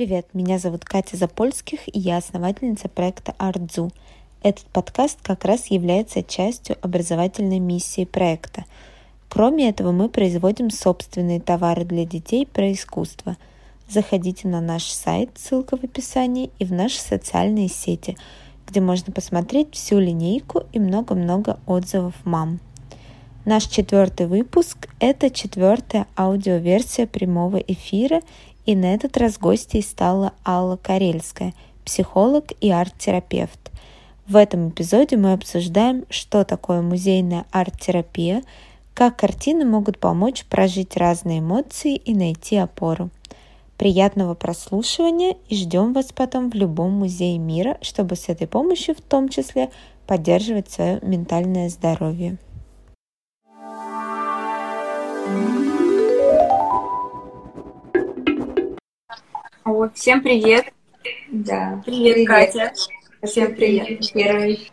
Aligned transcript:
Привет, 0.00 0.28
меня 0.32 0.58
зовут 0.58 0.86
Катя 0.86 1.18
Запольских, 1.18 1.80
и 1.86 1.98
я 1.98 2.16
основательница 2.16 2.88
проекта 2.88 3.34
ArtZoo. 3.38 3.92
Этот 4.42 4.64
подкаст 4.68 5.18
как 5.22 5.44
раз 5.44 5.66
является 5.66 6.22
частью 6.22 6.78
образовательной 6.80 7.58
миссии 7.58 8.06
проекта. 8.06 8.64
Кроме 9.28 9.68
этого, 9.68 9.92
мы 9.92 10.08
производим 10.08 10.70
собственные 10.70 11.38
товары 11.38 11.84
для 11.84 12.06
детей 12.06 12.46
про 12.46 12.72
искусство. 12.72 13.36
Заходите 13.90 14.48
на 14.48 14.62
наш 14.62 14.84
сайт, 14.84 15.32
ссылка 15.36 15.76
в 15.76 15.84
описании, 15.84 16.50
и 16.58 16.64
в 16.64 16.72
наши 16.72 16.98
социальные 16.98 17.68
сети, 17.68 18.16
где 18.66 18.80
можно 18.80 19.12
посмотреть 19.12 19.74
всю 19.74 19.98
линейку 19.98 20.62
и 20.72 20.78
много-много 20.78 21.60
отзывов 21.66 22.14
мам. 22.24 22.58
Наш 23.44 23.64
четвертый 23.64 24.26
выпуск– 24.26 24.88
это 25.00 25.30
четвертая 25.30 26.06
аудиоверсия 26.16 27.06
прямого 27.06 27.58
эфира– 27.58 28.22
и 28.70 28.76
на 28.76 28.94
этот 28.94 29.16
раз 29.16 29.36
гостьей 29.36 29.82
стала 29.82 30.32
Алла 30.46 30.76
Карельская, 30.76 31.54
психолог 31.84 32.52
и 32.60 32.70
арт-терапевт. 32.70 33.72
В 34.28 34.36
этом 34.36 34.68
эпизоде 34.68 35.16
мы 35.16 35.32
обсуждаем, 35.32 36.04
что 36.08 36.44
такое 36.44 36.80
музейная 36.80 37.46
арт-терапия, 37.50 38.44
как 38.94 39.16
картины 39.16 39.64
могут 39.64 39.98
помочь 39.98 40.44
прожить 40.44 40.96
разные 40.96 41.40
эмоции 41.40 41.96
и 41.96 42.14
найти 42.14 42.58
опору. 42.58 43.10
Приятного 43.76 44.34
прослушивания 44.34 45.34
и 45.48 45.56
ждем 45.56 45.92
вас 45.92 46.12
потом 46.12 46.48
в 46.48 46.54
любом 46.54 46.92
музее 46.92 47.38
мира, 47.38 47.76
чтобы 47.80 48.14
с 48.14 48.28
этой 48.28 48.46
помощью 48.46 48.94
в 48.94 49.00
том 49.00 49.28
числе 49.28 49.70
поддерживать 50.06 50.70
свое 50.70 51.00
ментальное 51.02 51.68
здоровье. 51.70 52.38
О, 59.64 59.88
всем 59.94 60.22
привет. 60.22 60.72
Да. 61.30 61.82
Привет, 61.84 62.14
привет. 62.14 62.28
Катя. 62.28 62.72
Всем 63.22 63.54
привет. 63.54 64.00
Первый. 64.14 64.72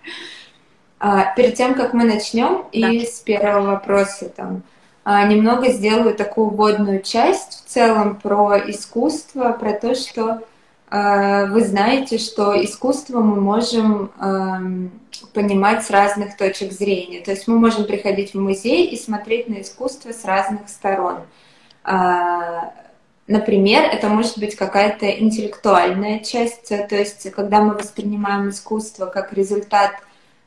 А, 1.00 1.36
перед 1.36 1.56
тем, 1.56 1.76
как 1.76 1.94
мы 1.94 2.06
начнем, 2.06 2.66
да. 2.72 2.90
и 2.90 3.06
с 3.06 3.20
первого 3.20 3.74
вопроса 3.74 4.30
там 4.30 4.64
а, 5.04 5.28
немного 5.28 5.70
сделаю 5.72 6.16
такую 6.16 6.52
вводную 6.52 7.02
часть 7.02 7.66
в 7.66 7.70
целом 7.70 8.16
про 8.16 8.58
искусство, 8.70 9.52
про 9.52 9.74
то, 9.74 9.94
что 9.94 10.42
а, 10.90 11.48
вы 11.48 11.66
знаете, 11.66 12.18
что 12.18 12.54
искусство 12.64 13.20
мы 13.20 13.42
можем 13.42 14.12
а, 14.18 14.62
понимать 15.34 15.84
с 15.84 15.90
разных 15.90 16.38
точек 16.38 16.72
зрения. 16.72 17.20
То 17.20 17.32
есть 17.32 17.46
мы 17.50 17.60
можем 17.60 17.86
приходить 17.86 18.34
в 18.34 18.40
музей 18.40 18.88
и 18.88 18.98
смотреть 18.98 19.50
на 19.50 19.62
искусство 19.62 20.14
с 20.14 20.24
разных 20.24 20.70
сторон. 20.70 21.18
Например, 23.28 23.84
это 23.84 24.08
может 24.08 24.38
быть 24.38 24.56
какая-то 24.56 25.10
интеллектуальная 25.10 26.20
часть, 26.20 26.70
то 26.70 26.96
есть 26.96 27.30
когда 27.32 27.60
мы 27.62 27.74
воспринимаем 27.74 28.50
искусство 28.50 29.08
как 29.08 29.34
результат 29.34 29.92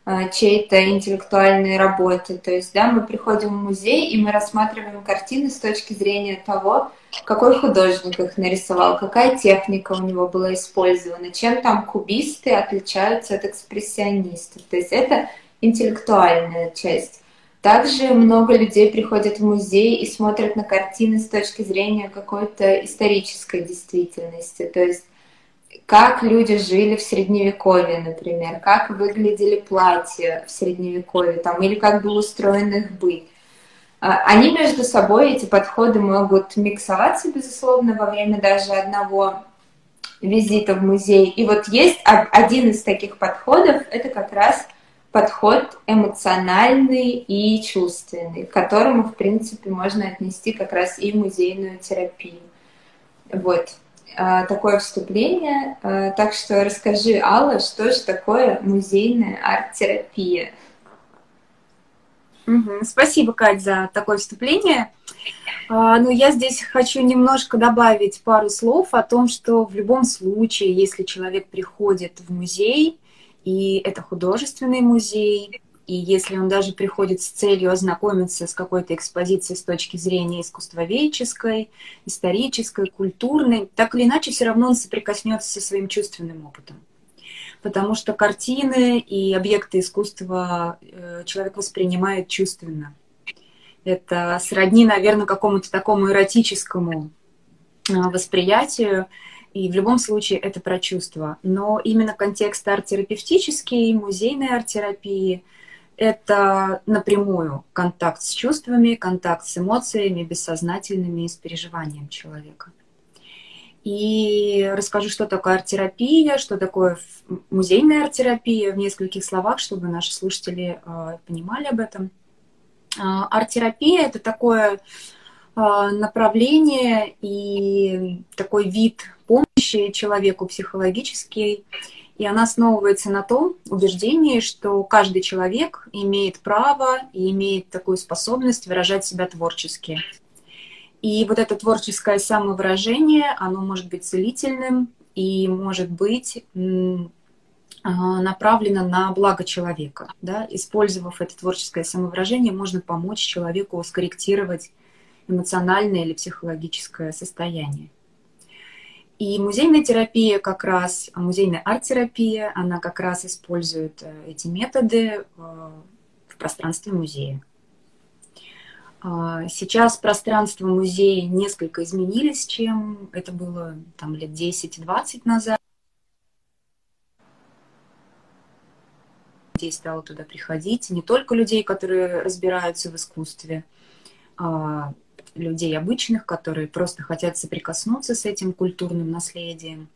э, 0.07 0.31
чьей-то 0.33 0.89
интеллектуальной 0.89 1.77
работы. 1.77 2.39
То 2.39 2.51
есть, 2.51 2.73
да, 2.73 2.91
мы 2.91 3.03
приходим 3.03 3.49
в 3.51 3.65
музей 3.65 4.09
и 4.09 4.17
мы 4.23 4.33
рассматриваем 4.33 5.03
картины 5.03 5.51
с 5.51 5.59
точки 5.59 5.93
зрения 5.93 6.43
того, 6.45 6.91
какой 7.27 7.59
художник 7.59 8.19
их 8.19 8.39
нарисовал, 8.39 8.99
какая 8.99 9.37
техника 9.37 9.93
у 9.93 10.03
него 10.03 10.27
была 10.27 10.55
использована, 10.55 11.33
чем 11.33 11.61
там 11.61 11.85
кубисты 11.85 12.55
отличаются 12.55 13.35
от 13.35 13.45
экспрессионистов. 13.45 14.63
То 14.63 14.77
есть 14.77 14.93
это 14.93 15.29
интеллектуальная 15.61 16.71
часть. 16.71 17.20
Также 17.63 18.15
много 18.15 18.57
людей 18.57 18.91
приходят 18.91 19.39
в 19.39 19.45
музей 19.45 19.97
и 19.97 20.11
смотрят 20.11 20.57
на 20.57 20.65
картины 20.65 21.19
с 21.19 21.29
точки 21.29 21.61
зрения 21.61 22.09
какой-то 22.09 22.85
исторической 22.85 23.61
действительности. 23.61 24.65
То 24.73 24.83
есть 24.83 25.05
как 25.85 26.23
люди 26.23 26.57
жили 26.57 26.97
в 26.97 27.03
средневековье, 27.03 27.99
например, 27.99 28.61
как 28.61 28.89
выглядели 28.89 29.61
платья 29.61 30.43
в 30.47 30.51
средневековье, 30.51 31.35
там, 31.35 31.61
или 31.63 31.75
как 31.75 32.03
был 32.03 32.17
устроен 32.17 32.73
их 32.73 32.93
быт. 32.93 33.25
А, 34.01 34.23
они 34.25 34.53
между 34.53 34.83
собой, 34.83 35.35
эти 35.35 35.45
подходы 35.45 36.01
могут 36.01 36.57
миксоваться, 36.57 37.31
безусловно, 37.31 37.95
во 37.95 38.11
время 38.11 38.41
даже 38.41 38.73
одного 38.73 39.43
визита 40.23 40.75
в 40.75 40.83
музей. 40.83 41.27
И 41.27 41.45
вот 41.45 41.69
есть 41.69 42.01
один 42.05 42.71
из 42.71 42.83
таких 42.83 43.19
подходов, 43.19 43.83
это 43.91 44.09
как 44.09 44.33
раз– 44.33 44.67
подход 45.13 45.79
эмоциональный 45.87 47.11
и 47.11 47.63
чувственный, 47.63 48.47
к 48.47 48.53
которому, 48.53 49.05
в 49.05 49.15
принципе, 49.17 49.71
можно 49.71 50.07
отнести 50.09 50.53
как 50.53 50.73
раз 50.73 50.99
и 50.99 51.13
музейную 51.13 51.79
терапию. 51.79 52.41
Вот 53.33 53.71
а, 54.17 54.45
такое 54.47 54.79
вступление. 54.79 55.79
А, 55.83 56.11
так 56.11 56.33
что 56.33 56.65
расскажи, 56.65 57.21
Алла, 57.23 57.59
что 57.59 57.91
же 57.93 58.01
такое 58.01 58.61
музейная 58.63 59.39
арт-терапия? 59.43 60.53
Спасибо, 62.83 63.33
Кать, 63.33 63.63
за 63.63 63.91
такое 63.93 64.19
вступление. 64.19 64.93
А, 65.69 65.99
ну, 65.99 66.11
я 66.11 66.33
здесь 66.33 66.63
хочу 66.63 67.01
немножко 67.01 67.57
добавить 67.57 68.23
пару 68.23 68.49
слов 68.49 68.89
о 68.93 69.03
том, 69.03 69.29
что 69.29 69.65
в 69.65 69.75
любом 69.75 70.05
случае, 70.05 70.73
если 70.73 71.05
человек 71.05 71.47
приходит 71.47 72.21
в 72.21 72.33
музей, 72.33 72.99
и 73.45 73.79
это 73.79 74.03
художественный 74.03 74.81
музей, 74.81 75.61
и 75.87 75.95
если 75.95 76.37
он 76.39 76.49
даже 76.49 76.73
приходит 76.73 77.21
с 77.21 77.29
целью 77.29 77.73
ознакомиться 77.73 78.47
с 78.47 78.55
какой-то 78.55 78.95
экспозицией 78.95 79.57
с 79.57 79.65
точки 79.65 79.97
зрения 79.97 80.41
искусствоведческой, 80.41 81.69
исторической, 82.07 82.89
культурной, 82.91 83.69
так 83.75 83.97
или 83.97 84.05
иначе 84.05 84.31
все 84.31 84.45
равно 84.45 84.69
он 84.69 84.77
соприкоснется 84.77 85.51
со 85.51 85.61
своим 85.61 85.89
чувственным 85.89 86.47
опытом. 86.47 86.81
Потому 87.61 87.97
что 87.97 88.13
картины 88.13 89.01
и 89.01 89.35
объекты 89.35 89.81
искусства 89.81 90.79
э, 90.81 91.25
человек 91.27 91.57
воспринимает 91.57 92.29
чувственно. 92.29 92.95
Это 93.85 94.41
сродни, 94.41 94.85
наверное, 94.85 95.27
какому-то 95.27 95.71
такому 95.73 96.09
эротическому 96.11 97.11
э, 97.89 97.95
восприятию, 97.95 99.07
и 99.53 99.69
в 99.69 99.75
любом 99.75 99.99
случае 99.99 100.39
это 100.39 100.61
про 100.61 100.79
чувства. 100.79 101.39
Но 101.43 101.81
именно 101.83 102.13
контекст 102.13 102.67
арт-терапевтический, 102.67 103.93
музейной 103.95 104.49
арт-терапии— 104.49 105.45
это 105.97 106.83
напрямую 106.87 107.65
контакт 107.73 108.23
с 108.23 108.31
чувствами, 108.31 108.95
контакт 108.95 109.47
с 109.47 109.59
эмоциями, 109.59 110.23
бессознательными 110.23 111.23
и 111.23 111.29
с 111.29 111.35
переживанием 111.37 112.09
человека. 112.09 112.73
И 113.83 114.71
расскажу, 114.77 115.09
что 115.09 115.27
такое 115.27 115.55
арт-терапия, 115.55 116.39
что 116.39 116.57
такое 116.57 116.99
музейная 117.51 118.05
арт-терапия 118.05 118.73
в 118.73 118.77
нескольких 118.77 119.25
словах, 119.25 119.59
чтобы 119.59 119.89
наши 119.89 120.13
слушатели 120.13 120.81
э, 120.85 121.19
понимали 121.27 121.65
об 121.65 121.81
этом. 121.81 122.11
Э, 122.97 123.03
арт-терапия— 123.31 124.03
это 124.07 124.19
такое 124.19 124.81
направление 125.91 127.15
и 127.21 128.23
такой 128.37 128.69
вид 128.69 129.03
помощи 129.27 129.91
человеку 129.93 130.47
психологический. 130.47 131.65
И 132.19 132.27
она 132.27 132.43
основывается 132.43 133.11
на 133.11 133.23
том 133.23 133.57
убеждении, 133.71 134.41
что 134.41 134.83
каждый 134.83 135.23
человек 135.23 135.89
имеет 135.93 136.41
право 136.41 136.99
и 137.13 137.31
имеет 137.31 137.71
такую 137.71 137.97
способность 137.97 138.67
выражать 138.67 139.05
себя 139.05 139.27
творчески. 139.27 140.01
И 141.01 141.25
вот 141.25 141.39
это 141.39 141.55
творческое 141.55 142.19
самовыражение, 142.19 143.35
оно 143.39 143.63
может 143.63 143.89
быть 143.89 144.05
целительным 144.05 144.89
и 145.15 145.49
может 145.49 145.89
быть 145.89 146.45
а, 147.83 148.21
направлено 148.21 148.87
на 148.87 149.11
благо 149.13 149.45
человека. 149.45 150.13
Да? 150.21 150.47
Использовав 150.51 151.23
это 151.23 151.37
творческое 151.37 151.85
самовыражение, 151.85 152.53
можно 152.53 152.83
помочь 152.83 153.21
человеку 153.21 153.83
скорректировать 153.83 154.73
эмоциональное 155.29 156.05
или 156.05 156.13
психологическое 156.13 157.13
состояние. 157.13 157.91
И 159.19 159.39
музейная 159.39 159.85
терапия 159.85 160.39
как 160.39 160.65
раз, 160.65 161.11
музейная 161.15 161.61
арт-терапия, 161.61 162.53
она 162.55 162.81
как 162.81 163.01
раз 163.01 163.27
использует 163.27 164.03
э, 164.03 164.15
эти 164.27 164.47
методы 164.47 165.27
э, 165.37 165.71
в 166.29 166.37
пространстве 166.39 166.93
музея. 166.93 167.43
А, 169.03 169.49
сейчас 169.49 169.97
пространство 169.97 170.67
музея 170.67 171.27
несколько 171.27 171.83
изменились, 171.85 172.47
чем 172.47 173.09
это 173.13 173.33
было 173.33 173.77
там, 173.97 174.15
лет 174.15 174.31
10-20 174.31 175.23
назад. 175.25 175.59
Людей 179.55 179.73
стало 179.73 180.03
туда 180.03 180.25
приходить, 180.25 180.91
не 180.91 181.03
только 181.03 181.35
людей, 181.35 181.63
которые 181.63 182.23
разбираются 182.23 182.91
в 182.91 182.97
искусстве, 182.97 183.65
а 184.37 184.93
людей 185.35 185.77
обычных, 185.77 186.27
которые 186.27 186.67
просто 186.67 187.03
хотят 187.03 187.37
соприкоснуться 187.37 188.15
с 188.15 188.25
этим 188.25 188.53
культурным 188.53 189.11
наследием. 189.11 189.89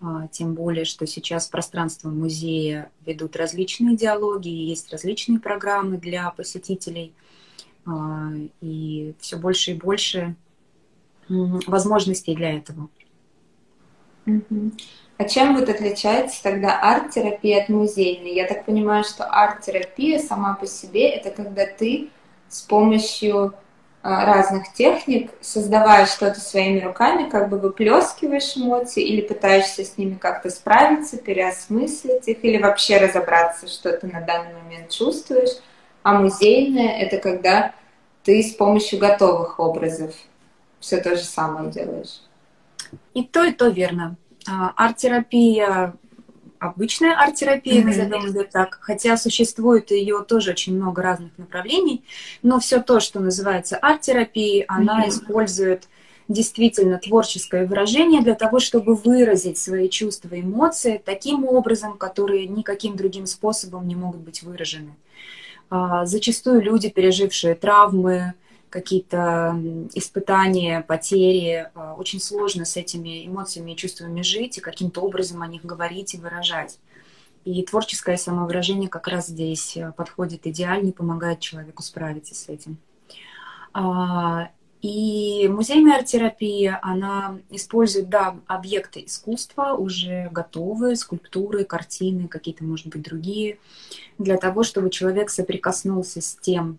А, 0.00 0.26
тем 0.28 0.54
более, 0.54 0.84
что 0.84 1.06
сейчас 1.06 1.46
пространство 1.46 2.08
музея 2.08 2.90
ведут 3.06 3.36
различные 3.36 3.96
диалоги, 3.96 4.48
есть 4.48 4.90
различные 4.92 5.38
программы 5.38 5.96
для 5.96 6.28
посетителей, 6.30 7.12
а, 7.86 8.30
и 8.60 9.14
все 9.20 9.36
больше 9.36 9.72
и 9.72 9.74
больше 9.74 10.34
возможностей 11.28 12.34
для 12.34 12.58
этого. 12.58 12.88
А 15.18 15.24
чем 15.24 15.56
вот 15.56 15.68
отличается 15.68 16.42
тогда 16.42 16.80
арт-терапия 16.80 17.62
от 17.62 17.68
музейной? 17.68 18.34
Я 18.34 18.46
так 18.46 18.64
понимаю, 18.64 19.04
что 19.04 19.24
арт-терапия 19.24 20.18
сама 20.18 20.54
по 20.54 20.66
себе 20.66 21.10
это 21.10 21.30
когда 21.30 21.66
ты 21.66 22.10
с 22.48 22.62
помощью 22.62 23.54
разных 24.02 24.72
техник, 24.72 25.30
создавая 25.40 26.06
что-то 26.06 26.40
своими 26.40 26.80
руками, 26.80 27.30
как 27.30 27.48
бы 27.48 27.58
выплескиваешь 27.58 28.56
эмоции 28.56 29.04
или 29.04 29.20
пытаешься 29.20 29.84
с 29.84 29.96
ними 29.96 30.14
как-то 30.14 30.50
справиться, 30.50 31.18
переосмыслить 31.18 32.26
их 32.26 32.44
или 32.44 32.60
вообще 32.60 32.98
разобраться, 32.98 33.68
что 33.68 33.92
ты 33.92 34.08
на 34.08 34.20
данный 34.20 34.54
момент 34.62 34.90
чувствуешь. 34.90 35.50
А 36.02 36.14
музейное— 36.14 36.98
это 37.00 37.18
когда 37.18 37.74
ты 38.24 38.42
с 38.42 38.54
помощью 38.54 38.98
готовых 38.98 39.60
образов 39.60 40.14
все 40.80 41.00
то 41.00 41.14
же 41.14 41.22
самое 41.22 41.70
делаешь. 41.70 42.22
И 43.14 43.22
то, 43.22 43.44
и 43.44 43.52
то 43.52 43.68
верно. 43.68 44.16
А, 44.48 44.72
арт-терапия 44.76 45.94
обычная 46.62 47.14
арт-терапия, 47.18 47.80
mm-hmm. 47.80 47.86
назовем 47.86 48.26
ее 48.26 48.44
так, 48.44 48.78
хотя 48.80 49.16
существует 49.16 49.90
ее 49.90 50.24
тоже 50.26 50.52
очень 50.52 50.76
много 50.76 51.02
разных 51.02 51.36
направлений, 51.36 52.04
но 52.42 52.60
все 52.60 52.80
то, 52.80 53.00
что 53.00 53.20
называется 53.20 53.76
арт-терапией, 53.76 54.64
она 54.68 55.04
mm-hmm. 55.04 55.08
использует 55.08 55.88
действительно 56.28 56.98
творческое 56.98 57.66
выражение 57.66 58.22
для 58.22 58.34
того, 58.34 58.60
чтобы 58.60 58.94
выразить 58.94 59.58
свои 59.58 59.88
чувства 59.88 60.34
и 60.36 60.40
эмоции 60.40 61.02
таким 61.04 61.44
образом, 61.44 61.98
которые 61.98 62.46
никаким 62.46 62.96
другим 62.96 63.26
способом 63.26 63.88
не 63.88 63.96
могут 63.96 64.20
быть 64.20 64.42
выражены. 64.42 64.94
А, 65.68 66.06
зачастую 66.06 66.62
люди, 66.62 66.90
пережившие 66.90 67.56
травмы, 67.56 68.34
какие-то 68.72 69.54
испытания, 69.94 70.80
потери. 70.80 71.70
А, 71.74 71.94
очень 71.94 72.20
сложно 72.20 72.64
с 72.64 72.76
этими 72.76 73.26
эмоциями 73.26 73.72
и 73.72 73.76
чувствами 73.76 74.22
жить 74.22 74.58
и 74.58 74.62
каким-то 74.62 75.02
образом 75.02 75.42
о 75.42 75.46
них 75.46 75.64
говорить 75.64 76.14
и 76.14 76.18
выражать. 76.18 76.78
И 77.44 77.62
творческое 77.64 78.16
самовыражение 78.16 78.88
как 78.88 79.08
раз 79.08 79.26
здесь 79.26 79.76
э, 79.76 79.92
подходит 79.96 80.46
идеально 80.46 80.88
и 80.88 80.92
помогает 80.92 81.40
человеку 81.40 81.82
справиться 81.82 82.34
с 82.34 82.48
этим. 82.48 82.78
А, 83.74 84.50
и 84.80 85.48
музейная 85.48 85.98
арт-терапия, 85.98 86.78
она 86.82 87.38
использует, 87.50 88.08
да, 88.08 88.36
объекты 88.46 89.04
искусства, 89.04 89.74
уже 89.74 90.28
готовые, 90.32 90.96
скульптуры, 90.96 91.64
картины, 91.64 92.26
какие-то, 92.26 92.64
может 92.64 92.86
быть, 92.86 93.02
другие, 93.02 93.58
для 94.18 94.38
того, 94.38 94.62
чтобы 94.62 94.90
человек 94.90 95.30
соприкоснулся 95.30 96.20
с 96.20 96.36
тем, 96.36 96.78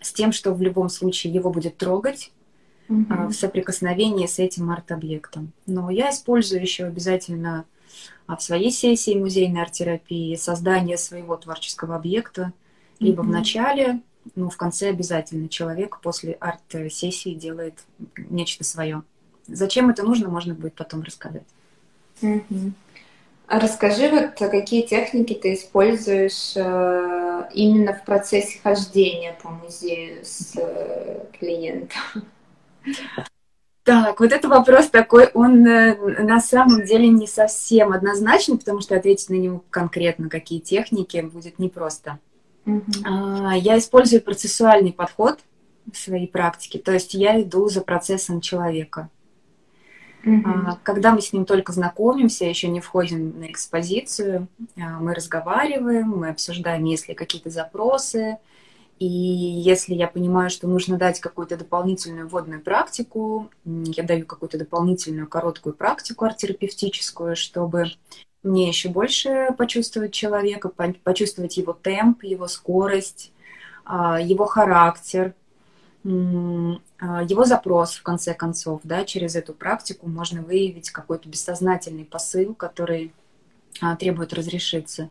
с 0.00 0.12
тем, 0.12 0.32
что 0.32 0.52
в 0.52 0.62
любом 0.62 0.88
случае 0.88 1.32
его 1.32 1.50
будет 1.50 1.76
трогать 1.76 2.32
mm-hmm. 2.88 3.28
в 3.28 3.32
соприкосновении 3.32 4.26
с 4.26 4.38
этим 4.38 4.70
арт-объектом. 4.70 5.52
Но 5.66 5.90
я 5.90 6.10
использую 6.10 6.60
еще 6.60 6.84
обязательно 6.84 7.64
а, 8.26 8.36
в 8.36 8.42
своей 8.42 8.70
сессии 8.70 9.18
музейной 9.18 9.62
арт-терапии 9.62 10.36
создание 10.36 10.98
своего 10.98 11.36
творческого 11.36 11.96
объекта, 11.96 12.52
либо 13.00 13.22
mm-hmm. 13.22 13.26
в 13.26 13.30
начале, 13.30 14.00
ну, 14.36 14.48
в 14.48 14.56
конце 14.56 14.90
обязательно 14.90 15.48
человек 15.48 16.00
после 16.00 16.32
арт-сессии 16.34 17.34
делает 17.34 17.80
нечто 18.16 18.64
свое. 18.64 19.02
Зачем 19.46 19.90
это 19.90 20.02
нужно, 20.02 20.28
можно 20.28 20.54
будет 20.54 20.74
потом 20.74 21.02
рассказать. 21.02 21.44
Mm-hmm. 22.22 22.72
А 23.46 23.60
расскажи, 23.60 24.08
вот 24.08 24.38
какие 24.50 24.82
техники 24.82 25.34
ты 25.34 25.52
используешь 25.52 26.56
э, 26.56 27.23
именно 27.52 27.92
в 27.92 28.04
процессе 28.04 28.58
хождения 28.62 29.36
по 29.42 29.50
музею 29.50 30.24
с 30.24 30.52
э, 30.56 31.26
клиентом? 31.38 32.00
Так, 33.84 34.20
вот 34.20 34.32
это 34.32 34.48
вопрос 34.48 34.88
такой, 34.88 35.28
он 35.34 35.66
э, 35.66 36.22
на 36.22 36.40
самом 36.40 36.84
деле 36.84 37.08
не 37.08 37.26
совсем 37.26 37.92
однозначный, 37.92 38.56
потому 38.56 38.80
что 38.80 38.96
ответить 38.96 39.28
на 39.28 39.34
него 39.34 39.62
конкретно, 39.68 40.30
какие 40.30 40.58
техники, 40.58 41.20
будет 41.20 41.58
непросто. 41.58 42.18
Uh-huh. 42.64 43.58
Я 43.58 43.76
использую 43.76 44.22
процессуальный 44.22 44.94
подход 44.94 45.40
в 45.92 45.98
своей 45.98 46.26
практике, 46.26 46.78
то 46.78 46.92
есть 46.92 47.12
я 47.12 47.40
иду 47.42 47.68
за 47.68 47.82
процессом 47.82 48.40
человека. 48.40 49.10
Mm-hmm. 50.24 50.78
Когда 50.82 51.12
мы 51.12 51.20
с 51.20 51.32
ним 51.32 51.44
только 51.44 51.72
знакомимся, 51.72 52.44
еще 52.44 52.68
не 52.68 52.80
входим 52.80 53.38
на 53.38 53.50
экспозицию, 53.50 54.48
а, 54.76 54.98
мы 54.98 55.14
разговариваем, 55.14 56.08
мы 56.08 56.30
обсуждаем, 56.30 56.84
есть 56.84 57.08
ли 57.08 57.14
какие-то 57.14 57.50
запросы, 57.50 58.38
и 58.98 59.06
если 59.06 59.94
я 59.94 60.06
понимаю, 60.06 60.50
что 60.50 60.68
нужно 60.68 60.96
дать 60.96 61.20
какую-то 61.20 61.56
дополнительную 61.56 62.28
вводную 62.28 62.62
практику, 62.62 63.50
я 63.64 64.04
даю 64.04 64.24
какую-то 64.24 64.56
дополнительную 64.56 65.26
короткую 65.26 65.74
практику 65.74 66.24
арт-терапевтическую, 66.24 67.34
чтобы 67.34 67.86
мне 68.42 68.68
еще 68.68 68.88
больше 68.90 69.48
почувствовать 69.58 70.12
человека, 70.12 70.70
почувствовать 71.02 71.56
его 71.56 71.72
темп, 71.72 72.22
его 72.22 72.46
скорость, 72.46 73.32
а, 73.84 74.20
его 74.20 74.46
характер, 74.46 75.34
его 76.04 77.44
запрос, 77.46 77.94
в 77.94 78.02
конце 78.02 78.34
концов, 78.34 78.80
да, 78.84 79.04
через 79.04 79.36
эту 79.36 79.54
практику 79.54 80.06
можно 80.06 80.42
выявить 80.42 80.90
какой-то 80.90 81.28
бессознательный 81.28 82.04
посыл, 82.04 82.54
который 82.54 83.12
а, 83.80 83.96
требует 83.96 84.34
разрешиться. 84.34 85.08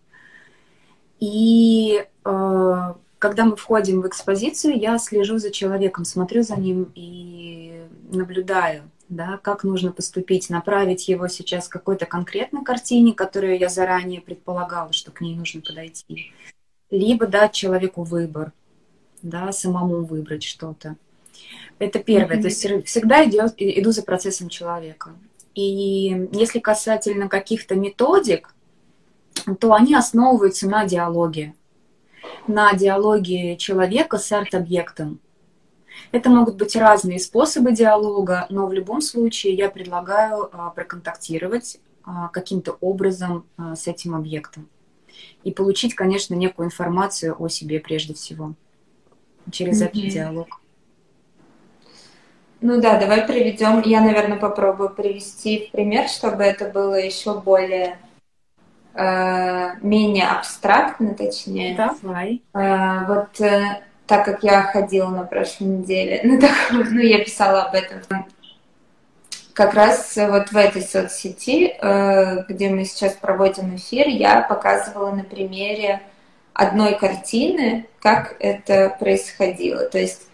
И 1.20 2.06
э, 2.26 2.94
когда 3.18 3.46
мы 3.46 3.56
входим 3.56 4.02
в 4.02 4.08
экспозицию, 4.08 4.78
я 4.78 5.00
слежу 5.00 5.40
за 5.40 5.50
человеком, 5.50 6.06
смотрю 6.06 6.44
за 6.44 6.58
ним 6.58 6.92
и 6.94 7.88
наблюдаю, 8.12 8.84
да, 9.10 9.40
как 9.42 9.64
нужно 9.64 9.92
поступить, 9.92 10.50
направить 10.52 11.08
его 11.08 11.28
сейчас 11.28 11.68
к 11.68 11.72
какой-то 11.72 12.06
конкретной 12.06 12.64
картине, 12.64 13.14
которую 13.14 13.58
я 13.58 13.70
заранее 13.70 14.22
предполагала, 14.22 14.94
что 14.94 15.12
к 15.12 15.22
ней 15.22 15.36
нужно 15.36 15.62
подойти, 15.62 16.34
либо 16.92 17.26
дать 17.26 17.54
человеку 17.54 18.04
выбор– 18.04 18.52
да, 19.24 19.52
самому 19.52 20.04
выбрать 20.04 20.44
что-то. 20.44 20.96
Это 21.80 22.00
первое. 22.00 22.38
Mm-hmm. 22.38 22.42
То 22.42 22.48
есть 22.48 22.88
всегда 22.88 23.26
идет, 23.26 23.54
иду 23.58 23.92
за 23.92 24.04
процессом 24.04 24.50
человека. 24.50 25.12
И 25.56 26.28
если 26.32 26.60
касательно 26.60 27.30
каких-то 27.30 27.76
методик, 27.76 28.54
то 29.60 29.74
они 29.74 29.96
основываются 29.96 30.68
на 30.70 30.86
диалоге. 30.86 31.56
На 32.48 32.74
диалоге 32.74 33.58
человека 33.58 34.18
с 34.18 34.32
арт-объектом. 34.32 35.20
Это 36.12 36.30
могут 36.30 36.56
быть 36.56 36.76
разные 36.76 37.20
способы 37.20 37.72
диалога, 37.72 38.48
но 38.50 38.68
в 38.68 38.74
любом 38.74 39.02
случае 39.02 39.54
я 39.54 39.70
предлагаю 39.70 40.50
а, 40.52 40.70
проконтактировать 40.72 41.80
а, 42.04 42.30
каким-то 42.30 42.78
образом 42.82 43.46
а, 43.58 43.76
с 43.76 43.88
этим 43.88 44.16
объектом 44.16 44.68
и 45.44 45.52
получить, 45.52 45.94
конечно, 45.94 46.34
некую 46.34 46.68
информацию 46.68 47.36
о 47.38 47.48
себе 47.48 47.80
прежде 47.80 48.16
всего 48.16 48.56
через 49.52 49.82
mm-hmm. 49.82 49.86
этот 49.86 50.14
диалог. 50.14 50.60
Ну 52.62 52.80
да, 52.80 52.98
давай 52.98 53.28
приведем. 53.28 53.82
Я, 53.82 54.00
наверное, 54.00 54.38
попробую 54.38 54.90
привести 54.90 55.68
в 55.68 55.72
пример, 55.72 56.08
чтобы 56.08 56.44
это 56.44 56.70
было 56.70 56.96
еще 56.96 57.38
более 57.42 57.98
э, 58.94 59.70
менее 59.82 60.28
абстрактно, 60.28 61.14
точнее. 61.14 61.76
Давай. 61.76 62.42
Э, 62.54 63.06
вот 63.06 63.42
э, 63.42 63.82
так 64.08 64.24
как 64.24 64.44
я 64.44 64.64
ходила 64.64 65.10
на 65.10 65.24
прошлой 65.24 65.66
неделе, 65.66 66.22
ну, 66.24 66.40
так, 66.40 66.52
ну 66.72 67.00
я 67.02 67.22
писала 67.24 67.64
об 67.64 67.76
этом. 67.76 68.00
Как 69.52 69.74
раз 69.74 70.16
вот 70.16 70.52
в 70.52 70.56
этой 70.56 70.84
соцсети, 70.84 71.76
э, 71.80 72.46
где 72.48 72.70
мы 72.70 72.86
сейчас 72.86 73.14
проводим 73.14 73.76
эфир, 73.76 74.08
я 74.08 74.42
показывала 74.42 75.12
на 75.12 75.26
примере 75.26 76.02
одной 76.54 76.98
картины, 76.98 77.88
как 78.02 78.36
это 78.40 78.96
происходило. 79.00 79.86
То 79.86 79.98
есть, 79.98 80.28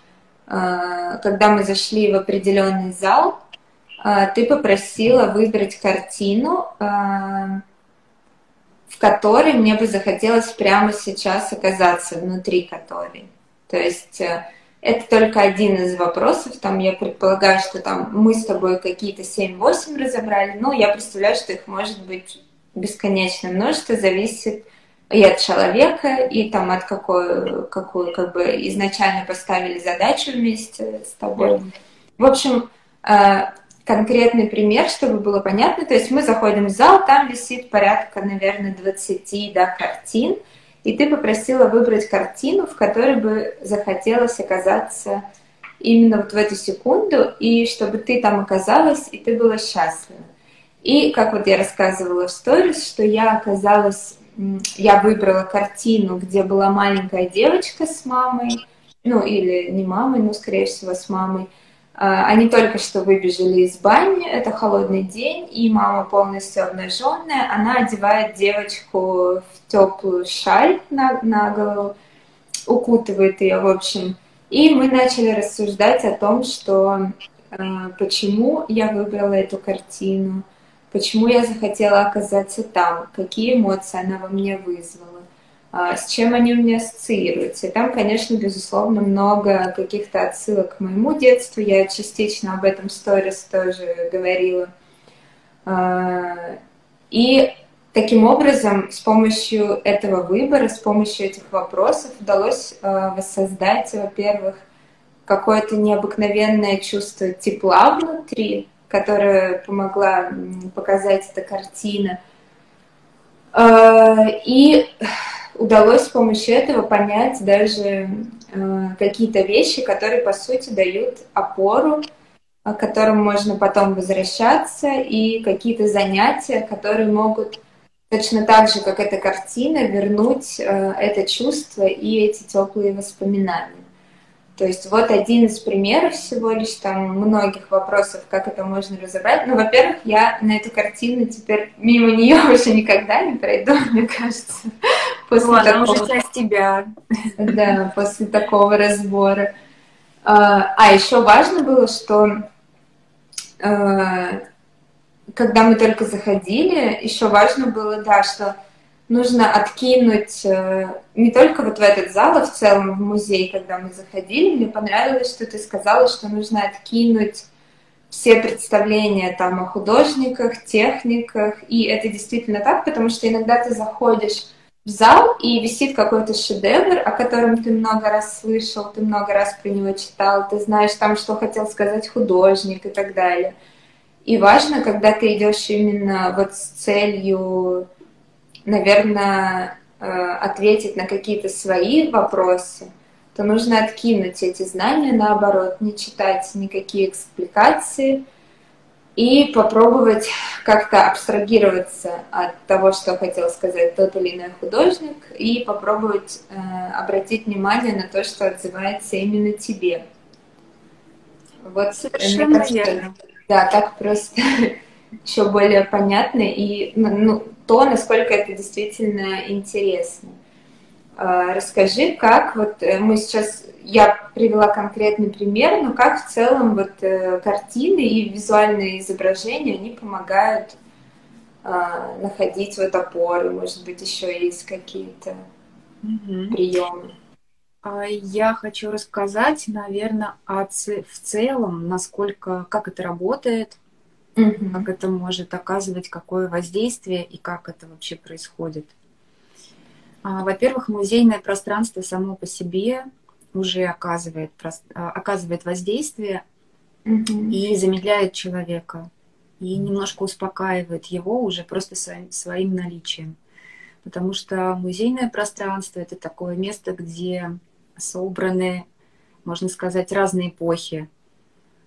а, 0.48 1.18
когда 1.18 1.50
мы 1.50 1.64
зашли 1.64 2.12
в 2.12 2.16
определенный 2.16 2.92
зал, 2.92 3.40
а, 4.02 4.28
ты 4.28 4.46
попросила 4.46 5.28
выбрать 5.28 5.76
картину, 5.76 6.68
а, 6.80 7.62
в 8.88 8.98
которой 8.98 9.54
мне 9.54 9.76
бы 9.76 9.88
захотелось 9.88 10.48
прямо 10.50 10.94
сейчас 10.94 11.54
оказаться, 11.54 12.18
внутри 12.18 12.64
которой. 12.64 13.30
То 13.68 13.78
есть 13.78 14.20
э, 14.20 14.50
это 14.82 15.08
только 15.08 15.42
один 15.42 15.76
из 15.76 15.96
вопросов. 15.96 16.58
Там 16.58 16.80
я 16.80 16.94
предполагаю, 16.94 17.60
что 17.60 17.80
там 17.80 18.10
мы 18.12 18.34
с 18.34 18.46
тобой 18.46 18.80
какие-то 18.80 19.22
7-8 19.22 19.96
разобрали. 20.04 20.58
Ну, 20.60 20.72
я 20.72 20.90
представляю, 20.90 21.36
что 21.36 21.54
их 21.54 21.68
может 21.68 22.02
быть 22.04 22.42
бесконечное 22.74 23.52
множество, 23.52 23.96
зависит 23.96 24.66
и 25.10 25.24
от 25.24 25.40
человека, 25.40 26.16
и 26.16 26.50
там 26.50 26.70
от 26.72 26.84
какой, 26.84 27.68
какую 27.68 28.14
как 28.14 28.34
бы 28.34 28.44
изначально 28.68 29.26
поставили 29.26 29.80
задачу 29.80 30.32
вместе 30.32 31.02
с 31.06 31.14
тобой. 31.14 31.62
В 32.18 32.26
общем, 32.26 32.70
э, 33.04 33.46
конкретный 33.90 34.48
пример, 34.48 34.88
чтобы 34.88 35.20
было 35.20 35.40
понятно. 35.40 35.84
То 35.84 35.96
есть 35.96 36.12
мы 36.12 36.22
заходим 36.22 36.68
в 36.68 36.70
зал, 36.70 37.08
там 37.08 37.28
висит 37.28 37.72
порядка, 37.72 38.22
наверное, 38.22 38.76
20 38.80 39.52
да, 39.52 39.66
картин, 39.66 40.38
и 40.84 40.96
ты 40.96 41.10
попросила 41.10 41.66
выбрать 41.66 42.08
картину, 42.08 42.68
в 42.68 42.76
которой 42.76 43.16
бы 43.16 43.58
захотелось 43.62 44.40
оказаться 44.40 45.24
именно 45.80 46.18
вот 46.18 46.34
в 46.34 46.36
эту 46.36 46.54
секунду, 46.54 47.34
и 47.40 47.66
чтобы 47.66 47.98
ты 47.98 48.22
там 48.22 48.40
оказалась, 48.40 49.10
и 49.12 49.18
ты 49.18 49.36
была 49.36 49.58
счастлива. 49.58 50.20
И, 50.84 51.10
как 51.10 51.34
вот 51.34 51.48
я 51.48 51.58
рассказывала 51.58 52.28
в 52.28 52.32
сторис, 52.32 52.88
что 52.88 53.02
я 53.02 53.38
оказалась, 53.38 54.19
я 54.78 55.02
выбрала 55.02 55.44
картину, 55.44 56.18
где 56.18 56.44
была 56.44 56.70
маленькая 56.70 57.28
девочка 57.28 57.86
с 57.86 58.06
мамой, 58.06 58.66
ну 59.04 59.22
или 59.22 59.70
не 59.72 59.84
мамой, 59.84 60.20
но 60.20 60.34
скорее 60.34 60.66
всего 60.66 60.94
с 60.94 61.10
мамой, 61.10 61.50
а, 61.94 62.28
они 62.28 62.48
только 62.48 62.78
что 62.78 63.04
выбежали 63.04 63.62
из 63.62 63.78
бани, 63.78 64.26
это 64.26 64.52
холодный 64.52 65.04
день, 65.04 65.50
и 65.52 65.70
мама 65.70 66.06
полностью 66.06 66.64
обнаженная. 66.64 67.54
Она 67.54 67.80
одевает 67.80 68.36
девочку 68.36 69.42
в 69.42 69.44
теплую 69.68 70.26
шаль 70.26 70.80
на, 70.90 71.20
на 71.22 71.50
голову, 71.50 71.96
укутывает 72.66 73.42
ее, 73.42 73.60
в 73.60 73.68
общем. 73.68 74.16
И 74.50 74.74
мы 74.74 74.88
начали 74.88 75.32
рассуждать 75.32 76.06
о 76.06 76.14
том, 76.14 76.46
что 76.46 77.12
э, 77.52 77.58
почему 78.00 78.64
я 78.70 78.94
выбрала 78.94 79.34
эту 79.34 79.58
картину, 79.58 80.44
почему 80.92 81.28
я 81.28 81.46
захотела 81.46 82.02
оказаться 82.02 82.64
там, 82.64 83.08
какие 83.16 83.56
эмоции 83.56 84.00
она 84.00 84.18
во 84.18 84.28
мне 84.28 84.58
вызвала. 84.58 85.22
А, 85.72 85.96
с 85.96 86.08
чем 86.08 86.34
они 86.34 86.54
у 86.54 86.58
меня 86.58 86.78
ассоциируются. 86.78 87.68
И 87.68 87.72
там, 87.72 87.94
конечно, 87.94 88.36
безусловно, 88.36 89.02
много 89.02 89.72
каких-то 89.76 90.28
отсылок 90.28 90.78
к 90.78 90.80
моему 90.80 91.14
детству. 91.14 91.62
Я 91.62 91.86
частично 91.88 92.56
об 92.56 92.64
этом 92.64 92.90
в 92.90 92.92
сторис 92.92 93.48
тоже 93.52 94.10
говорила. 94.12 94.70
А, 95.66 96.58
и 97.12 97.52
таким 97.94 98.26
образом, 98.26 98.92
с 98.92 99.00
помощью 99.00 99.80
этого 99.84 100.24
выбора, 100.24 100.70
с 100.70 100.80
помощью 100.80 101.28
этих 101.28 101.44
вопросов 101.52 102.12
удалось 102.20 102.76
а, 102.82 103.14
воссоздать, 103.14 103.94
во-первых, 103.94 104.56
какое-то 105.26 105.78
необыкновенное 105.78 106.78
чувство 106.78 107.32
тепла 107.32 108.00
внутри, 108.00 108.68
которое 108.90 109.60
помогла 109.60 110.32
показать 110.76 111.30
эта 111.34 111.42
картина. 111.42 112.20
И 114.46 114.86
удалось 115.60 116.04
с 116.06 116.10
помощью 116.10 116.56
этого 116.56 116.82
понять 116.82 117.44
даже 117.44 118.10
э, 118.52 118.88
какие-то 118.98 119.42
вещи, 119.42 119.84
которые, 119.84 120.22
по 120.22 120.34
сути, 120.34 120.70
дают 120.70 121.20
опору, 121.34 122.02
к 122.64 122.74
которым 122.74 123.24
можно 123.24 123.56
потом 123.56 123.94
возвращаться, 123.94 124.88
и 124.88 125.42
какие-то 125.44 125.88
занятия, 125.88 126.62
которые 126.62 127.12
могут 127.12 127.60
точно 128.10 128.46
так 128.46 128.70
же, 128.70 128.82
как 128.82 129.00
эта 129.00 129.18
картина, 129.18 129.86
вернуть 129.86 130.60
э, 130.60 130.64
это 130.64 131.28
чувство 131.28 131.86
и 131.86 132.26
эти 132.26 132.44
теплые 132.44 132.94
воспоминания. 132.94 133.76
То 134.60 134.66
есть 134.66 134.92
вот 134.92 135.10
один 135.10 135.46
из 135.46 135.58
примеров 135.58 136.16
всего 136.16 136.52
лишь 136.52 136.74
там 136.76 137.18
многих 137.18 137.72
вопросов, 137.72 138.26
как 138.30 138.46
это 138.50 138.66
можно 138.66 138.98
разобрать. 139.00 139.48
Ну, 139.48 139.56
во-первых, 139.56 140.00
я 140.04 140.38
на 140.42 140.58
эту 140.58 140.70
картину 140.70 141.28
теперь 141.28 141.72
мимо 141.78 142.12
нее 142.12 142.36
уже 142.54 142.74
никогда 142.74 143.22
не 143.22 143.38
пройду, 143.38 143.72
мне 143.92 144.06
кажется. 144.06 144.70
После 145.30 145.48
ну, 145.48 145.64
такого... 145.64 145.76
она 145.76 145.84
уже 145.84 146.08
часть 146.08 146.32
тебя. 146.34 146.88
Да, 147.38 147.94
после 147.96 148.26
такого 148.26 148.76
разбора. 148.78 149.54
А, 150.26 150.74
а 150.76 150.92
еще 150.92 151.22
важно 151.22 151.64
было, 151.64 151.88
что 151.88 152.50
а, 153.64 154.42
когда 155.36 155.64
мы 155.64 155.76
только 155.76 156.04
заходили, 156.04 157.00
еще 157.02 157.30
важно 157.30 157.68
было, 157.68 158.04
да, 158.04 158.24
что 158.24 158.58
нужно 159.10 159.52
откинуть 159.52 160.46
э, 160.46 160.88
не 161.16 161.32
только 161.32 161.64
вот 161.64 161.80
в 161.80 161.82
этот 161.82 162.12
зал, 162.12 162.38
а 162.38 162.46
в 162.46 162.54
целом 162.54 162.96
в 162.96 163.02
музей, 163.02 163.50
когда 163.50 163.80
мы 163.80 163.92
заходили, 163.92 164.56
мне 164.56 164.68
понравилось, 164.68 165.32
что 165.32 165.46
ты 165.46 165.58
сказала, 165.58 166.08
что 166.08 166.30
нужно 166.30 166.62
откинуть 166.62 167.46
все 168.10 168.42
представления 168.42 169.36
там 169.38 169.62
о 169.62 169.66
художниках, 169.66 170.64
техниках, 170.64 171.56
и 171.68 171.84
это 171.84 172.08
действительно 172.08 172.60
так, 172.60 172.86
потому 172.86 173.10
что 173.10 173.28
иногда 173.28 173.64
ты 173.64 173.74
заходишь 173.74 174.46
в 174.86 174.90
зал, 174.90 175.36
и 175.42 175.60
висит 175.60 175.96
какой-то 175.96 176.34
шедевр, 176.34 177.00
о 177.04 177.12
котором 177.12 177.62
ты 177.64 177.72
много 177.72 178.10
раз 178.10 178.40
слышал, 178.40 178.92
ты 178.92 179.02
много 179.02 179.34
раз 179.34 179.56
про 179.62 179.70
него 179.70 179.92
читал, 179.92 180.48
ты 180.50 180.60
знаешь 180.60 180.94
там, 180.94 181.18
что 181.18 181.36
хотел 181.36 181.68
сказать 181.68 182.08
художник 182.08 182.86
и 182.86 182.90
так 182.90 183.14
далее. 183.14 183.54
И 184.26 184.38
важно, 184.38 184.82
когда 184.82 185.12
ты 185.12 185.36
идешь 185.36 185.70
именно 185.70 186.34
вот 186.36 186.56
с 186.56 186.68
целью 186.70 187.88
наверное, 188.70 189.78
э, 190.00 190.06
ответить 190.06 190.96
на 190.96 191.06
какие-то 191.06 191.50
свои 191.50 192.10
вопросы, 192.10 192.92
то 193.36 193.44
нужно 193.44 193.84
откинуть 193.84 194.44
эти 194.44 194.64
знания, 194.64 195.14
наоборот, 195.14 195.78
не 195.80 195.96
читать 195.96 196.50
никакие 196.56 197.10
экспликации 197.10 198.26
и 199.16 199.52
попробовать 199.54 200.30
как-то 200.64 201.10
абстрагироваться 201.10 202.20
от 202.32 202.58
того, 202.68 202.92
что 202.92 203.18
хотел 203.18 203.50
сказать 203.50 203.96
тот 203.96 204.16
или 204.16 204.38
иной 204.38 204.52
художник, 204.60 205.18
и 205.38 205.64
попробовать 205.66 206.42
э, 206.50 206.56
обратить 206.94 207.46
внимание 207.46 207.96
на 207.96 208.08
то, 208.08 208.24
что 208.24 208.48
отзывается 208.48 209.16
именно 209.18 209.54
тебе. 209.54 210.06
Вот 211.64 211.96
совершенно 211.96 212.64
верно. 212.70 213.14
Да, 213.48 213.70
так 213.72 213.98
просто 213.98 214.42
еще 215.26 215.50
более 215.50 215.84
понятно 215.84 216.42
и 216.42 216.94
ну 216.96 217.44
то, 217.70 217.86
насколько 217.86 218.34
это 218.34 218.54
действительно 218.54 219.48
интересно. 219.48 220.30
А, 221.16 221.54
расскажи, 221.54 222.14
как 222.14 222.56
вот 222.56 222.82
э, 222.82 222.98
мы 222.98 223.16
сейчас, 223.18 223.64
я 223.84 224.32
привела 224.34 224.70
конкретный 224.70 225.30
пример, 225.30 225.84
но 225.84 225.94
как 225.94 226.26
в 226.26 226.32
целом 226.32 226.74
вот 226.74 226.94
э, 227.02 227.40
картины 227.42 228.00
и 228.00 228.28
визуальные 228.30 229.02
изображения, 229.02 229.76
они 229.76 229.92
помогают 229.92 230.78
а, 231.64 232.18
находить 232.20 232.76
вот 232.80 232.96
опоры, 232.96 233.52
может 233.52 233.86
быть, 233.86 234.02
еще 234.02 234.44
есть 234.44 234.66
какие-то 234.66 235.36
угу. 236.02 236.56
приемы. 236.56 237.14
А, 237.84 238.06
я 238.06 238.56
хочу 238.56 238.90
рассказать, 238.90 239.66
наверное, 239.68 240.38
о 240.48 240.66
в 240.66 241.20
целом, 241.22 241.88
насколько, 241.88 242.66
как 242.68 242.88
это 242.88 243.04
работает, 243.04 243.78
угу. 244.36 244.70
как 244.72 244.90
это 244.90 245.10
может 245.10 245.54
оказывать, 245.54 246.10
какое 246.10 246.48
воздействие 246.48 247.24
и 247.24 247.38
как 247.38 247.70
это 247.70 247.88
вообще 247.88 248.16
происходит. 248.16 248.86
А, 250.24 250.44
во-первых, 250.44 250.90
музейное 250.90 251.40
пространство 251.40 252.02
само 252.02 252.36
по 252.36 252.46
себе 252.46 253.06
уже 253.54 253.84
оказывает, 253.86 254.52
а, 254.94 255.10
оказывает 255.12 255.66
воздействие 255.66 256.44
угу. 257.06 257.50
и 257.50 257.76
замедляет 257.76 258.34
человека, 258.34 259.10
и 259.60 259.78
немножко 259.78 260.24
успокаивает 260.24 261.06
его 261.06 261.44
уже 261.44 261.64
просто 261.64 261.96
своим, 261.96 262.32
своим 262.32 262.76
наличием. 262.76 263.36
Потому 264.04 264.34
что 264.34 264.76
музейное 264.76 265.30
пространство 265.30 266.00
это 266.00 266.16
такое 266.16 266.56
место, 266.56 266.94
где 266.94 267.58
собраны, 267.98 268.86
можно 269.44 269.68
сказать, 269.68 270.12
разные 270.12 270.50
эпохи, 270.50 271.10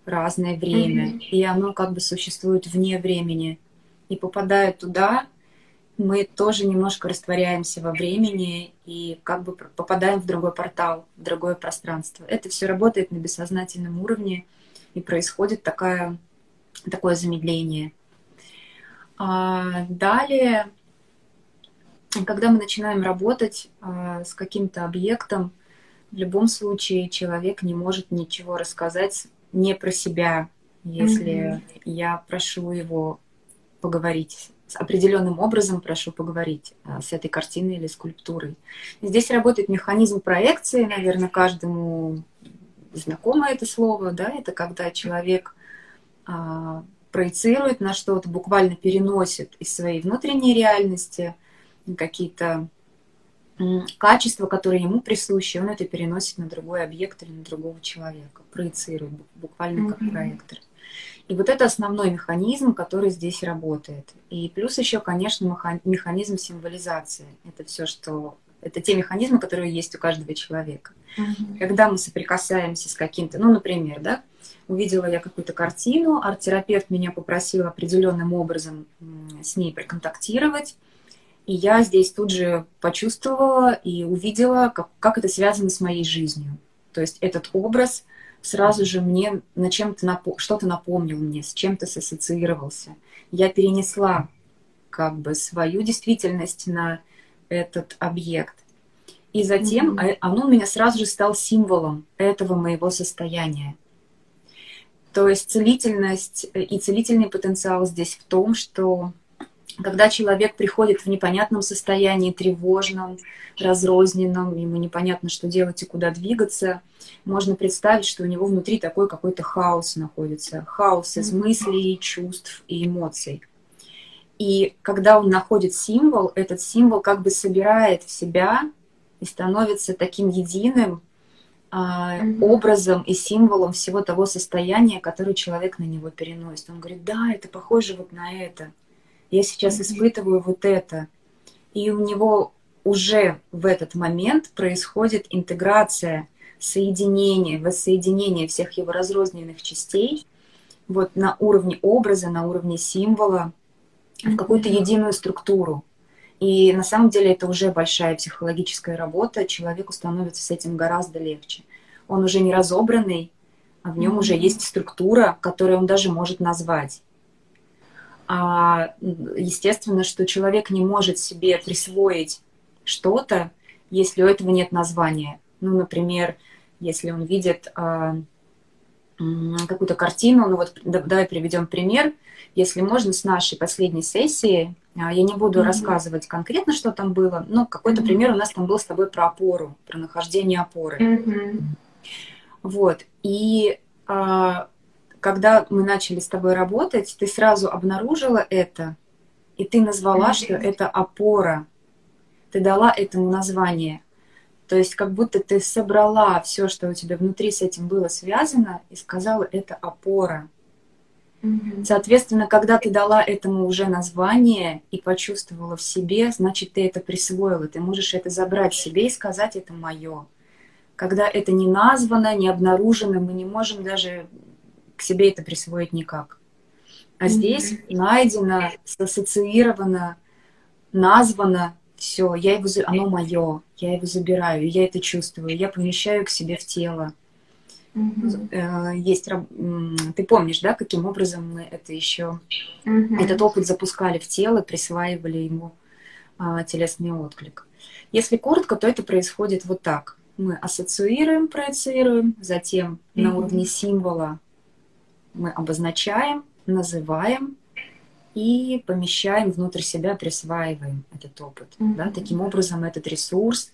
разное 0.04 0.56
время, 0.56 1.08
mm-hmm. 1.08 1.28
и 1.30 1.42
оно 1.44 1.72
как 1.72 1.92
бы 1.92 2.00
существует 2.00 2.66
вне 2.66 2.98
времени. 2.98 3.58
И 4.08 4.16
попадая 4.16 4.72
туда, 4.72 5.26
мы 5.96 6.24
тоже 6.24 6.66
немножко 6.66 7.08
растворяемся 7.08 7.80
во 7.80 7.92
времени 7.92 8.74
и 8.84 9.20
как 9.22 9.44
бы 9.44 9.54
попадаем 9.54 10.20
в 10.20 10.26
другой 10.26 10.52
портал, 10.52 11.06
в 11.16 11.22
другое 11.22 11.54
пространство. 11.54 12.24
Это 12.24 12.48
все 12.48 12.66
работает 12.66 13.10
на 13.10 13.16
бессознательном 13.16 14.00
уровне, 14.00 14.44
и 14.94 15.00
происходит 15.00 15.62
такая, 15.62 16.18
такое 16.90 17.14
замедление. 17.14 17.92
А 19.18 19.86
далее, 19.88 20.68
когда 22.26 22.50
мы 22.50 22.58
начинаем 22.58 23.02
работать 23.02 23.70
а, 23.80 24.24
с 24.24 24.34
каким-то 24.34 24.84
объектом, 24.84 25.52
в 26.10 26.16
любом 26.16 26.46
случае 26.46 27.08
человек 27.08 27.62
не 27.62 27.74
может 27.74 28.10
ничего 28.10 28.56
рассказать 28.56 29.28
не 29.52 29.74
про 29.74 29.90
себя, 29.90 30.48
если 30.84 31.56
mm-hmm. 31.56 31.82
я 31.84 32.24
прошу 32.28 32.72
его 32.72 33.20
поговорить 33.80 34.50
с 34.72 34.76
определенным 34.76 35.38
образом 35.38 35.82
прошу 35.82 36.12
поговорить 36.12 36.72
а, 36.84 37.02
с 37.02 37.12
этой 37.12 37.28
картиной 37.28 37.76
или 37.76 37.86
скульптурой. 37.86 38.56
Здесь 39.02 39.30
работает 39.30 39.68
механизм 39.68 40.22
проекции, 40.22 40.84
наверное, 40.84 41.28
каждому 41.28 42.22
знакомо 42.94 43.50
это 43.50 43.66
слово, 43.66 44.12
да, 44.12 44.30
это 44.30 44.52
когда 44.52 44.90
человек 44.90 45.54
а, 46.24 46.84
проецирует 47.10 47.80
на 47.80 47.92
что-то, 47.92 48.30
буквально 48.30 48.74
переносит 48.74 49.52
из 49.58 49.74
своей 49.74 50.00
внутренней 50.00 50.54
реальности 50.54 51.34
какие-то 51.98 52.68
качества, 53.98 54.46
которые 54.46 54.82
ему 54.82 55.00
присущи, 55.00 55.58
он 55.58 55.68
это 55.68 55.84
переносит 55.84 56.38
на 56.38 56.46
другой 56.46 56.82
объект 56.84 57.22
или 57.22 57.32
на 57.32 57.42
другого 57.42 57.80
человека, 57.80 58.42
проецирует 58.52 59.12
буквально 59.34 59.90
как 59.90 60.02
mm-hmm. 60.02 60.10
проектор. 60.10 60.58
И 61.28 61.34
вот 61.34 61.48
это 61.48 61.64
основной 61.64 62.10
механизм, 62.10 62.74
который 62.74 63.10
здесь 63.10 63.42
работает. 63.42 64.12
И 64.28 64.50
плюс 64.54 64.78
еще, 64.78 65.00
конечно, 65.00 65.58
механизм 65.84 66.36
символизации. 66.36 67.26
Это 67.44 67.64
все, 67.64 67.86
что... 67.86 68.36
Это 68.60 68.80
те 68.80 68.94
механизмы, 68.94 69.38
которые 69.40 69.72
есть 69.72 69.94
у 69.94 69.98
каждого 69.98 70.34
человека. 70.34 70.92
Mm-hmm. 71.18 71.58
Когда 71.58 71.90
мы 71.90 71.98
соприкасаемся 71.98 72.88
с 72.88 72.94
каким-то, 72.94 73.38
ну, 73.38 73.52
например, 73.52 74.00
да, 74.00 74.22
увидела 74.68 75.06
я 75.06 75.20
какую-то 75.20 75.52
картину, 75.52 76.20
арт-терапевт 76.20 76.90
меня 76.90 77.10
попросил 77.10 77.66
определенным 77.66 78.32
образом 78.32 78.86
с 79.42 79.56
ней 79.56 79.72
проконтактировать. 79.72 80.76
И 81.46 81.54
я 81.54 81.82
здесь 81.82 82.12
тут 82.12 82.30
же 82.30 82.66
почувствовала 82.80 83.72
и 83.72 84.04
увидела, 84.04 84.68
как, 84.68 84.88
как 85.00 85.18
это 85.18 85.28
связано 85.28 85.70
с 85.70 85.80
моей 85.80 86.04
жизнью. 86.04 86.58
То 86.92 87.00
есть 87.00 87.18
этот 87.20 87.50
образ 87.52 88.04
сразу 88.42 88.84
же 88.84 89.00
мне 89.00 89.40
на 89.54 89.70
чем-то 89.70 90.06
напо- 90.06 90.34
что-то 90.36 90.66
напомнил 90.66 91.18
мне, 91.18 91.42
с 91.42 91.52
чем-то 91.54 91.86
ассоциировался. 91.86 92.94
Я 93.30 93.48
перенесла 93.48 94.28
как 94.90 95.18
бы 95.18 95.34
свою 95.34 95.82
действительность 95.82 96.66
на 96.66 97.00
этот 97.48 97.96
объект. 97.98 98.54
И 99.32 99.42
затем 99.42 99.98
mm-hmm. 99.98 100.18
оно 100.20 100.46
у 100.46 100.48
меня 100.48 100.66
сразу 100.66 100.98
же 100.98 101.06
стал 101.06 101.34
символом 101.34 102.06
этого 102.18 102.54
моего 102.54 102.90
состояния. 102.90 103.76
То 105.12 105.28
есть 105.28 105.50
целительность 105.50 106.46
э, 106.54 106.62
и 106.62 106.78
целительный 106.78 107.28
потенциал 107.28 107.86
здесь 107.86 108.14
в 108.14 108.24
том, 108.24 108.54
что 108.54 109.12
когда 109.82 110.08
человек 110.08 110.56
приходит 110.56 111.00
в 111.00 111.06
непонятном 111.06 111.62
состоянии, 111.62 112.32
тревожном, 112.32 113.18
разрозненном, 113.58 114.56
ему 114.56 114.76
непонятно, 114.76 115.28
что 115.28 115.46
делать 115.46 115.82
и 115.82 115.86
куда 115.86 116.10
двигаться, 116.10 116.82
можно 117.24 117.54
представить, 117.54 118.04
что 118.04 118.22
у 118.22 118.26
него 118.26 118.46
внутри 118.46 118.78
такой 118.78 119.08
какой-то 119.08 119.42
хаос 119.42 119.96
находится. 119.96 120.64
Хаос 120.66 121.16
из 121.16 121.32
мыслей, 121.32 121.98
чувств 122.00 122.64
и 122.68 122.86
эмоций. 122.86 123.42
И 124.38 124.74
когда 124.82 125.20
он 125.20 125.28
находит 125.28 125.74
символ, 125.74 126.32
этот 126.34 126.60
символ 126.60 127.00
как 127.00 127.22
бы 127.22 127.30
собирает 127.30 128.02
в 128.02 128.10
себя 128.10 128.62
и 129.20 129.24
становится 129.24 129.94
таким 129.94 130.28
единым 130.28 131.00
а, 131.70 132.18
образом 132.40 133.02
и 133.02 133.14
символом 133.14 133.72
всего 133.72 134.02
того 134.02 134.26
состояния, 134.26 135.00
которое 135.00 135.34
человек 135.34 135.78
на 135.78 135.84
него 135.84 136.10
переносит. 136.10 136.70
Он 136.70 136.80
говорит, 136.80 137.04
да, 137.04 137.32
это 137.32 137.48
похоже 137.48 137.94
вот 137.94 138.12
на 138.12 138.32
это 138.32 138.72
я 139.32 139.42
сейчас 139.42 139.80
испытываю 139.80 140.40
вот 140.40 140.64
это. 140.64 141.08
И 141.74 141.90
у 141.90 142.06
него 142.06 142.52
уже 142.84 143.40
в 143.50 143.66
этот 143.66 143.94
момент 143.94 144.50
происходит 144.50 145.26
интеграция, 145.30 146.28
соединение, 146.58 147.58
воссоединение 147.58 148.46
всех 148.46 148.72
его 148.72 148.92
разрозненных 148.92 149.62
частей 149.62 150.26
вот 150.86 151.16
на 151.16 151.36
уровне 151.40 151.78
образа, 151.82 152.28
на 152.28 152.46
уровне 152.46 152.76
символа, 152.76 153.52
в 154.22 154.36
какую-то 154.36 154.68
единую 154.68 155.12
структуру. 155.12 155.84
И 156.38 156.72
на 156.72 156.82
самом 156.82 157.08
деле 157.08 157.32
это 157.32 157.46
уже 157.46 157.72
большая 157.72 158.16
психологическая 158.16 158.96
работа, 158.96 159.46
человеку 159.46 159.92
становится 159.92 160.42
с 160.42 160.50
этим 160.50 160.76
гораздо 160.76 161.18
легче. 161.18 161.62
Он 162.06 162.24
уже 162.24 162.40
не 162.40 162.52
разобранный, 162.52 163.32
а 163.82 163.90
в 163.92 163.98
нем 163.98 164.14
mm-hmm. 164.14 164.18
уже 164.18 164.34
есть 164.34 164.62
структура, 164.62 165.38
которую 165.40 165.78
он 165.78 165.86
даже 165.86 166.12
может 166.12 166.40
назвать. 166.40 167.00
А 168.28 168.94
естественно, 169.00 170.04
что 170.04 170.26
человек 170.26 170.70
не 170.70 170.84
может 170.84 171.18
себе 171.18 171.58
присвоить 171.58 172.40
что-то, 172.84 173.50
если 173.90 174.22
у 174.22 174.26
этого 174.26 174.50
нет 174.50 174.72
названия. 174.72 175.40
Ну, 175.60 175.76
например, 175.76 176.36
если 176.80 177.10
он 177.10 177.24
видит 177.24 177.70
а, 177.74 178.16
какую-то 179.68 179.94
картину, 179.94 180.48
ну 180.48 180.56
вот 180.56 180.80
давай 180.84 181.26
приведем 181.26 181.66
пример. 181.66 182.12
Если 182.54 182.80
можно, 182.80 183.12
с 183.12 183.24
нашей 183.24 183.56
последней 183.56 184.02
сессии, 184.02 184.74
а, 184.96 185.12
я 185.12 185.22
не 185.22 185.34
буду 185.34 185.60
mm-hmm. 185.60 185.64
рассказывать 185.64 186.26
конкретно, 186.26 186.72
что 186.72 186.90
там 186.92 187.12
было, 187.12 187.46
но 187.48 187.66
какой-то 187.66 188.02
mm-hmm. 188.02 188.06
пример 188.06 188.32
у 188.32 188.36
нас 188.36 188.52
там 188.52 188.66
был 188.66 188.78
с 188.78 188.84
тобой 188.84 189.08
про 189.10 189.26
опору, 189.26 189.76
про 189.86 189.98
нахождение 189.98 190.60
опоры. 190.60 190.98
Mm-hmm. 190.98 191.60
Вот. 192.62 193.04
И 193.22 193.78
а, 194.06 194.68
когда 195.22 195.66
мы 195.70 195.84
начали 195.84 196.18
с 196.18 196.26
тобой 196.26 196.54
работать, 196.54 197.14
ты 197.16 197.28
сразу 197.28 197.70
обнаружила 197.70 198.44
это, 198.50 198.96
и 199.56 199.64
ты 199.64 199.80
назвала, 199.80 200.34
что 200.34 200.54
это 200.54 200.88
опора. 200.88 201.68
Ты 202.50 202.58
дала 202.58 202.92
этому 202.94 203.30
название. 203.30 204.02
То 204.66 204.76
есть 204.76 204.96
как 204.96 205.12
будто 205.12 205.38
ты 205.38 205.60
собрала 205.60 206.40
все, 206.40 206.66
что 206.66 206.88
у 206.88 206.94
тебя 206.94 207.16
внутри 207.16 207.52
с 207.52 207.62
этим 207.62 207.86
было 207.86 208.08
связано, 208.08 208.80
и 208.90 208.96
сказала, 208.96 209.48
это 209.52 209.76
опора. 209.76 210.48
Соответственно, 211.84 212.48
когда 212.48 212.78
ты 212.78 212.90
дала 212.90 213.22
этому 213.22 213.66
уже 213.66 213.86
название 213.86 214.82
и 214.90 215.00
почувствовала 215.00 215.76
в 215.76 215.82
себе, 215.82 216.32
значит, 216.32 216.72
ты 216.72 216.84
это 216.84 216.98
присвоила. 216.98 217.68
Ты 217.68 217.78
можешь 217.78 218.12
это 218.14 218.28
забрать 218.28 218.74
себе 218.74 219.06
и 219.06 219.10
сказать, 219.10 219.54
это 219.54 219.72
мое. 219.72 220.26
Когда 220.96 221.28
это 221.28 221.52
не 221.52 221.68
названо, 221.68 222.34
не 222.34 222.48
обнаружено, 222.48 223.20
мы 223.20 223.34
не 223.34 223.44
можем 223.44 223.84
даже 223.84 224.26
к 225.02 225.04
себе 225.04 225.30
это 225.30 225.42
присвоить 225.42 225.92
никак. 225.92 226.38
А 227.18 227.26
здесь 227.26 227.72
mm-hmm. 227.72 227.96
найдено, 227.96 228.70
ассоциировано, 228.98 230.16
названо 230.92 231.76
все, 231.96 232.36
я 232.36 232.54
его, 232.54 232.68
оно 232.86 233.10
мое, 233.10 233.62
я 233.78 233.94
его 233.94 234.06
забираю, 234.06 234.70
я 234.70 234.84
это 234.84 235.00
чувствую, 235.00 235.56
я 235.56 235.68
помещаю 235.68 236.24
к 236.24 236.28
себе 236.28 236.56
в 236.56 236.64
тело. 236.64 237.14
Mm-hmm. 237.96 238.96
Есть, 238.96 239.28
ты 240.14 240.24
помнишь, 240.24 240.60
да, 240.60 240.74
каким 240.74 241.04
образом 241.04 241.52
мы 241.52 241.62
это 241.62 241.92
еще, 241.92 242.38
mm-hmm. 242.84 243.20
этот 243.20 243.42
опыт 243.42 243.66
запускали 243.66 244.20
в 244.20 244.28
тело, 244.28 244.62
присваивали 244.62 245.38
ему 245.38 245.72
а, 246.38 246.62
телесный 246.62 247.10
отклик. 247.10 247.66
Если 248.12 248.36
коротко, 248.36 248.76
то 248.76 248.86
это 248.86 249.02
происходит 249.02 249.64
вот 249.64 249.82
так. 249.82 250.16
Мы 250.36 250.54
ассоциируем, 250.56 251.48
проецируем, 251.48 252.36
затем 252.40 253.00
mm-hmm. 253.16 253.22
на 253.22 253.36
уровне 253.36 253.66
символа 253.66 254.38
мы 255.34 255.50
обозначаем, 255.50 256.44
называем 256.66 257.56
и 258.34 258.82
помещаем 258.86 259.50
внутрь 259.50 259.82
себя, 259.82 260.14
присваиваем 260.14 261.04
этот 261.14 261.40
опыт. 261.40 261.68
Mm-hmm. 261.78 261.94
Да? 261.96 262.10
Таким 262.10 262.40
образом, 262.40 262.84
этот 262.84 263.06
ресурс, 263.06 263.72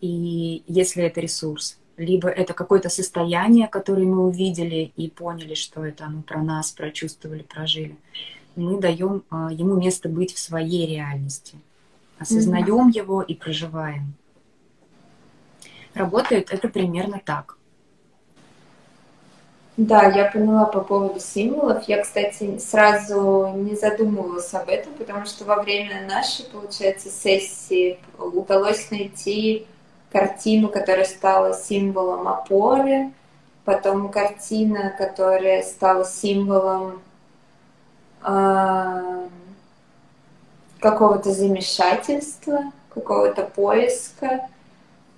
и 0.00 0.62
если 0.66 1.04
это 1.04 1.20
ресурс, 1.20 1.78
либо 1.96 2.28
это 2.28 2.54
какое-то 2.54 2.88
состояние, 2.88 3.66
которое 3.68 4.06
мы 4.06 4.26
увидели 4.26 4.92
и 4.96 5.10
поняли, 5.10 5.54
что 5.54 5.84
это 5.84 6.06
оно 6.06 6.22
про 6.22 6.42
нас, 6.42 6.70
прочувствовали, 6.70 7.42
прожили, 7.42 7.96
мы 8.56 8.80
даем 8.80 9.24
а, 9.30 9.52
ему 9.52 9.76
место 9.76 10.08
быть 10.08 10.32
в 10.32 10.38
своей 10.38 10.86
реальности, 10.86 11.58
осознаем 12.18 12.88
mm-hmm. 12.88 12.96
его 12.96 13.22
и 13.22 13.34
проживаем. 13.34 14.14
Работает 15.94 16.50
это 16.50 16.68
примерно 16.68 17.20
так. 17.24 17.57
Да, 19.78 20.02
я 20.08 20.24
поняла 20.24 20.64
по 20.64 20.80
поводу 20.80 21.20
символов. 21.20 21.86
Я, 21.86 22.02
кстати, 22.02 22.58
сразу 22.58 23.52
не 23.54 23.76
задумывалась 23.76 24.52
об 24.52 24.68
этом, 24.68 24.92
потому 24.94 25.24
что 25.24 25.44
во 25.44 25.62
время 25.62 26.04
нашей, 26.04 26.46
получается, 26.46 27.10
сессии 27.10 28.00
удалось 28.18 28.90
найти 28.90 29.68
картину, 30.10 30.66
которая 30.68 31.04
стала 31.04 31.54
символом 31.54 32.26
опоры, 32.26 33.12
потом 33.64 34.08
картина, 34.08 34.92
которая 34.98 35.62
стала 35.62 36.04
символом 36.04 37.00
э, 38.24 39.28
какого-то 40.80 41.30
замешательства, 41.30 42.64
какого-то 42.92 43.44
поиска. 43.44 44.48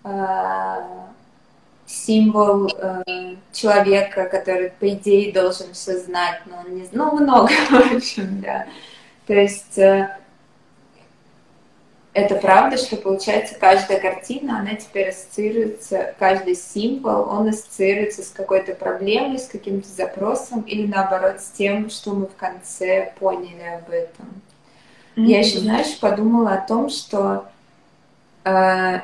Э, 0.04 1.09
символ 1.90 2.68
э, 2.68 3.34
человека, 3.52 4.26
который, 4.26 4.70
по 4.70 4.88
идее, 4.90 5.32
должен 5.32 5.72
все 5.72 5.98
знать, 5.98 6.40
но 6.46 6.58
он 6.64 6.76
не 6.76 6.84
знает, 6.84 6.92
ну, 6.92 7.18
много, 7.18 7.50
в 7.70 7.96
общем, 7.96 8.40
да. 8.40 8.66
То 9.26 9.34
есть 9.34 9.76
э, 9.78 10.16
это 12.12 12.36
правда, 12.36 12.76
что, 12.76 12.96
получается, 12.96 13.56
каждая 13.58 14.00
картина, 14.00 14.60
она 14.60 14.74
теперь 14.74 15.10
ассоциируется, 15.10 16.14
каждый 16.18 16.54
символ, 16.54 17.28
он 17.28 17.48
ассоциируется 17.48 18.22
с 18.22 18.30
какой-то 18.30 18.74
проблемой, 18.74 19.38
с 19.38 19.48
каким-то 19.48 19.88
запросом, 19.88 20.62
или, 20.62 20.86
наоборот, 20.86 21.40
с 21.40 21.50
тем, 21.50 21.90
что 21.90 22.12
мы 22.12 22.26
в 22.26 22.36
конце 22.36 23.12
поняли 23.18 23.62
об 23.62 23.90
этом. 23.90 24.26
Mm-hmm. 25.16 25.24
Я 25.24 25.38
еще, 25.40 25.58
знаешь, 25.58 25.98
подумала 25.98 26.54
о 26.54 26.66
том, 26.66 26.88
что 26.88 27.46
э, 28.44 29.00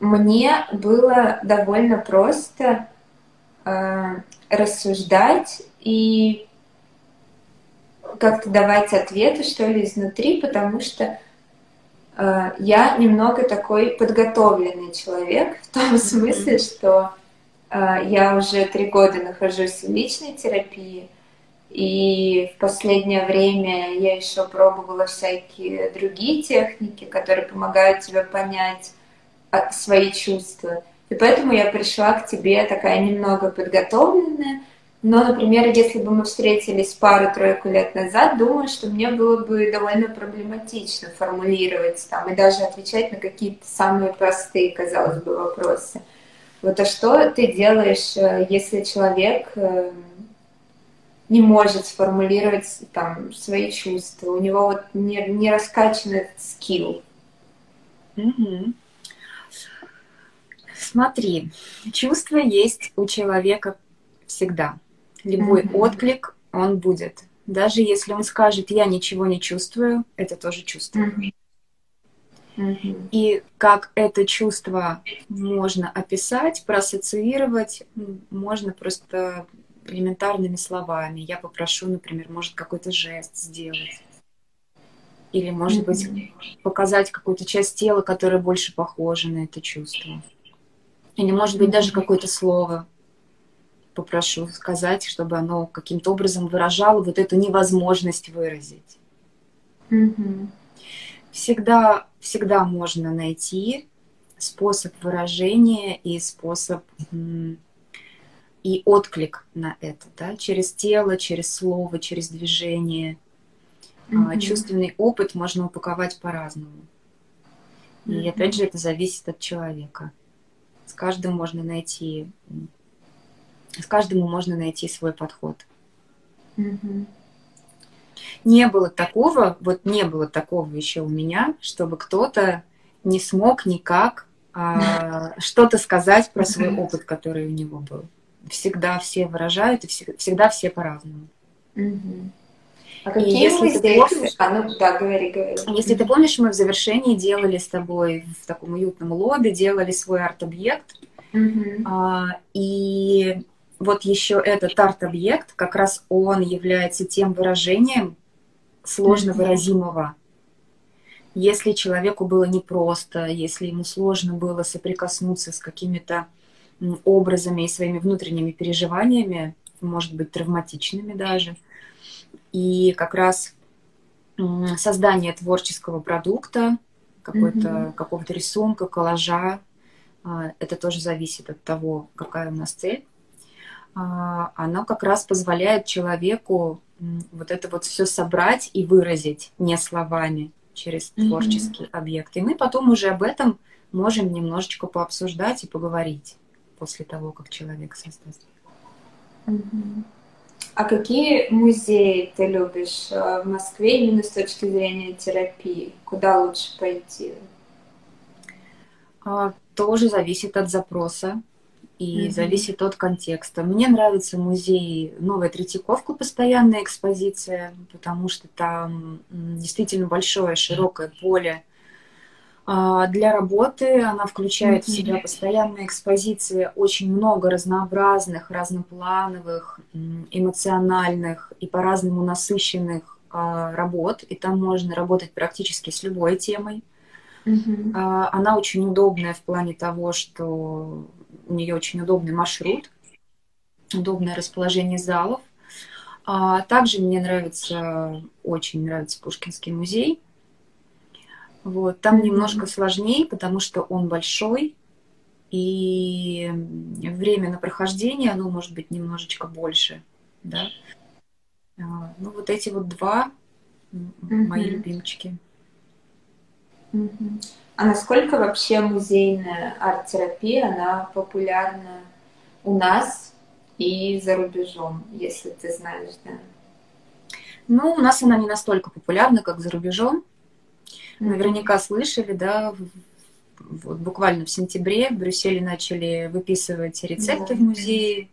мне 0.00 0.66
было 0.72 1.40
довольно 1.42 1.98
просто 1.98 2.86
э, 3.64 4.16
рассуждать 4.48 5.62
и 5.80 6.46
как-то 8.18 8.48
давать 8.50 8.92
ответы, 8.92 9.42
что 9.42 9.66
ли, 9.66 9.84
изнутри, 9.84 10.40
потому 10.40 10.80
что 10.80 11.18
э, 12.16 12.50
я 12.58 12.96
немного 12.96 13.42
такой 13.48 13.90
подготовленный 13.90 14.92
человек, 14.92 15.58
в 15.62 15.68
том 15.68 15.98
смысле, 15.98 16.58
что 16.58 17.12
э, 17.70 17.98
я 18.06 18.36
уже 18.36 18.64
три 18.66 18.86
года 18.86 19.22
нахожусь 19.22 19.82
в 19.82 19.90
личной 19.90 20.34
терапии, 20.34 21.08
и 21.70 22.52
в 22.54 22.60
последнее 22.60 23.26
время 23.26 23.92
я 23.94 24.16
еще 24.16 24.48
пробовала 24.48 25.06
всякие 25.06 25.90
другие 25.90 26.42
техники, 26.42 27.04
которые 27.04 27.46
помогают 27.46 28.00
тебе 28.00 28.24
понять, 28.24 28.92
свои 29.72 30.12
чувства. 30.12 30.82
И 31.08 31.14
поэтому 31.14 31.52
я 31.52 31.70
пришла 31.70 32.12
к 32.14 32.26
тебе 32.26 32.64
такая 32.64 33.00
немного 33.00 33.50
подготовленная. 33.50 34.62
Но, 35.00 35.22
например, 35.22 35.68
если 35.68 36.00
бы 36.00 36.10
мы 36.10 36.24
встретились 36.24 36.92
пару-тройку 36.94 37.68
лет 37.68 37.94
назад, 37.94 38.36
думаю, 38.36 38.66
что 38.66 38.88
мне 38.88 39.10
было 39.10 39.44
бы 39.44 39.70
довольно 39.70 40.08
проблематично 40.08 41.08
формулировать 41.16 42.04
там 42.10 42.32
и 42.32 42.34
даже 42.34 42.64
отвечать 42.64 43.12
на 43.12 43.18
какие-то 43.18 43.64
самые 43.64 44.12
простые, 44.12 44.72
казалось 44.72 45.22
бы, 45.22 45.36
вопросы. 45.36 46.02
Вот 46.62 46.80
а 46.80 46.84
что 46.84 47.30
ты 47.30 47.52
делаешь, 47.52 48.16
э, 48.16 48.46
если 48.50 48.82
человек 48.82 49.52
э, 49.54 49.92
не 51.28 51.40
может 51.40 51.86
сформулировать 51.86 52.66
там 52.92 53.32
свои 53.32 53.70
чувства, 53.70 54.32
у 54.32 54.40
него 54.40 54.66
вот 54.66 54.82
не, 54.94 55.24
не 55.28 55.52
раскачан 55.52 56.22
скилл? 56.36 57.02
Угу. 58.16 58.72
Смотри, 60.78 61.50
чувство 61.92 62.36
есть 62.36 62.92
у 62.96 63.06
человека 63.06 63.76
всегда. 64.26 64.78
Любой 65.24 65.62
mm-hmm. 65.62 65.76
отклик 65.76 66.36
он 66.52 66.78
будет. 66.78 67.24
Даже 67.46 67.82
если 67.82 68.12
он 68.12 68.24
скажет, 68.24 68.70
я 68.70 68.84
ничего 68.84 69.26
не 69.26 69.40
чувствую, 69.40 70.04
это 70.16 70.36
тоже 70.36 70.62
чувство. 70.62 71.00
Mm-hmm. 71.00 71.32
Mm-hmm. 72.56 73.08
И 73.12 73.42
как 73.56 73.90
это 73.94 74.26
чувство 74.26 75.02
можно 75.28 75.90
описать, 75.90 76.64
проассоциировать, 76.66 77.84
можно 78.30 78.72
просто 78.72 79.46
элементарными 79.86 80.56
словами. 80.56 81.20
Я 81.20 81.38
попрошу, 81.38 81.88
например, 81.88 82.30
может 82.30 82.54
какой-то 82.54 82.90
жест 82.92 83.36
сделать. 83.36 84.02
Или, 85.32 85.50
может 85.50 85.84
быть, 85.84 86.08
показать 86.62 87.10
какую-то 87.10 87.44
часть 87.44 87.78
тела, 87.78 88.00
которая 88.00 88.40
больше 88.40 88.74
похожа 88.74 89.28
на 89.28 89.44
это 89.44 89.60
чувство. 89.60 90.22
Или, 91.18 91.32
может 91.32 91.58
быть, 91.58 91.70
даже 91.70 91.90
какое-то 91.90 92.28
слово 92.28 92.86
попрошу 93.92 94.46
сказать, 94.46 95.02
чтобы 95.02 95.36
оно 95.36 95.66
каким-то 95.66 96.12
образом 96.12 96.46
выражало 96.46 97.02
вот 97.02 97.18
эту 97.18 97.34
невозможность 97.34 98.28
выразить. 98.28 98.98
Mm-hmm. 99.90 100.46
Всегда, 101.32 102.06
всегда 102.20 102.64
можно 102.64 103.12
найти 103.12 103.88
способ 104.38 104.92
выражения 105.02 105.96
и 105.96 106.20
способ 106.20 106.84
и 108.62 108.82
отклик 108.84 109.44
на 109.54 109.76
это, 109.80 110.06
да, 110.16 110.36
через 110.36 110.72
тело, 110.72 111.16
через 111.16 111.52
слово, 111.52 111.98
через 111.98 112.28
движение. 112.28 113.18
Mm-hmm. 114.10 114.38
Чувственный 114.38 114.94
опыт 114.98 115.34
можно 115.34 115.66
упаковать 115.66 116.20
по-разному. 116.20 116.86
И 118.06 118.10
mm-hmm. 118.10 118.28
опять 118.28 118.54
же, 118.54 118.62
это 118.62 118.78
зависит 118.78 119.28
от 119.28 119.40
человека. 119.40 120.12
С 120.88 120.94
каждым 120.94 121.36
можно 121.36 121.62
найти, 121.62 122.32
с 123.78 123.84
каждому 123.86 124.26
можно 124.26 124.56
найти 124.56 124.88
свой 124.88 125.12
подход. 125.12 125.66
Mm-hmm. 126.56 127.06
Не 128.44 128.68
было 128.68 128.88
такого, 128.88 129.58
вот 129.60 129.84
не 129.84 130.04
было 130.04 130.26
такого 130.26 130.74
еще 130.74 131.02
у 131.02 131.08
меня, 131.08 131.54
чтобы 131.60 131.98
кто-то 131.98 132.62
не 133.04 133.20
смог 133.20 133.66
никак 133.66 134.26
а, 134.54 135.34
что-то 135.38 135.76
сказать 135.76 136.32
про 136.32 136.46
свой 136.46 136.74
опыт, 136.74 137.04
который 137.04 137.46
у 137.46 137.50
него 137.50 137.80
был. 137.80 138.06
Всегда 138.48 138.98
все 138.98 139.26
выражают, 139.26 139.84
и 139.84 139.88
всегда 139.88 140.48
все 140.48 140.70
по-разному. 140.70 141.28
Mm-hmm. 141.74 142.30
А 143.04 143.10
какие 143.10 143.42
если 143.42 143.60
мы 143.60 143.70
здесь? 143.70 144.10
Помнишь, 144.10 144.34
а, 144.38 144.50
ну, 144.50 144.78
да, 144.78 144.98
говори, 144.98 145.30
говори. 145.30 145.56
Если 145.68 145.94
ты 145.94 146.04
помнишь, 146.04 146.38
мы 146.38 146.50
в 146.50 146.54
завершении 146.54 147.16
делали 147.16 147.58
с 147.58 147.68
тобой 147.68 148.24
в 148.40 148.46
таком 148.46 148.74
уютном 148.74 149.12
лобби, 149.12 149.50
делали 149.50 149.90
свой 149.90 150.20
арт-объект. 150.20 150.96
Mm-hmm. 151.32 151.82
А, 151.84 152.40
и 152.54 153.42
вот 153.78 154.02
еще 154.02 154.42
этот 154.44 154.78
арт-объект, 154.78 155.52
как 155.54 155.74
раз 155.76 156.04
он 156.08 156.40
является 156.40 157.04
тем 157.04 157.32
выражением 157.32 158.16
сложно 158.84 159.32
выразимого. 159.32 160.14
Если 161.34 161.72
человеку 161.72 162.24
было 162.24 162.44
непросто, 162.44 163.26
если 163.26 163.66
ему 163.66 163.84
сложно 163.84 164.34
было 164.34 164.62
соприкоснуться 164.62 165.52
с 165.52 165.58
какими-то 165.58 166.26
образами 167.04 167.62
и 167.62 167.68
своими 167.68 167.98
внутренними 167.98 168.50
переживаниями, 168.50 169.54
может 169.80 170.14
быть, 170.14 170.32
травматичными 170.32 171.12
даже, 171.12 171.56
и 172.52 172.92
как 172.92 173.14
раз 173.14 173.54
создание 174.76 175.32
творческого 175.32 176.00
продукта, 176.00 176.78
какой-то, 177.22 177.68
mm-hmm. 177.68 177.92
какого-то 177.92 178.32
рисунка, 178.32 178.86
коллажа, 178.86 179.60
а, 180.24 180.52
это 180.58 180.76
тоже 180.76 181.00
зависит 181.00 181.50
от 181.50 181.62
того, 181.62 182.08
какая 182.14 182.50
у 182.50 182.54
нас 182.54 182.72
цель. 182.72 183.04
А, 183.94 184.52
оно 184.54 184.84
как 184.84 185.02
раз 185.02 185.24
позволяет 185.24 185.86
человеку 185.86 186.80
вот 187.32 187.50
это 187.50 187.68
вот 187.68 187.84
все 187.84 188.06
собрать 188.06 188.70
и 188.72 188.84
выразить 188.84 189.52
не 189.58 189.76
словами 189.76 190.52
через 190.74 191.12
mm-hmm. 191.12 191.28
творческий 191.28 191.88
объект. 191.92 192.36
И 192.36 192.40
мы 192.40 192.54
потом 192.54 192.90
уже 192.90 193.08
об 193.08 193.22
этом 193.22 193.58
можем 193.92 194.32
немножечко 194.32 194.86
пообсуждать 194.86 195.64
и 195.64 195.66
поговорить 195.66 196.36
после 196.78 197.04
того, 197.04 197.32
как 197.32 197.48
человек 197.48 197.96
создаст. 197.96 198.46
Mm-hmm. 199.46 200.04
А 200.78 200.84
какие 200.84 201.48
музеи 201.50 202.32
ты 202.36 202.46
любишь 202.46 203.08
э, 203.10 203.42
в 203.42 203.48
Москве 203.48 204.04
именно 204.04 204.22
с 204.22 204.28
точки 204.28 204.64
зрения 204.64 205.12
терапии? 205.12 205.92
Куда 206.04 206.40
лучше 206.40 206.78
пойти? 206.78 207.34
А, 209.24 209.54
тоже 209.74 210.08
зависит 210.08 210.56
от 210.56 210.70
запроса 210.70 211.42
и 211.98 212.28
mm-hmm. 212.28 212.30
зависит 212.30 212.80
от 212.80 212.94
контекста. 212.94 213.64
Мне 213.64 213.88
нравится 213.88 214.38
музей 214.38 215.14
Новая 215.18 215.48
Третьяковка, 215.48 216.14
постоянная 216.14 216.84
экспозиция, 216.84 217.74
потому 217.90 218.28
что 218.28 218.46
там 218.46 219.18
действительно 219.30 220.06
большое, 220.06 220.54
широкое 220.54 221.10
поле 221.20 221.64
для 222.68 223.32
работы 223.32 224.02
она 224.02 224.26
включает 224.26 224.84
в 224.84 224.90
себя 224.90 225.20
постоянные 225.20 225.86
экспозиции, 225.86 226.70
очень 226.76 227.10
много 227.10 227.48
разнообразных, 227.48 228.50
разноплановых, 228.50 229.80
эмоциональных 230.30 231.50
и 231.60 231.66
по-разному 231.66 232.22
насыщенных 232.24 233.18
а, 233.30 233.72
работ. 233.72 234.22
И 234.22 234.34
там 234.34 234.60
можно 234.60 234.94
работать 234.94 235.32
практически 235.32 235.88
с 235.88 236.02
любой 236.02 236.36
темой. 236.36 236.84
Mm-hmm. 237.46 237.92
Она 238.32 238.58
очень 238.58 238.86
удобная 238.86 239.32
в 239.32 239.40
плане 239.40 239.72
того, 239.72 240.12
что 240.12 241.06
у 241.46 241.54
нее 241.54 241.74
очень 241.74 242.02
удобный 242.02 242.34
маршрут, 242.34 242.90
удобное 243.94 244.34
расположение 244.34 244.98
залов. 244.98 245.40
Также 246.68 247.00
мне 247.00 247.22
нравится, 247.22 248.22
очень 248.42 248.84
нравится 248.84 249.18
Пушкинский 249.22 249.72
музей 249.72 250.20
вот, 251.64 252.00
там 252.00 252.22
немножко 252.22 252.66
сложнее, 252.66 253.26
потому 253.26 253.60
что 253.60 253.82
он 253.82 254.08
большой, 254.08 254.76
и 255.50 256.50
время 256.52 257.50
на 257.50 257.58
прохождение, 257.58 258.30
оно 258.32 258.50
может 258.50 258.74
быть 258.74 258.90
немножечко 258.90 259.46
больше, 259.46 260.02
да. 260.42 260.68
А, 261.78 262.14
ну, 262.18 262.30
вот 262.30 262.50
эти 262.50 262.68
вот 262.68 262.88
два 262.88 263.30
мои 264.20 264.64
любимчики. 264.64 265.36
А 267.76 267.84
насколько 267.84 268.38
вообще 268.38 268.80
музейная 268.80 269.76
арт-терапия, 269.78 270.68
она 270.72 271.10
популярна 271.14 272.00
у 272.64 272.76
нас 272.76 273.34
и 273.78 274.20
за 274.20 274.36
рубежом, 274.36 275.04
если 275.12 275.50
ты 275.50 275.72
знаешь, 275.72 276.14
да? 276.24 276.32
Ну, 277.68 277.92
у 277.92 277.98
нас 277.98 278.22
она 278.22 278.36
не 278.36 278.46
настолько 278.46 278.90
популярна, 278.90 279.42
как 279.42 279.60
за 279.60 279.70
рубежом. 279.70 280.24
Наверняка 281.20 281.78
слышали, 281.78 282.32
да, 282.32 282.74
вот 283.58 283.98
буквально 283.98 284.44
в 284.44 284.50
сентябре 284.50 285.10
в 285.10 285.18
Брюсселе 285.18 285.60
начали 285.60 286.30
выписывать 286.32 287.02
рецепты 287.04 287.54
да. 287.54 287.60
в 287.60 287.62
музее. 287.62 288.28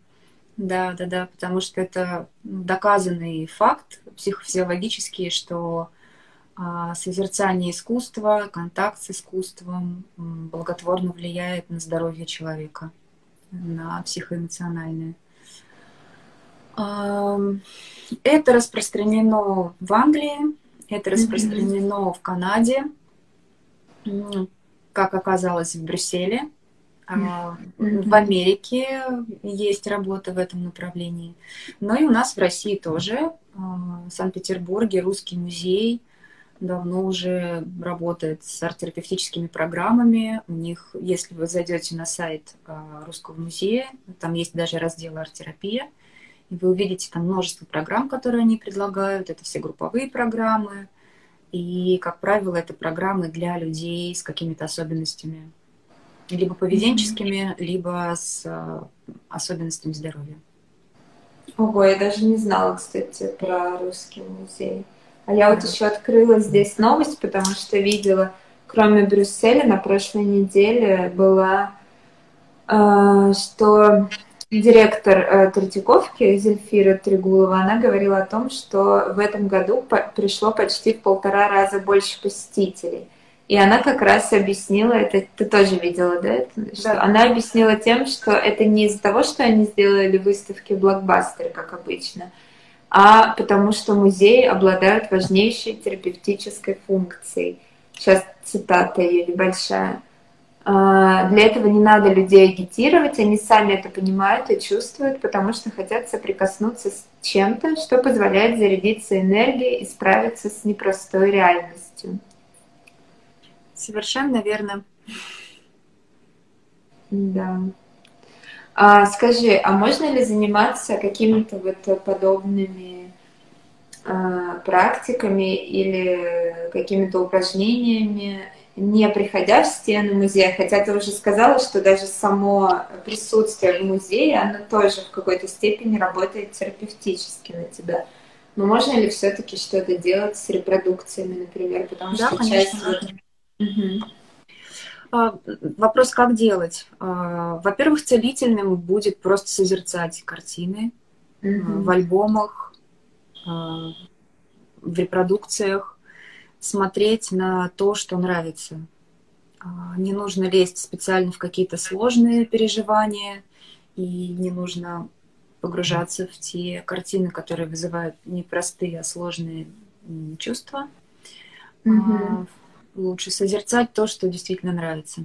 Да, 0.56 0.92
да, 0.92 1.06
да, 1.06 1.26
потому 1.26 1.60
что 1.60 1.80
это 1.82 2.28
доказанный 2.42 3.46
факт 3.46 4.00
психофизиологический, 4.16 5.28
что 5.28 5.90
а, 6.56 6.94
созерцание 6.94 7.72
искусства, 7.72 8.48
контакт 8.50 9.02
с 9.02 9.10
искусством 9.10 10.04
благотворно 10.16 11.12
влияет 11.12 11.68
на 11.68 11.78
здоровье 11.78 12.24
человека, 12.24 12.90
на 13.50 14.00
психоэмоциональное. 14.02 15.14
Это 16.76 18.52
распространено 18.52 19.74
в 19.78 19.92
Англии, 19.92 20.56
это 20.88 21.10
распространено 21.10 21.94
mm-hmm. 21.94 22.14
в 22.14 22.20
Канаде, 22.20 22.84
как 24.92 25.14
оказалось, 25.14 25.74
в 25.74 25.84
Брюсселе. 25.84 26.42
Mm-hmm. 27.06 28.08
В 28.08 28.14
Америке 28.14 29.02
есть 29.42 29.86
работа 29.86 30.32
в 30.32 30.38
этом 30.38 30.64
направлении. 30.64 31.34
Но 31.78 31.94
и 31.94 32.04
у 32.04 32.10
нас 32.10 32.34
в 32.34 32.38
России 32.38 32.76
тоже. 32.76 33.32
А, 33.54 34.02
в 34.06 34.10
Санкт-Петербурге 34.10 35.00
русский 35.00 35.36
музей 35.36 36.02
давно 36.60 37.04
уже 37.04 37.64
работает 37.80 38.42
с 38.44 38.62
арт-терапевтическими 38.62 39.46
программами. 39.46 40.42
У 40.48 40.52
них, 40.52 40.94
если 41.00 41.34
вы 41.34 41.46
зайдете 41.46 41.94
на 41.94 42.06
сайт 42.06 42.54
а, 42.66 43.04
Русского 43.06 43.40
музея, 43.40 43.86
там 44.18 44.34
есть 44.34 44.54
даже 44.54 44.78
раздел 44.78 45.16
арт-терапия, 45.16 45.88
и 46.50 46.54
вы 46.54 46.70
увидите 46.70 47.08
там 47.12 47.24
множество 47.24 47.64
программ, 47.64 48.08
которые 48.08 48.42
они 48.42 48.56
предлагают. 48.56 49.30
Это 49.30 49.42
все 49.44 49.58
групповые 49.58 50.08
программы. 50.08 50.88
И, 51.52 51.98
как 51.98 52.20
правило, 52.20 52.56
это 52.56 52.74
программы 52.74 53.28
для 53.28 53.58
людей 53.58 54.14
с 54.14 54.22
какими-то 54.22 54.66
особенностями. 54.66 55.50
Либо 56.28 56.54
поведенческими, 56.54 57.52
mm-hmm. 57.52 57.64
либо 57.64 58.12
с 58.16 58.42
а, 58.46 58.88
особенностями 59.28 59.92
здоровья. 59.92 60.36
Ого, 61.56 61.84
я 61.84 61.96
даже 61.96 62.24
не 62.24 62.36
знала, 62.36 62.74
кстати, 62.74 63.28
про 63.38 63.78
русский 63.78 64.22
музей. 64.22 64.84
А 65.24 65.34
я 65.34 65.52
вот 65.52 65.64
еще 65.64 65.86
открыла 65.86 66.40
здесь 66.40 66.78
новость, 66.78 67.18
потому 67.20 67.46
что 67.46 67.78
видела, 67.78 68.32
кроме 68.66 69.04
Брюсселя, 69.04 69.66
на 69.66 69.76
прошлой 69.76 70.24
неделе 70.24 71.12
была, 71.14 71.72
э, 72.68 73.32
что 73.32 74.08
директор 74.50 75.18
э, 75.18 75.50
Третьяковки 75.50 76.36
Зельфира 76.36 76.94
Тригулова, 76.94 77.58
она 77.58 77.78
говорила 77.78 78.18
о 78.18 78.26
том, 78.26 78.50
что 78.50 79.12
в 79.14 79.18
этом 79.18 79.48
году 79.48 79.84
пришло 80.14 80.52
почти 80.52 80.92
в 80.92 81.00
полтора 81.00 81.48
раза 81.48 81.80
больше 81.80 82.20
посетителей. 82.20 83.08
И 83.48 83.56
она 83.56 83.80
как 83.80 84.02
раз 84.02 84.32
объяснила 84.32 84.92
это, 84.92 85.24
ты 85.36 85.44
тоже 85.44 85.76
видела, 85.76 86.20
да? 86.20 86.46
Что 86.72 86.94
да. 86.94 87.02
Она 87.02 87.24
объяснила 87.24 87.76
тем, 87.76 88.06
что 88.06 88.32
это 88.32 88.64
не 88.64 88.86
из-за 88.86 89.00
того, 89.00 89.22
что 89.22 89.44
они 89.44 89.64
сделали 89.64 90.18
выставки 90.18 90.72
блокбастеры, 90.72 91.50
как 91.50 91.72
обычно, 91.72 92.32
а 92.90 93.34
потому 93.34 93.72
что 93.72 93.94
музеи 93.94 94.42
обладают 94.42 95.10
важнейшей 95.10 95.74
терапевтической 95.74 96.78
функцией. 96.86 97.60
Сейчас 97.92 98.24
цитата 98.44 99.00
ее 99.02 99.26
небольшая. 99.26 100.02
«А, 100.68 101.28
Для 101.28 101.46
этого 101.46 101.68
не 101.68 101.78
надо 101.78 102.12
людей 102.12 102.48
агитировать, 102.48 103.20
они 103.20 103.38
сами 103.38 103.74
это 103.74 103.88
понимают 103.88 104.50
и 104.50 104.60
чувствуют, 104.60 105.20
потому 105.20 105.52
что 105.52 105.70
хотят 105.70 106.08
соприкоснуться 106.10 106.90
с 106.90 107.06
чем-то, 107.22 107.76
что 107.76 107.98
позволяет 107.98 108.58
зарядиться 108.58 109.20
энергией 109.20 109.76
и 109.80 109.86
справиться 109.86 110.50
с 110.50 110.64
непростой 110.64 111.30
реальностью. 111.30 112.18
Совершенно 113.74 114.42
верно. 114.42 114.82
Да. 117.12 117.60
А, 118.74 119.06
скажи, 119.06 119.60
а 119.62 119.70
можно 119.70 120.10
ли 120.10 120.24
заниматься 120.24 120.96
какими-то 120.96 121.58
вот 121.58 122.02
подобными 122.02 123.12
а, 124.04 124.56
практиками 124.64 125.54
или 125.54 126.70
какими-то 126.72 127.20
упражнениями, 127.20 128.40
не 128.76 129.08
приходя 129.08 129.62
в 129.62 129.66
стены 129.66 130.14
музея? 130.14 130.54
Хотя 130.56 130.84
ты 130.84 130.94
уже 130.94 131.10
сказала, 131.10 131.58
что 131.58 131.80
даже 131.82 132.06
само 132.06 132.82
присутствие 133.04 133.80
в 133.80 133.84
музее, 133.84 134.38
оно 134.38 134.58
тоже 134.68 135.00
в 135.00 135.10
какой-то 135.10 135.48
степени 135.48 135.98
работает 135.98 136.52
терапевтически 136.52 137.52
на 137.52 137.64
тебя. 137.64 138.06
Но 138.54 138.66
можно 138.66 138.98
ли 138.98 139.08
все-таки 139.08 139.56
что-то 139.56 139.98
делать 139.98 140.36
с 140.36 140.48
репродукциями, 140.48 141.40
например? 141.40 141.88
Потому 141.88 142.16
да, 142.16 142.28
что 142.28 142.36
конечно. 142.36 142.92
часть... 142.92 143.14
Угу. 143.58 144.06
Вопрос, 145.78 146.10
как 146.10 146.34
делать? 146.34 146.86
А, 146.98 147.60
во-первых, 147.64 148.04
целительным 148.04 148.76
будет 148.76 149.20
просто 149.20 149.48
созерцать 149.48 150.22
картины 150.24 150.92
mm-hmm. 151.42 151.82
в 151.82 151.90
альбомах, 151.90 152.74
в 153.44 154.98
репродукциях, 154.98 155.95
смотреть 156.68 157.32
на 157.32 157.70
то, 157.76 157.94
что 157.94 158.16
нравится. 158.18 158.80
Не 159.96 160.12
нужно 160.12 160.44
лезть 160.44 160.78
специально 160.78 161.32
в 161.32 161.38
какие-то 161.38 161.76
сложные 161.76 162.44
переживания, 162.44 163.42
и 163.96 164.28
не 164.28 164.50
нужно 164.50 165.08
погружаться 165.60 166.26
в 166.26 166.38
те 166.38 166.82
картины, 166.84 167.30
которые 167.30 167.66
вызывают 167.66 168.14
не 168.24 168.42
простые, 168.42 169.00
а 169.00 169.04
сложные 169.04 169.66
чувства. 170.38 170.88
Mm-hmm 171.84 172.46
лучше 172.96 173.30
созерцать 173.30 173.92
то, 173.92 174.06
что 174.06 174.28
действительно 174.28 174.72
нравится. 174.72 175.24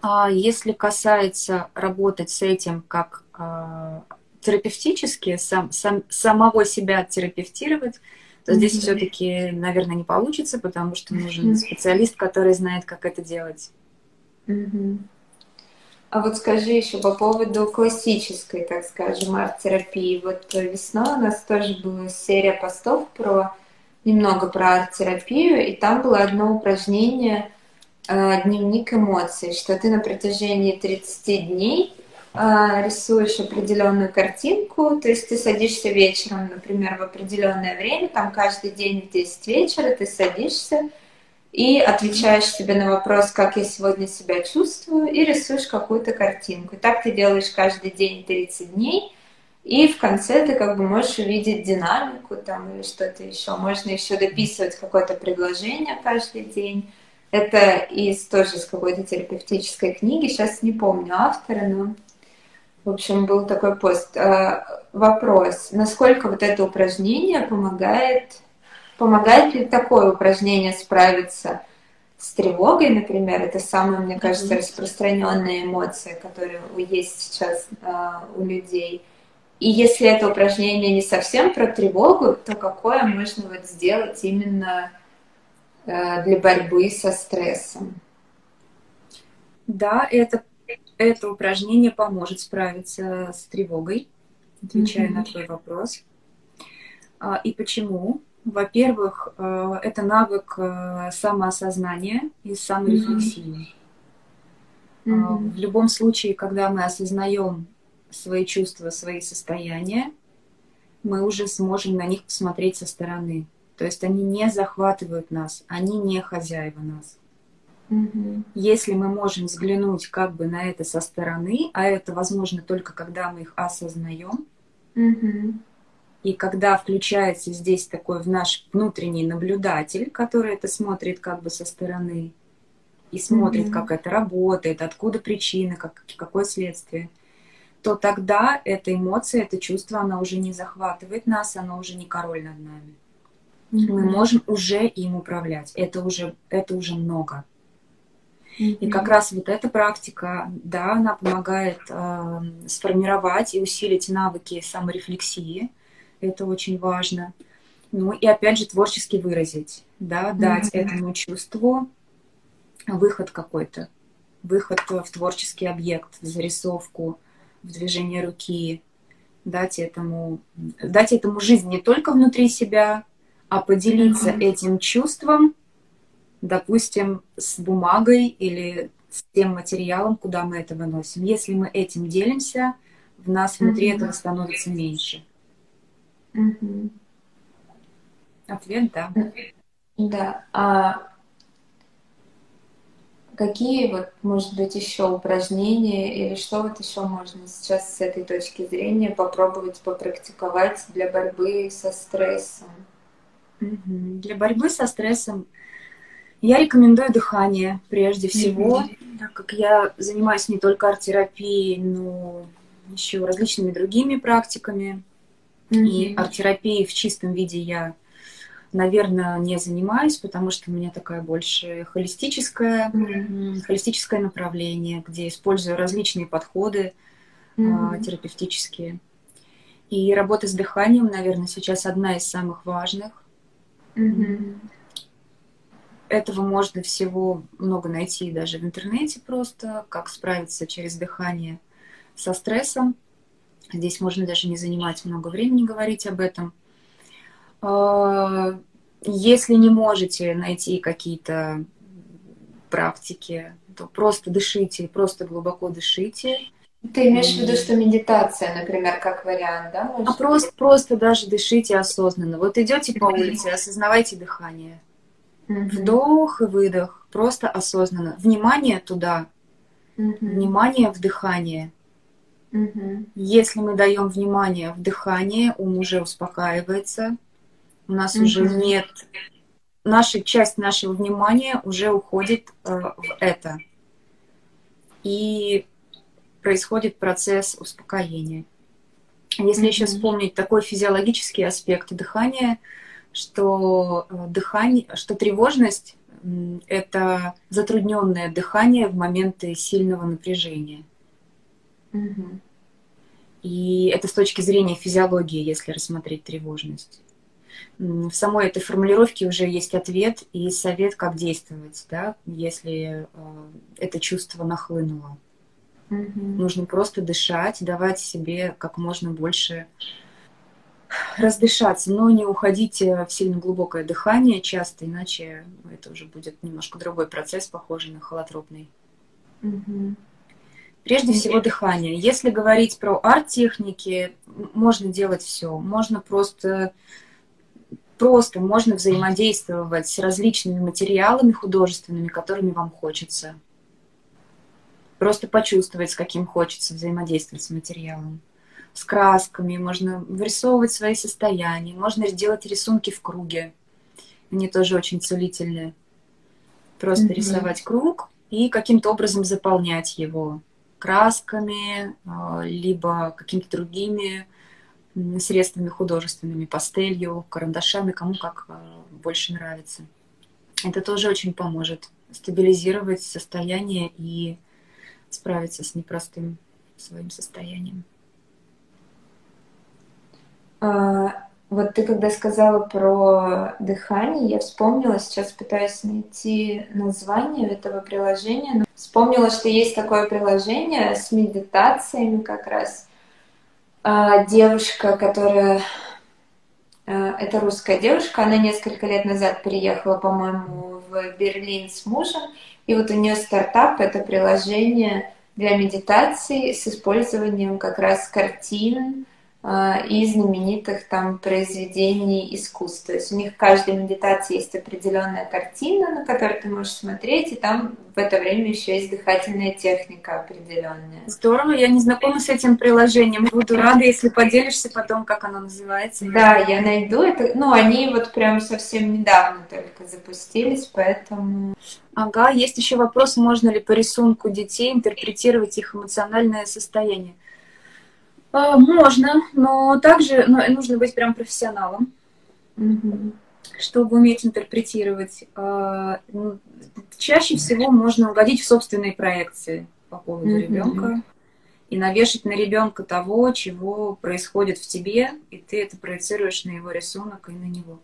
А 0.00 0.30
если 0.30 0.72
касается 0.72 1.68
работать 1.74 2.30
с 2.30 2.42
этим 2.42 2.82
как 2.88 3.24
а, 3.32 4.04
терапевтически, 4.40 5.36
сам, 5.36 5.70
сам, 5.70 6.02
самого 6.08 6.64
себя 6.64 7.04
терапевтировать, 7.04 8.00
то 8.44 8.54
здесь 8.54 8.78
все-таки, 8.78 9.50
наверное, 9.52 9.96
не 9.96 10.04
получится, 10.04 10.58
потому 10.58 10.94
что 10.94 11.14
нужен 11.14 11.56
специалист, 11.56 12.16
который 12.16 12.54
знает, 12.54 12.84
как 12.84 13.04
это 13.04 13.22
делать. 13.22 13.70
А 16.10 16.20
вот 16.20 16.36
скажи 16.36 16.72
еще 16.72 16.98
по 16.98 17.12
поводу 17.14 17.66
классической, 17.66 18.64
так 18.64 18.84
скажем, 18.84 19.34
арт-терапии. 19.34 20.20
Вот 20.22 20.52
весной 20.52 21.14
у 21.14 21.16
нас 21.16 21.42
тоже 21.42 21.80
была 21.82 22.10
серия 22.10 22.52
постов 22.52 23.08
про 23.16 23.56
немного 24.04 24.48
про 24.48 24.74
арт-терапию, 24.74 25.66
и 25.66 25.74
там 25.74 26.02
было 26.02 26.18
одно 26.18 26.54
упражнение 26.54 27.50
э, 28.08 28.42
«Дневник 28.42 28.92
эмоций», 28.92 29.54
что 29.54 29.78
ты 29.78 29.90
на 29.90 30.00
протяжении 30.00 30.76
30 30.76 31.46
дней 31.46 31.94
э, 31.96 32.01
рисуешь 32.34 33.38
определенную 33.40 34.12
картинку, 34.12 34.98
то 35.00 35.08
есть 35.08 35.28
ты 35.28 35.36
садишься 35.36 35.90
вечером, 35.90 36.48
например, 36.48 36.96
в 36.98 37.02
определенное 37.02 37.76
время, 37.76 38.08
там 38.08 38.32
каждый 38.32 38.70
день 38.70 39.08
в 39.08 39.12
10 39.12 39.46
вечера 39.46 39.94
ты 39.94 40.06
садишься 40.06 40.88
и 41.52 41.78
отвечаешь 41.78 42.46
себе 42.46 42.74
на 42.74 42.90
вопрос, 42.90 43.30
как 43.30 43.56
я 43.56 43.64
сегодня 43.64 44.06
себя 44.06 44.42
чувствую, 44.42 45.08
и 45.08 45.24
рисуешь 45.24 45.66
какую-то 45.66 46.12
картинку. 46.12 46.76
И 46.76 46.78
так 46.78 47.02
ты 47.02 47.10
делаешь 47.12 47.50
каждый 47.50 47.90
день 47.90 48.24
30 48.24 48.74
дней– 48.74 49.14
и 49.64 49.86
в 49.86 49.98
конце 49.98 50.44
ты 50.44 50.54
как 50.54 50.76
бы 50.76 50.88
можешь 50.88 51.18
увидеть 51.18 51.64
динамику 51.64 52.36
там 52.36 52.74
или 52.74 52.82
что-то 52.82 53.22
еще. 53.22 53.56
Можно 53.56 53.90
еще 53.90 54.16
дописывать 54.16 54.74
какое-то 54.76 55.14
предложение 55.14 55.98
каждый 56.02 56.44
день. 56.44 56.90
Это 57.30 57.76
из 57.76 58.26
тоже 58.26 58.56
из 58.56 58.66
какой-то 58.66 59.04
терапевтической 59.04 59.94
книги. 59.94 60.26
Сейчас 60.26 60.62
не 60.62 60.72
помню 60.72 61.14
автора, 61.14 61.66
но 61.68 61.94
в 62.84 62.90
общем 62.90 63.26
был 63.26 63.46
такой 63.46 63.76
пост. 63.76 64.16
А, 64.16 64.82
вопрос: 64.92 65.70
насколько 65.72 66.28
вот 66.28 66.42
это 66.42 66.64
упражнение 66.64 67.40
помогает? 67.42 68.40
Помогает 68.98 69.54
ли 69.54 69.64
такое 69.64 70.12
упражнение 70.12 70.72
справиться 70.72 71.62
с 72.18 72.32
тревогой, 72.34 72.90
например? 72.90 73.42
Это 73.42 73.58
самая, 73.58 74.00
мне 74.00 74.18
кажется, 74.18 74.56
распространенная 74.56 75.64
эмоция, 75.64 76.14
которая 76.14 76.60
есть 76.76 77.20
сейчас 77.20 77.66
uh, 77.82 78.20
у 78.36 78.44
людей 78.44 79.02
и 79.62 79.70
если 79.70 80.08
это 80.08 80.28
упражнение 80.28 80.92
не 80.92 81.02
совсем 81.02 81.54
про 81.54 81.68
тревогу, 81.68 82.34
то 82.34 82.56
какое 82.56 83.04
можно 83.04 83.48
вот 83.48 83.64
сделать 83.64 84.18
именно 84.24 84.90
э, 85.86 86.24
для 86.24 86.40
борьбы 86.40 86.90
со 86.90 87.12
стрессом? 87.12 87.94
Да, 89.68 90.08
это, 90.10 90.42
это 90.98 91.30
упражнение 91.30 91.90
поможет 91.90 92.40
справиться 92.40 93.32
с 93.34 93.44
тревогой, 93.44 94.08
отвечая 94.62 95.08
mm-hmm. 95.08 95.12
на 95.12 95.24
твой 95.24 95.46
вопрос. 95.46 96.04
А, 97.18 97.36
и 97.36 97.52
почему? 97.52 98.20
Во-первых, 98.44 99.34
э, 99.38 99.74
это 99.82 100.02
навык 100.02 100.54
э, 100.58 101.10
самоосознания 101.12 102.30
и 102.42 102.54
саморефлексии. 102.54 103.74
Mm-hmm. 105.04 105.50
В 105.50 105.56
любом 105.56 105.88
случае, 105.88 106.34
когда 106.34 106.70
мы 106.70 106.84
осознаем 106.84 107.66
свои 108.10 108.44
чувства, 108.44 108.90
свои 108.90 109.20
состояния, 109.20 110.12
мы 111.02 111.22
уже 111.22 111.46
сможем 111.46 111.96
на 111.96 112.06
них 112.06 112.24
посмотреть 112.24 112.76
со 112.76 112.86
стороны. 112.86 113.46
То 113.76 113.84
есть 113.84 114.04
они 114.04 114.22
не 114.22 114.50
захватывают 114.50 115.30
нас, 115.30 115.64
они 115.66 115.98
не 115.98 116.20
хозяева 116.20 116.80
нас. 116.80 117.18
Mm-hmm. 117.92 118.42
Если 118.54 118.92
мы 118.92 119.08
можем 119.08 119.46
взглянуть 119.46 120.06
как 120.06 120.34
бы 120.34 120.46
на 120.46 120.64
это 120.64 120.84
со 120.84 121.00
стороны, 121.00 121.70
а 121.74 121.84
это 121.84 122.12
возможно 122.12 122.62
только 122.62 122.92
когда 122.92 123.30
мы 123.30 123.42
их 123.42 123.52
осознаем, 123.56 124.46
mm-hmm. 124.94 125.54
и 126.22 126.32
когда 126.32 126.78
включается 126.78 127.52
здесь 127.52 127.86
такой 127.86 128.22
в 128.22 128.28
наш 128.28 128.66
внутренний 128.72 129.26
наблюдатель, 129.26 130.10
который 130.10 130.54
это 130.54 130.68
смотрит 130.68 131.20
как 131.20 131.42
бы 131.42 131.50
со 131.50 131.64
стороны 131.64 132.32
и 133.10 133.18
смотрит, 133.18 133.66
mm-hmm. 133.66 133.72
как 133.72 133.90
это 133.90 134.08
работает, 134.08 134.80
откуда 134.80 135.18
причина, 135.18 135.76
как, 135.76 136.04
какое 136.16 136.44
следствие– 136.44 137.10
то 137.82 137.96
тогда 137.96 138.62
эта 138.64 138.94
эмоция, 138.94 139.42
это 139.42 139.58
чувство, 139.58 140.00
она 140.00 140.20
уже 140.20 140.38
не 140.38 140.52
захватывает 140.52 141.26
нас, 141.26 141.56
она 141.56 141.76
уже 141.76 141.96
не 141.96 142.06
король 142.06 142.44
над 142.44 142.58
нами. 142.58 142.94
Mm-hmm. 143.72 143.92
Мы 143.92 144.04
можем 144.04 144.42
уже 144.46 144.86
им 144.86 145.16
управлять. 145.16 145.72
Это 145.74 146.04
уже, 146.04 146.34
это 146.48 146.76
уже 146.76 146.94
много. 146.94 147.44
Mm-hmm. 148.62 148.78
И 148.80 148.90
как 148.90 149.08
раз 149.08 149.32
вот 149.32 149.48
эта 149.48 149.68
практика, 149.68 150.50
да, 150.62 150.92
она 150.92 151.14
помогает 151.16 151.78
э, 151.88 152.40
сформировать 152.66 153.54
и 153.54 153.60
усилить 153.60 154.08
навыки 154.08 154.60
саморефлексии. 154.60 155.70
Это 156.20 156.46
очень 156.46 156.78
важно. 156.78 157.32
Ну 157.90 158.12
и 158.12 158.26
опять 158.26 158.58
же 158.58 158.66
творчески 158.66 159.16
выразить. 159.16 159.84
да, 159.98 160.32
дать 160.32 160.74
mm-hmm. 160.74 160.78
этому 160.78 161.12
чувству 161.12 161.88
выход 162.86 163.30
какой-то, 163.30 163.88
выход 164.42 164.80
в 164.88 165.10
творческий 165.10 165.66
объект, 165.66 166.18
в 166.20 166.26
зарисовку, 166.26 167.18
в 167.62 167.72
движение 167.72 168.24
руки, 168.24 168.82
дать 169.44 169.78
этому, 169.78 170.40
дать 170.56 171.12
этому 171.12 171.40
жизнь 171.40 171.68
не 171.68 171.80
только 171.80 172.12
внутри 172.12 172.48
себя, 172.48 173.04
а 173.48 173.60
поделиться 173.60 174.30
mm-hmm. 174.30 174.44
этим 174.44 174.78
чувством, 174.78 175.54
допустим, 176.42 177.22
с 177.36 177.58
бумагой 177.58 178.26
или 178.26 178.90
с 179.08 179.24
тем 179.32 179.54
материалом, 179.54 180.16
куда 180.16 180.44
мы 180.44 180.58
это 180.58 180.74
выносим. 180.74 181.24
Если 181.24 181.54
мы 181.54 181.68
этим 181.68 182.08
делимся, 182.08 182.74
в 183.18 183.30
нас 183.30 183.60
внутри 183.60 183.90
mm-hmm. 183.90 183.96
этого 183.96 184.12
становится 184.12 184.70
меньше. 184.70 185.24
Mm-hmm. 186.34 186.90
Ответ 188.48 188.92
да. 188.92 189.12
Да. 189.96 190.44
А 190.52 191.12
какие 193.36 193.92
вот, 193.92 194.12
может 194.22 194.56
быть, 194.56 194.74
еще 194.74 195.10
упражнения 195.10 196.26
или 196.26 196.34
что 196.34 196.62
вот 196.62 196.80
еще 196.80 197.02
можно 197.02 197.46
сейчас 197.46 197.96
с 197.96 198.00
этой 198.00 198.24
точки 198.24 198.66
зрения 198.66 199.10
попробовать 199.10 199.80
попрактиковать 199.80 200.84
для 200.88 201.10
борьбы 201.10 201.70
со 201.70 201.92
стрессом? 201.92 202.68
Для 203.60 204.34
борьбы 204.34 204.68
со 204.70 204.86
стрессом 204.88 205.46
я 206.42 206.58
рекомендую 206.58 207.12
дыхание 207.12 207.80
прежде 207.88 208.28
всего, 208.28 208.82
mm-hmm. 208.82 209.18
так 209.18 209.32
как 209.32 209.52
я 209.52 209.94
занимаюсь 209.96 210.48
не 210.48 210.58
только 210.58 210.88
арт-терапией, 210.88 211.80
но 211.80 212.46
еще 212.90 213.24
различными 213.24 213.70
другими 213.70 214.16
практиками. 214.16 215.02
Mm-hmm. 215.70 215.86
И 215.86 216.14
арт-терапией 216.14 216.84
в 216.84 216.92
чистом 216.92 217.32
виде 217.32 217.58
я, 217.58 217.94
наверное, 218.72 219.38
не 219.38 219.56
занимаюсь, 219.58 220.18
потому 220.18 220.50
что 220.50 220.70
у 220.70 220.74
меня 220.74 220.90
такая 220.90 221.22
больше 221.22 221.86
холистическое, 221.90 222.90
mm-hmm. 222.90 223.60
холистическое 223.60 224.20
направление, 224.20 225.02
где 225.06 225.28
использую 225.28 225.76
различные 225.76 226.26
подходы 226.26 226.92
mm-hmm. 227.56 228.02
терапевтические. 228.02 228.98
И 229.88 230.12
работа 230.12 230.46
с 230.46 230.52
дыханием, 230.52 231.06
наверное, 231.06 231.46
сейчас 231.46 231.86
одна 231.86 232.16
из 232.16 232.26
самых 232.26 232.66
важных 232.66 233.22
Угу. 233.96 234.54
Этого 236.12 236.42
можно 236.42 236.82
всего 236.82 237.42
много 237.58 237.88
найти 237.88 238.30
даже 238.30 238.58
в 238.58 238.64
интернете 238.64 239.18
просто, 239.18 239.86
как 239.88 240.10
справиться 240.10 240.66
через 240.66 240.96
дыхание 240.96 241.58
со 242.14 242.34
стрессом. 242.34 242.96
Здесь 243.72 243.98
можно 243.98 244.26
даже 244.26 244.46
не 244.46 244.58
занимать 244.58 245.06
много 245.06 245.28
времени 245.28 245.64
говорить 245.64 246.06
об 246.06 246.20
этом. 246.20 246.52
А, 247.62 248.60
если 249.00 249.54
не 249.54 249.70
можете 249.70 250.34
найти 250.34 250.80
какие-то 250.80 251.64
практики, 252.68 253.56
то 253.74 253.86
просто 253.86 254.28
дышите, 254.28 254.88
просто 254.88 255.24
глубоко 255.24 255.70
дышите. 255.70 256.40
Ты 256.92 257.08
имеешь 257.08 257.34
в 257.34 257.40
виду, 257.40 257.56
что 257.56 257.74
медитация, 257.74 258.54
например, 258.54 259.00
как 259.00 259.24
вариант, 259.24 259.72
да? 259.72 259.84
Может? 259.84 260.08
А 260.10 260.12
просто, 260.12 260.52
просто 260.54 260.96
даже 260.98 261.26
дышите 261.26 261.78
осознанно. 261.78 262.36
Вот 262.36 262.58
идете 262.58 262.92
по 262.92 263.06
улице, 263.06 263.48
осознавайте 263.48 264.16
дыхание. 264.16 264.78
Mm-hmm. 265.48 265.68
Вдох 265.68 266.40
и 266.40 266.44
выдох. 266.44 267.06
Просто 267.10 267.48
осознанно. 267.48 268.16
Внимание 268.18 268.80
туда. 268.80 269.26
Mm-hmm. 269.96 270.18
Внимание 270.20 270.90
в 270.90 271.00
дыхание. 271.00 271.72
Mm-hmm. 272.52 273.08
Если 273.14 273.60
мы 273.60 273.76
даем 273.76 274.08
внимание 274.08 274.72
в 274.72 274.80
дыхание, 274.80 275.54
ум 275.58 275.78
уже 275.78 276.02
успокаивается. 276.02 277.16
У 277.88 277.92
нас 277.92 278.16
mm-hmm. 278.16 278.22
уже 278.24 278.42
нет... 278.48 278.86
Наша 279.84 280.20
часть 280.20 280.58
нашего 280.58 280.92
внимания 280.92 281.60
уже 281.64 281.90
уходит 281.90 282.50
э, 282.62 282.78
в 282.78 283.16
это. 283.18 283.58
И 285.02 285.66
происходит 286.40 286.98
процесс 286.98 287.56
успокоения. 287.58 288.44
Если 289.38 289.64
mm-hmm. 289.64 289.66
еще 289.66 289.86
вспомнить 289.86 290.34
такой 290.34 290.62
физиологический 290.62 291.44
аспект 291.44 291.92
дыхания, 291.92 292.58
что 293.12 294.06
э, 294.08 294.26
дыхание, 294.28 294.86
что 294.94 295.14
тревожность 295.14 295.96
это 296.68 297.34
затрудненное 297.50 298.30
дыхание 298.30 298.86
в 298.86 298.94
моменты 298.94 299.54
сильного 299.54 300.04
напряжения. 300.06 300.84
Mm-hmm. 301.92 302.38
И 303.42 303.86
это 303.86 304.06
с 304.06 304.12
точки 304.12 304.40
зрения 304.40 304.76
физиологии, 304.76 305.42
если 305.42 305.72
рассмотреть 305.72 306.22
тревожность. 306.22 307.02
В 307.78 308.10
самой 308.12 308.46
этой 308.46 308.62
формулировке 308.62 309.26
уже 309.26 309.46
есть 309.48 309.74
ответ 309.74 310.22
и 310.32 310.48
совет, 310.50 310.94
как 310.94 311.16
действовать, 311.16 311.84
да, 311.90 312.16
если 312.24 313.08
э, 313.12 313.50
это 313.78 313.98
чувство 313.98 314.44
нахлынуло. 314.44 315.18
Угу. 315.90 316.20
Нужно 316.20 316.66
просто 316.66 317.02
дышать, 317.02 317.58
давать 317.60 317.98
себе 317.98 318.54
как 318.58 318.78
можно 318.78 319.10
больше 319.10 319.66
раздышаться, 321.16 321.92
но 321.92 322.10
не 322.10 322.24
уходите 322.24 323.04
в 323.04 323.12
сильно 323.12 323.38
глубокое 323.38 323.84
дыхание 323.84 324.40
часто, 324.40 324.84
иначе 324.84 325.44
это 325.72 325.90
уже 325.90 326.06
будет 326.06 326.42
немножко 326.42 326.78
другой 326.78 327.06
процесс, 327.06 327.46
похожий 327.46 327.92
на 327.92 328.00
холотропный. 328.00 328.68
Угу. 329.42 329.96
Прежде 330.84 331.12
всего 331.12 331.40
дыхание. 331.40 331.96
Если 331.96 332.30
говорить 332.30 332.78
про 332.78 332.98
арт-техники, 333.02 334.16
можно 334.54 334.92
делать 334.92 335.22
все. 335.22 335.56
Можно 335.58 336.00
просто, 336.00 336.72
просто 337.98 338.40
можно 338.40 338.74
взаимодействовать 338.74 339.88
с 339.88 339.98
различными 340.00 340.58
материалами 340.58 341.30
художественными, 341.30 342.08
которыми 342.08 342.50
вам 342.50 342.70
хочется 342.70 343.36
просто 344.98 345.26
почувствовать, 345.28 345.90
с 345.90 345.96
каким 345.96 346.26
хочется 346.26 346.74
взаимодействовать 346.74 347.42
с 347.42 347.50
материалом. 347.50 348.20
С 348.74 348.84
красками, 348.84 349.58
можно 349.58 349.98
вырисовывать 350.00 350.72
свои 350.72 350.94
состояния, 350.94 351.74
можно 351.74 352.08
сделать 352.08 352.46
рисунки 352.46 352.90
в 352.90 353.02
круге. 353.02 353.52
Они 354.30 354.48
тоже 354.48 354.76
очень 354.76 355.00
целительные. 355.00 355.74
Просто 356.78 357.06
mm-hmm. 357.06 357.14
рисовать 357.14 357.62
круг 357.62 358.08
и 358.30 358.48
каким-то 358.48 358.90
образом 358.90 359.24
заполнять 359.24 359.98
его 359.98 360.40
красками, 360.78 361.94
а, 362.06 362.42
либо 362.42 363.14
какими-то 363.16 363.48
другими 363.50 364.26
средствами 365.18 365.68
художественными, 365.68 366.44
пастелью, 366.44 367.24
карандашами, 367.28 367.92
кому 367.92 368.14
как 368.14 368.46
а, 368.48 368.82
больше 368.90 369.34
нравится. 369.34 369.86
Это 370.64 370.80
тоже 370.80 371.08
очень 371.08 371.34
поможет 371.34 371.90
стабилизировать 372.10 373.02
состояние 373.02 373.92
и 373.96 374.38
справиться 375.10 375.62
с 375.62 375.74
непростым 375.74 376.38
своим 376.76 377.10
состоянием. 377.10 377.84
А, 380.62 381.24
вот 381.50 381.74
ты 381.74 381.82
когда 381.82 382.08
сказала 382.08 382.60
про 382.60 383.56
дыхание, 383.58 384.28
я 384.28 384.38
вспомнила, 384.38 385.00
сейчас 385.00 385.32
пытаюсь 385.32 385.82
найти 385.82 386.66
название 386.72 387.48
этого 387.48 387.80
приложения, 387.80 388.52
но 388.54 388.64
вспомнила, 388.76 389.28
что 389.28 389.48
есть 389.48 389.74
такое 389.74 390.06
приложение 390.06 390.94
с 390.94 391.10
медитациями 391.10 392.22
как 392.22 392.46
раз. 392.46 392.86
А, 393.82 394.24
девушка, 394.24 394.96
которая 394.96 395.62
а, 396.86 397.16
это 397.18 397.40
русская 397.40 397.80
девушка, 397.80 398.22
она 398.22 398.36
несколько 398.36 398.86
лет 398.86 399.04
назад 399.04 399.42
переехала, 399.42 399.98
по-моему, 399.98 400.80
в 400.88 401.18
Берлин 401.18 401.70
с 401.70 401.84
мужем, 401.86 402.22
и 402.68 402.76
вот 402.76 402.88
у 402.88 402.94
нее 402.94 403.16
стартап— 403.16 403.80
это 403.80 403.98
приложение 403.98 405.12
для 405.34 405.56
медитации 405.56 406.52
с 406.52 406.68
использованием 406.68 407.58
как 407.58 407.80
раз 407.80 408.06
картин, 408.06 409.06
и 409.44 410.06
знаменитых 410.06 410.86
там 410.88 411.18
произведений 411.18 412.32
искусства. 412.32 412.92
То 412.92 412.92
есть 412.92 413.10
у 413.10 413.16
них 413.16 413.32
в 413.32 413.36
каждой 413.36 413.74
медитации 413.74 414.36
есть 414.36 414.54
определенная 414.54 415.24
картина, 415.24 415.90
на 415.90 416.04
которую 416.04 416.40
ты 416.40 416.48
можешь 416.48 416.74
смотреть, 416.74 417.32
и 417.32 417.34
там 417.34 417.76
в 417.94 417.98
это 417.98 418.20
время 418.20 418.50
еще 418.50 418.76
есть 418.76 418.90
дыхательная 418.90 419.52
техника 419.52 420.20
определенная. 420.20 421.02
Здорово, 421.06 421.52
я 421.52 421.66
не 421.66 421.80
знакома 421.80 422.20
с 422.20 422.28
этим 422.28 422.56
приложением. 422.56 423.24
Буду 423.24 423.56
рада, 423.56 423.84
если 423.84 424.10
поделишься 424.10 424.70
потом, 424.70 425.04
как 425.04 425.24
оно 425.24 425.40
называется. 425.40 426.04
Да, 426.04 426.36
я 426.36 426.62
найду 426.62 427.02
это. 427.02 427.32
Ну, 427.36 427.52
они 427.52 427.88
вот 427.88 428.12
прям 428.12 428.40
совсем 428.40 428.92
недавно 428.92 429.44
только 429.50 429.90
запустились, 429.90 430.66
поэтому... 430.66 431.54
Ага, 431.94 432.30
есть 432.30 432.56
еще 432.56 432.76
вопрос, 432.76 433.16
можно 433.16 433.50
ли 433.50 433.58
по 433.58 433.72
рисунку 433.72 434.30
детей 434.30 434.72
интерпретировать 434.72 435.58
их 435.58 435.74
эмоциональное 435.74 436.46
состояние. 436.46 437.14
А, 438.32 438.56
можно, 438.58 439.22
но 439.34 439.78
также 439.78 440.24
ну, 440.26 440.38
нужно 440.48 440.78
быть 440.78 440.94
прям 440.94 441.12
профессионалом, 441.12 441.92
угу. 442.56 443.12
чтобы 443.58 443.98
уметь 443.98 444.24
интерпретировать. 444.24 445.24
А, 445.36 446.00
чаще 446.96 447.36
всего 447.36 447.70
можно 447.70 448.10
угодить 448.10 448.40
в 448.40 448.46
собственные 448.46 448.92
проекции 448.92 449.66
по 449.90 449.98
поводу 449.98 450.30
угу. 450.30 450.38
ребенка 450.38 451.02
и 451.68 451.76
навешать 451.76 452.24
на 452.24 452.32
ребенка 452.32 452.82
того, 452.82 453.32
чего 453.32 453.98
происходит 454.00 454.58
в 454.58 454.66
тебе, 454.66 455.12
и 455.30 455.38
ты 455.38 455.62
это 455.62 455.76
проецируешь 455.76 456.44
на 456.44 456.50
его 456.50 456.70
рисунок 456.70 457.28
и 457.28 457.32
на 457.32 457.44
него. 457.44 457.80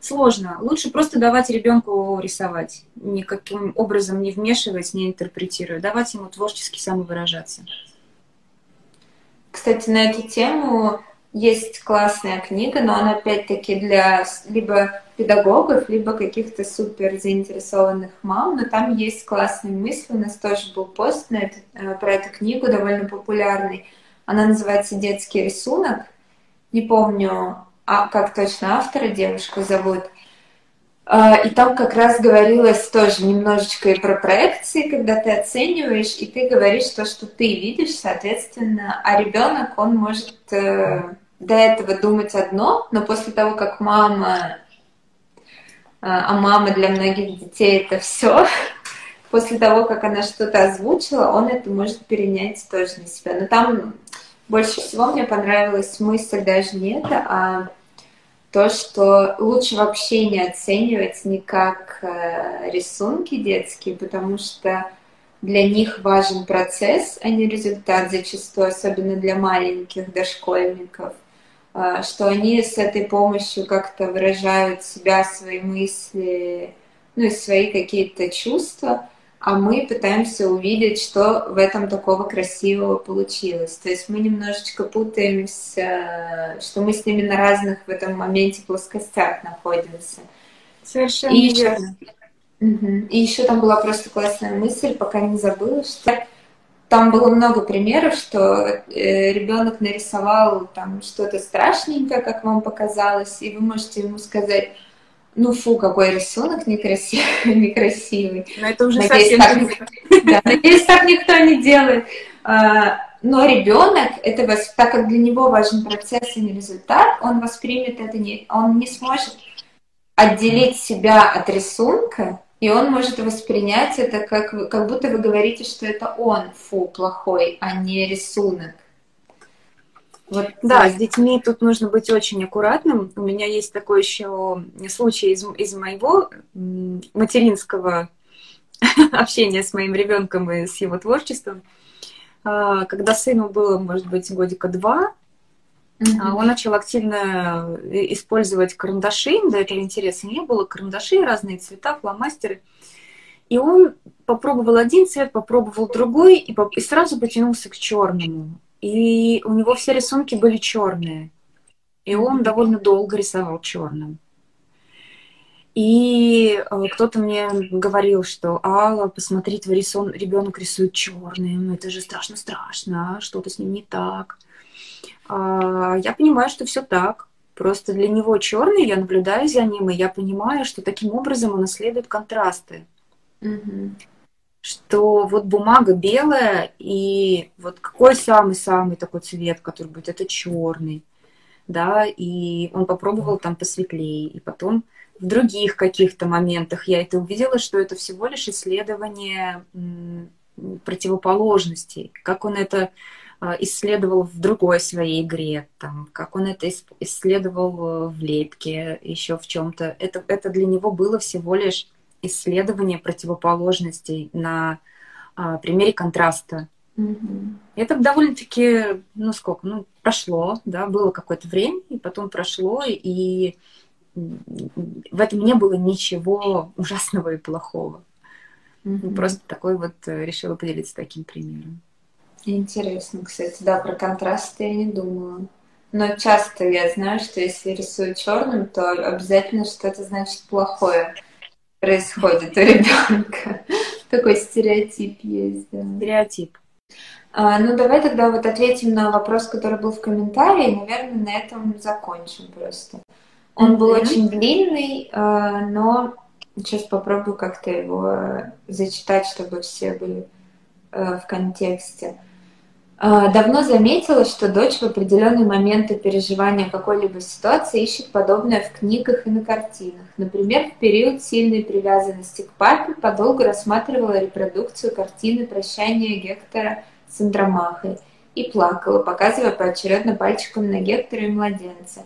сложно. 0.00 0.58
Лучше 0.60 0.90
просто 0.90 1.20
давать 1.20 1.48
ребенку 1.50 2.18
рисовать, 2.20 2.84
никаким 2.96 3.72
образом 3.76 4.22
не 4.22 4.32
вмешивать, 4.32 4.94
не 4.94 5.08
интерпретируя, 5.08 5.80
давать 5.80 6.14
ему 6.14 6.26
творчески 6.26 6.80
самовыражаться. 6.80 7.62
Кстати, 9.52 9.90
на 9.90 10.10
эту 10.10 10.26
тему 10.26 11.00
есть 11.32 11.80
классная 11.84 12.40
книга, 12.40 12.80
но 12.80 12.94
она 12.94 13.12
опять-таки 13.12 13.76
для 13.76 14.24
либо 14.48 15.02
педагогов, 15.16 15.88
либо 15.88 16.14
каких-то 16.14 16.64
супер 16.64 17.18
заинтересованных 17.20 18.10
мам, 18.22 18.56
но 18.56 18.64
там 18.64 18.96
есть 18.96 19.24
классные 19.24 19.76
мысли. 19.76 20.14
У 20.14 20.18
нас 20.18 20.36
тоже 20.36 20.72
был 20.74 20.86
пост 20.86 21.30
на 21.30 21.36
это, 21.36 21.58
э, 21.74 21.94
про 21.94 22.14
эту 22.14 22.30
книгу, 22.30 22.66
довольно 22.66 23.08
популярный. 23.08 23.86
Она 24.26 24.46
называется 24.46 24.96
«Детский 24.96 25.44
рисунок». 25.44 26.06
Не 26.72 26.82
помню, 26.82 27.58
а 27.84 28.08
как 28.08 28.34
точно 28.34 28.78
автора 28.78 29.08
девушку 29.08 29.62
зовут. 29.62 30.04
А, 31.04 31.36
и 31.36 31.50
там 31.50 31.74
как 31.74 31.94
раз 31.94 32.20
говорилось 32.20 32.88
тоже 32.88 33.24
немножечко 33.24 33.90
и 33.90 33.98
про 33.98 34.14
проекции, 34.14 34.88
когда 34.88 35.16
ты 35.16 35.32
оцениваешь, 35.32 36.16
и 36.18 36.26
ты 36.26 36.48
говоришь 36.48 36.88
то, 36.90 37.04
что 37.04 37.26
ты 37.26 37.44
видишь, 37.54 37.96
соответственно, 37.96 39.00
а 39.02 39.20
ребенок, 39.20 39.76
он 39.76 39.96
может 39.96 40.38
э, 40.52 41.02
до 41.40 41.54
этого 41.54 41.96
думать 41.96 42.34
одно, 42.36 42.86
но 42.92 43.02
после 43.02 43.32
того, 43.32 43.56
как 43.56 43.80
мама, 43.80 44.58
а, 46.00 46.30
а 46.30 46.40
мама 46.40 46.70
для 46.70 46.88
многих 46.90 47.40
детей 47.40 47.80
это 47.80 47.98
все, 47.98 48.46
после 49.30 49.58
того, 49.58 49.84
как 49.86 50.04
она 50.04 50.22
что-то 50.22 50.64
озвучила, 50.64 51.32
он 51.32 51.48
это 51.48 51.68
может 51.68 52.06
перенять 52.06 52.64
тоже 52.70 53.00
на 53.00 53.08
себя. 53.08 53.40
Но 53.40 53.46
там 53.48 53.94
больше 54.48 54.80
всего 54.80 55.06
мне 55.06 55.24
понравилась 55.24 55.98
мысль 55.98 56.44
даже 56.44 56.76
не 56.76 57.00
это, 57.00 57.26
а 57.28 57.68
то, 58.52 58.68
что 58.68 59.34
лучше 59.38 59.76
вообще 59.76 60.26
не 60.26 60.40
оценивать 60.40 61.24
не 61.24 61.38
как 61.38 62.00
э, 62.02 62.70
рисунки 62.70 63.36
детские, 63.36 63.96
потому 63.96 64.36
что 64.36 64.90
для 65.40 65.68
них 65.68 66.00
важен 66.04 66.44
процесс, 66.44 67.18
а 67.22 67.30
не 67.30 67.46
результат 67.46 68.10
зачастую, 68.10 68.68
особенно 68.68 69.16
для 69.16 69.36
маленьких 69.36 70.12
дошкольников, 70.12 71.14
э, 71.72 72.02
что 72.02 72.28
они 72.28 72.62
с 72.62 72.76
этой 72.76 73.06
помощью 73.06 73.64
как-то 73.64 74.08
выражают 74.08 74.82
себя, 74.84 75.24
свои 75.24 75.60
мысли, 75.60 76.74
ну 77.16 77.24
и 77.24 77.30
свои 77.30 77.72
какие-то 77.72 78.28
чувства 78.28 79.08
а 79.44 79.56
мы 79.56 79.86
пытаемся 79.88 80.48
увидеть, 80.48 81.00
что 81.00 81.46
в 81.48 81.56
этом 81.56 81.88
такого 81.88 82.22
красивого 82.22 82.96
получилось. 82.96 83.76
То 83.82 83.88
есть 83.88 84.08
мы 84.08 84.20
немножечко 84.20 84.84
путаемся, 84.84 86.56
что 86.60 86.80
мы 86.80 86.92
с 86.92 87.04
ними 87.04 87.22
на 87.22 87.36
разных 87.36 87.80
в 87.84 87.90
этом 87.90 88.16
моменте 88.16 88.62
плоскостях 88.62 89.42
находимся. 89.42 90.20
Совершенно 90.84 91.34
и 91.34 91.52
верно. 91.52 91.96
Еще, 92.60 93.06
И 93.10 93.18
еще 93.18 93.42
там 93.42 93.60
была 93.60 93.80
просто 93.80 94.10
классная 94.10 94.54
мысль, 94.54 94.94
пока 94.94 95.20
не 95.20 95.36
забыла, 95.36 95.82
что 95.82 96.24
там 96.88 97.10
было 97.10 97.28
много 97.28 97.62
примеров, 97.62 98.14
что 98.14 98.84
э, 98.86 99.32
ребенок 99.32 99.80
нарисовал 99.80 100.68
там 100.72 101.02
что-то 101.02 101.40
страшненькое, 101.40 102.22
как 102.22 102.44
вам 102.44 102.60
показалось, 102.60 103.42
и 103.42 103.56
вы 103.56 103.60
можете 103.60 104.02
ему 104.02 104.18
сказать, 104.18 104.70
ну 105.34 105.52
фу, 105.52 105.76
какой 105.76 106.14
рисунок 106.14 106.66
некрасивый, 106.66 107.24
некрасивый. 107.54 108.46
Но 108.60 108.68
это 108.68 108.86
уже 108.86 108.98
надеюсь, 109.00 109.42
совсем 109.42 109.68
так, 109.68 109.88
да, 110.24 110.40
надеюсь, 110.44 110.84
так 110.84 111.04
никто 111.04 111.36
не 111.38 111.62
делает. 111.62 112.06
А, 112.44 112.98
но 113.22 113.46
ребенок, 113.46 114.10
это 114.22 114.46
так 114.76 114.90
как 114.90 115.08
для 115.08 115.18
него 115.18 115.48
важен 115.48 115.84
процесс, 115.84 116.36
а 116.36 116.40
не 116.40 116.52
результат, 116.52 117.18
он 117.20 117.40
воспримет 117.40 118.00
это 118.00 118.18
не, 118.18 118.46
он 118.48 118.78
не 118.78 118.86
сможет 118.86 119.36
отделить 120.16 120.76
себя 120.76 121.30
от 121.30 121.48
рисунка, 121.48 122.40
и 122.60 122.70
он 122.70 122.90
может 122.90 123.18
воспринять 123.18 123.98
это 123.98 124.20
как, 124.20 124.70
как 124.70 124.88
будто 124.88 125.08
вы 125.08 125.18
говорите, 125.18 125.64
что 125.64 125.86
это 125.86 126.14
он, 126.18 126.50
фу, 126.52 126.86
плохой, 126.88 127.58
а 127.60 127.76
не 127.76 128.06
рисунок. 128.06 128.74
Вот, 130.32 130.46
да, 130.62 130.88
с 130.88 130.94
детьми 130.94 131.42
тут 131.44 131.60
нужно 131.60 131.88
быть 131.88 132.08
очень 132.08 132.42
аккуратным. 132.42 133.12
У 133.16 133.20
меня 133.20 133.46
есть 133.46 133.70
такой 133.70 134.00
еще 134.00 134.64
случай 134.88 135.32
из, 135.32 135.44
из 135.58 135.74
моего 135.74 136.30
материнского 137.12 138.08
общения 139.12 139.62
с 139.62 139.74
моим 139.74 139.94
ребенком 139.94 140.50
и 140.50 140.66
с 140.66 140.76
его 140.76 140.96
творчеством. 140.96 141.62
А, 142.44 142.86
когда 142.86 143.14
сыну 143.14 143.50
было, 143.50 143.78
может 143.78 144.06
быть, 144.06 144.32
годика 144.32 144.68
два, 144.68 145.12
mm-hmm. 145.98 146.32
он 146.34 146.46
начал 146.46 146.72
активно 146.72 147.78
использовать 147.92 148.72
карандаши, 148.72 149.38
до 149.50 149.58
этого 149.58 149.80
интереса 149.80 150.26
не 150.26 150.40
было, 150.40 150.64
карандаши, 150.64 151.20
разные 151.20 151.58
цвета, 151.58 151.98
фломастеры. 152.00 152.62
И 153.50 153.58
он 153.58 153.96
попробовал 154.24 154.76
один 154.76 155.06
цвет, 155.06 155.30
попробовал 155.30 155.88
другой, 155.88 156.38
и, 156.38 156.56
и 156.70 156.80
сразу 156.80 157.20
потянулся 157.20 157.68
к 157.68 157.76
черному. 157.76 158.58
И 158.82 159.40
у 159.44 159.54
него 159.54 159.74
все 159.74 159.94
рисунки 159.94 160.34
были 160.34 160.56
черные. 160.58 161.30
И 162.04 162.16
он 162.16 162.42
довольно 162.42 162.80
долго 162.80 163.16
рисовал 163.16 163.60
черным. 163.60 164.18
И 165.74 166.58
э, 166.58 166.82
кто-то 166.92 167.18
мне 167.20 167.48
говорил, 167.70 168.24
что 168.24 168.60
Алла, 168.62 169.06
посмотри, 169.06 169.58
твой 169.58 169.76
рисун... 169.76 170.10
ребенок 170.10 170.58
рисует 170.58 170.92
черным, 170.92 171.72
это 171.72 171.88
же 171.88 172.00
страшно-страшно, 172.02 173.18
что-то 173.20 173.48
с 173.48 173.58
ним 173.58 173.72
не 173.72 173.82
так. 173.82 174.38
А, 175.28 175.96
я 176.02 176.12
понимаю, 176.12 176.50
что 176.50 176.66
все 176.66 176.82
так. 176.82 177.28
Просто 177.54 177.92
для 177.92 178.08
него 178.08 178.36
черный, 178.38 178.86
я 178.86 178.96
наблюдаю 178.96 179.48
за 179.48 179.62
ним, 179.62 179.88
и 179.88 179.94
я 179.94 180.08
понимаю, 180.08 180.64
что 180.64 180.82
таким 180.82 181.14
образом 181.14 181.54
он 181.54 181.64
исследует 181.64 182.08
контрасты. 182.08 182.86
Mm-hmm 183.40 183.92
что 184.62 185.26
вот 185.26 185.44
бумага 185.44 185.92
белая, 185.92 186.72
и 186.78 187.50
вот 187.58 187.80
какой 187.80 188.14
самый-самый 188.14 188.96
такой 188.96 189.20
цвет, 189.20 189.60
который 189.60 189.88
будет, 189.88 190.08
это 190.08 190.24
черный, 190.24 191.02
да, 191.66 192.06
и 192.06 192.70
он 192.72 192.86
попробовал 192.86 193.38
там 193.38 193.56
посветлее, 193.56 194.28
и 194.28 194.38
потом 194.38 194.84
в 195.18 195.26
других 195.26 195.76
каких-то 195.76 196.26
моментах 196.26 196.86
я 196.86 197.02
это 197.02 197.18
увидела, 197.18 197.58
что 197.58 197.78
это 197.78 197.96
всего 197.96 198.26
лишь 198.26 198.48
исследование 198.48 199.64
противоположностей, 200.84 202.12
как 202.22 202.44
он 202.44 202.54
это 202.54 202.90
а, 203.40 203.56
исследовал 203.58 204.22
в 204.22 204.38
другой 204.38 204.78
своей 204.78 205.22
игре, 205.22 205.68
там, 205.78 206.08
как 206.12 206.36
он 206.36 206.46
это 206.46 206.68
исследовал 207.00 208.10
в 208.10 208.18
лепке, 208.20 209.00
еще 209.02 209.38
в 209.38 209.46
чем-то. 209.48 209.96
Это, 209.98 210.22
это 210.28 210.50
для 210.50 210.66
него 210.66 210.92
было 210.92 211.18
всего 211.18 211.56
лишь 211.56 211.88
исследование 212.22 212.98
противоположностей 212.98 214.30
на 214.32 214.78
а, 215.34 215.58
примере 215.58 215.92
контраста. 215.92 216.68
Mm-hmm. 216.96 217.54
Это 217.76 217.96
довольно-таки, 217.96 219.02
ну 219.14 219.32
сколько, 219.32 219.66
ну 219.66 219.86
прошло, 220.02 220.60
да, 220.64 220.86
было 220.86 221.10
какое-то 221.10 221.48
время, 221.48 221.80
и 221.88 221.98
потом 221.98 222.30
прошло, 222.30 222.82
и 222.86 223.56
в 224.14 225.20
этом 225.20 225.40
не 225.40 225.54
было 225.54 225.74
ничего 225.74 226.72
ужасного 226.76 227.34
и 227.34 227.38
плохого. 227.38 228.02
Mm-hmm. 228.84 229.14
Просто 229.14 229.40
такой 229.46 229.76
вот 229.76 229.94
э, 230.06 230.24
решила 230.24 230.54
поделиться 230.54 230.94
таким 230.94 231.24
примером. 231.24 231.80
Интересно, 232.44 233.24
кстати, 233.24 233.62
да, 233.62 233.78
про 233.78 233.94
контраст 233.94 234.58
я 234.58 234.74
не 234.74 234.86
думала. 234.86 235.46
Но 235.92 236.16
часто 236.16 236.64
я 236.68 236.90
знаю, 236.90 237.20
что 237.20 237.40
если 237.40 237.70
рисую 237.70 238.14
черным, 238.14 238.66
то 238.66 238.92
обязательно 238.92 239.64
что-то 239.64 240.02
значит 240.02 240.42
плохое 240.48 241.14
происходит 241.82 242.56
у 242.56 242.60
ребенка. 242.60 243.64
Такой 244.10 244.36
стереотип 244.36 245.18
есть, 245.22 245.66
да. 245.72 245.82
Стереотип. 245.96 246.56
А, 247.32 247.58
ну, 247.58 247.76
давай 247.76 248.00
тогда 248.00 248.30
вот 248.30 248.46
ответим 248.46 248.94
на 248.94 249.10
вопрос, 249.10 249.48
который 249.48 249.78
был 249.78 249.90
в 249.90 250.00
комментарии. 250.00 250.76
Наверное, 250.76 251.24
на 251.24 251.38
этом 251.38 251.74
закончим 251.80 252.52
просто. 252.52 253.00
Он 253.56 253.72
mm-hmm. 253.72 253.76
был 253.76 253.90
очень 253.90 254.28
длинный, 254.28 255.10
а, 255.12 255.60
но 255.62 256.14
сейчас 256.56 256.82
попробую 256.82 257.36
как-то 257.36 257.70
его 257.70 258.16
зачитать, 258.68 259.26
чтобы 259.26 259.62
все 259.62 259.94
были 259.94 260.28
а, 260.92 261.18
в 261.18 261.26
контексте. 261.26 262.16
А, 263.04 263.32
давно 263.32 263.64
заметила, 263.64 264.24
что 264.24 264.46
дочь 264.46 264.78
в 264.78 264.84
определенные 264.84 265.44
моменты 265.44 265.96
переживания 265.96 266.70
какой-либо 266.70 267.20
ситуации 267.20 267.82
ищет 267.82 268.12
подобное 268.12 268.60
в 268.60 268.78
книгах 268.78 269.26
и 269.26 269.30
на 269.30 269.44
картинах. 269.44 270.06
Например, 270.16 270.70
в 270.70 270.78
период 270.78 271.20
сильной 271.20 271.64
привязанности 271.64 272.42
к 272.42 272.52
папе 272.52 272.94
подолгу 272.94 273.42
рассматривала 273.42 274.20
репродукцию 274.20 274.94
картины 274.94 275.48
«Прощание 275.48 276.20
Гектора 276.20 276.84
с 277.08 277.20
Андромахой» 277.20 277.98
и 278.36 278.44
плакала, 278.52 279.02
показывая 279.02 279.50
поочередно 279.50 280.14
пальчиком 280.14 280.70
на 280.70 280.78
Гектора 280.78 281.22
и 281.22 281.28
младенца. 281.28 282.04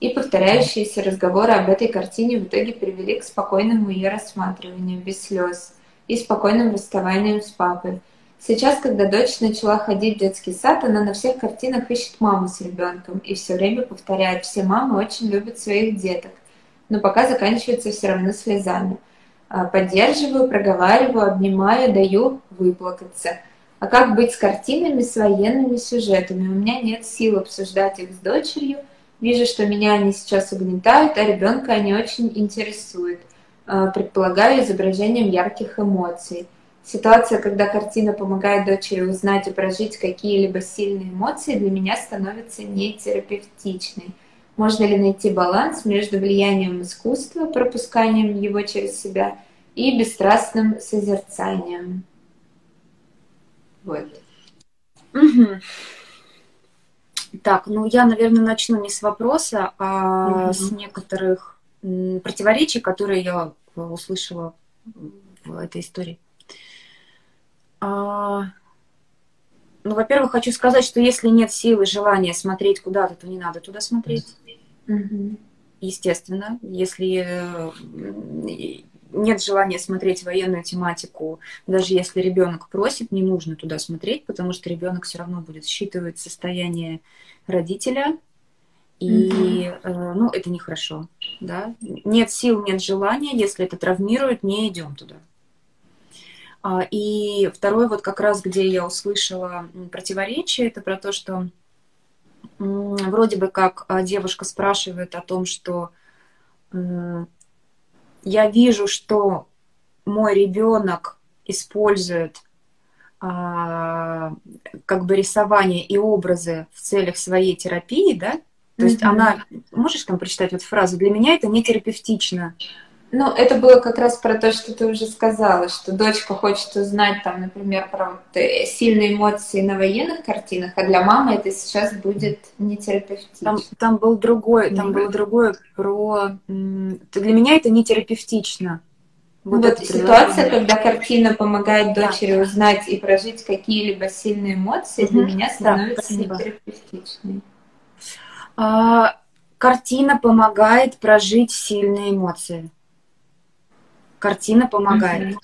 И 0.00 0.08
повторяющиеся 0.08 1.04
разговоры 1.04 1.52
об 1.52 1.70
этой 1.70 1.86
картине 1.86 2.40
в 2.40 2.48
итоге 2.48 2.72
привели 2.72 3.20
к 3.20 3.22
спокойному 3.22 3.88
ее 3.88 4.08
рассматриванию, 4.08 4.98
без 4.98 5.22
слез, 5.22 5.74
и 6.08 6.16
спокойным 6.16 6.72
расставанием 6.72 7.40
с 7.40 7.50
папой– 7.50 8.00
Сейчас, 8.46 8.78
когда 8.78 9.06
дочь 9.06 9.40
начала 9.40 9.78
ходить 9.78 10.16
в 10.16 10.20
детский 10.20 10.52
сад, 10.52 10.84
она 10.84 11.02
на 11.02 11.14
всех 11.14 11.38
картинах 11.38 11.90
ищет 11.90 12.20
маму 12.20 12.46
с 12.46 12.60
ребенком 12.60 13.20
и 13.20 13.34
все 13.34 13.54
время 13.54 13.82
повторяет, 13.82 14.44
все 14.44 14.64
мамы 14.64 14.98
очень 14.98 15.28
любят 15.28 15.58
своих 15.58 15.96
деток. 15.96 16.32
но 16.90 17.00
пока 17.00 17.26
заканчивается 17.26 17.90
все 17.90 18.08
равно 18.08 18.32
слезами. 18.32 18.98
А, 19.48 19.64
поддерживаю, 19.64 20.46
проговариваю, 20.46 21.32
обнимаю, 21.32 21.94
даю 21.94 22.42
выплакаться. 22.50 23.38
А 23.78 23.86
как 23.86 24.14
быть 24.14 24.32
с 24.32 24.36
картинами, 24.36 25.00
с 25.00 25.16
военными 25.16 25.78
сюжетами? 25.78 26.46
У 26.46 26.52
меня 26.52 26.82
нет 26.82 27.06
сил 27.06 27.38
обсуждать 27.38 27.98
их 27.98 28.12
с 28.12 28.16
дочерью. 28.16 28.80
Вижу, 29.22 29.46
что 29.46 29.64
меня 29.64 29.94
они 29.94 30.12
сейчас 30.12 30.52
угнетают, 30.52 31.16
а 31.16 31.24
ребенка 31.24 31.72
они 31.72 31.94
очень 31.94 32.30
интересуют. 32.34 33.20
А, 33.66 33.86
предполагаю, 33.86 34.62
изображением 34.62 35.30
ярких 35.30 35.78
эмоций. 35.78 36.46
Ситуация, 36.84 37.40
когда 37.40 37.66
картина 37.66 38.12
помогает 38.12 38.66
дочери 38.66 39.00
узнать 39.00 39.48
и 39.48 39.52
прожить 39.52 39.96
какие-либо 39.96 40.60
сильные 40.60 41.08
эмоции, 41.08 41.58
для 41.58 41.70
меня 41.70 41.96
становится 41.96 42.62
нетерапевтичной. 42.62 44.10
Можно 44.58 44.84
ли 44.84 44.98
найти 44.98 45.30
баланс 45.30 45.86
между 45.86 46.18
влиянием 46.18 46.82
искусства, 46.82 47.46
пропусканием 47.46 48.38
его 48.38 48.60
через 48.62 49.00
себя 49.00 49.38
и 49.74 49.98
бесстрастным 49.98 50.78
созерцанием? 50.78 52.04
Вот. 53.82 54.06
Угу. 55.14 55.60
Так, 57.42 57.66
ну 57.66 57.86
я, 57.86 58.04
наверное, 58.04 58.44
начну 58.44 58.80
не 58.80 58.90
с 58.90 59.00
вопроса, 59.00 59.72
а 59.78 60.44
угу. 60.44 60.52
с 60.52 60.70
некоторых 60.70 61.58
противоречий, 61.80 62.80
которые 62.80 63.22
я 63.22 63.52
услышала 63.74 64.54
в 65.44 65.56
этой 65.56 65.80
истории. 65.80 66.18
А, 67.84 68.46
ну, 69.82 69.94
во-первых, 69.94 70.32
хочу 70.32 70.52
сказать, 70.52 70.84
что 70.84 71.00
если 71.00 71.28
нет 71.28 71.52
силы, 71.52 71.84
желания 71.84 72.32
смотреть 72.32 72.80
куда-то, 72.80 73.14
то 73.14 73.28
не 73.28 73.38
надо 73.38 73.60
туда 73.60 73.80
смотреть. 73.80 74.24
Угу. 74.88 75.36
Естественно, 75.82 76.58
если 76.62 77.26
э, 77.26 77.70
нет 79.12 79.42
желания 79.42 79.78
смотреть 79.78 80.24
военную 80.24 80.62
тематику, 80.62 81.40
даже 81.66 81.92
если 81.92 82.22
ребенок 82.22 82.70
просит, 82.70 83.12
не 83.12 83.22
нужно 83.22 83.54
туда 83.54 83.78
смотреть, 83.78 84.24
потому 84.24 84.54
что 84.54 84.70
ребенок 84.70 85.04
все 85.04 85.18
равно 85.18 85.42
будет 85.42 85.66
считывать 85.66 86.18
состояние 86.18 87.00
родителя, 87.46 88.16
и, 88.98 89.66
mm 89.66 90.14
ну, 90.14 90.30
это 90.30 90.48
нехорошо, 90.48 91.08
да. 91.40 91.74
Нет 91.82 92.30
сил, 92.30 92.64
нет 92.64 92.80
желания, 92.80 93.36
если 93.36 93.66
это 93.66 93.76
травмирует, 93.76 94.42
не 94.42 94.68
идем 94.68 94.94
туда. 94.96 95.16
А, 96.64 96.80
и 96.90 97.50
второй 97.54 97.88
вот 97.88 98.00
как 98.00 98.20
раз, 98.20 98.40
где 98.40 98.66
я 98.66 98.86
услышала 98.86 99.68
противоречие, 99.92 100.68
это 100.68 100.80
про 100.80 100.96
то, 100.96 101.12
что 101.12 101.46
вроде 102.58 103.36
бы 103.36 103.48
как 103.48 103.84
а, 103.88 104.02
девушка 104.02 104.46
спрашивает 104.46 105.14
о 105.14 105.20
том, 105.20 105.44
что 105.44 105.90
я 106.72 108.50
вижу, 108.50 108.86
что 108.86 109.46
мой 110.06 110.34
ребенок 110.34 111.18
использует 111.44 112.38
а, 113.20 114.32
как 114.86 115.04
бы 115.04 115.16
рисование 115.16 115.84
и 115.84 115.98
образы 115.98 116.66
в 116.72 116.80
целях 116.80 117.18
своей 117.18 117.56
терапии, 117.56 118.14
да? 118.14 118.40
То 118.76 118.84
mm-hmm. 118.84 118.88
есть 118.88 119.02
она, 119.02 119.44
можешь 119.70 120.04
там 120.04 120.18
прочитать 120.18 120.52
вот 120.52 120.62
фразу? 120.62 120.96
Для 120.96 121.10
меня 121.10 121.34
это 121.34 121.46
не 121.46 121.62
терапевтично. 121.62 122.54
Ну, 123.16 123.30
это 123.32 123.54
было 123.54 123.78
как 123.78 123.98
раз 123.98 124.16
про 124.16 124.34
то, 124.34 124.50
что 124.50 124.74
ты 124.74 124.86
уже 124.86 125.06
сказала, 125.06 125.68
что 125.68 125.92
дочка 125.92 126.34
хочет 126.34 126.74
узнать, 126.74 127.22
там, 127.22 127.42
например, 127.42 127.88
про 127.88 128.10
вот 128.10 128.20
э, 128.34 128.66
сильные 128.66 129.14
эмоции 129.14 129.60
на 129.60 129.76
военных 129.76 130.24
картинах, 130.24 130.72
а 130.74 130.84
для 130.84 131.00
мамы 131.00 131.34
это 131.34 131.52
сейчас 131.52 131.94
будет 131.94 132.40
не 132.58 132.76
терапевтично. 132.76 133.44
Там, 133.44 133.58
там 133.78 133.96
был 133.98 134.16
другой, 134.16 134.74
там 134.74 134.88
mm-hmm. 134.88 134.92
было 134.92 135.08
другое 135.10 135.54
про... 135.76 136.30
Для 136.48 137.32
меня 137.32 137.54
это 137.54 137.70
не 137.70 137.84
терапевтично. 137.84 138.80
Вот, 139.44 139.64
вот 139.64 139.78
ситуация, 139.78 140.50
когда 140.50 140.74
картина 140.74 141.34
помогает 141.34 141.94
дочери 141.94 142.34
да. 142.34 142.42
узнать 142.42 142.88
и 142.88 142.96
прожить 142.96 143.44
какие-либо 143.44 144.08
сильные 144.08 144.54
эмоции, 144.54 145.04
mm-hmm. 145.04 145.10
для 145.12 145.24
меня 145.24 145.50
становится 145.50 146.14
да, 146.14 146.18
не 146.18 146.24
терапевтичной. 146.24 147.40
А, 148.56 149.20
картина 149.58 150.18
помогает 150.18 150.96
прожить 150.96 151.52
сильные 151.52 152.10
эмоции. 152.10 152.70
Картина 154.24 154.68
помогает. 154.68 155.36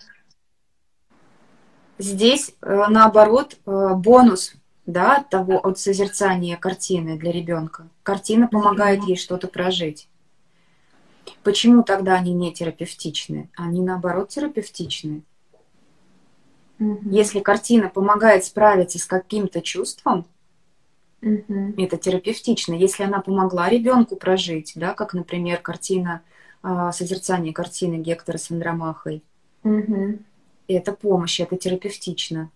Здесь, 1.98 2.54
э, 2.62 2.84
наоборот, 2.88 3.58
э, 3.66 3.94
бонус 3.94 4.54
да, 4.86 5.18
от 5.18 5.28
того, 5.28 5.58
от 5.58 5.78
созерцания 5.78 6.56
картины 6.56 7.18
для 7.18 7.30
ребенка. 7.30 7.86
Картина 8.02 8.48
помогает 8.48 9.04
ей 9.04 9.18
что-то 9.18 9.48
прожить. 9.48 10.08
Почему 11.42 11.82
тогда 11.82 12.14
они 12.14 12.32
не 12.32 12.54
терапевтичны? 12.54 13.50
Они, 13.54 13.82
наоборот, 13.82 14.30
терапевтичны. 14.30 15.24
Угу. 16.78 17.00
Если 17.10 17.40
картина 17.40 17.90
помогает 17.90 18.46
справиться 18.46 18.98
с 18.98 19.04
каким-то 19.04 19.60
чувством, 19.60 20.24
угу. 21.20 21.74
это 21.76 21.98
терапевтично. 21.98 22.72
Если 22.72 23.02
она 23.02 23.20
помогла 23.20 23.68
ребенку 23.68 24.16
прожить, 24.16 24.72
да, 24.74 24.94
как, 24.94 25.12
например, 25.12 25.58
картина 25.60 26.22
созерцание 26.62 27.52
картины 27.52 27.96
Гектора 27.96 28.38
с 28.38 28.50
Андромахой. 28.50 29.22
Угу. 29.64 30.18
И 30.68 30.74
это 30.74 30.92
помощь, 30.92 31.40
это 31.40 31.56
терапевтично. 31.56 32.50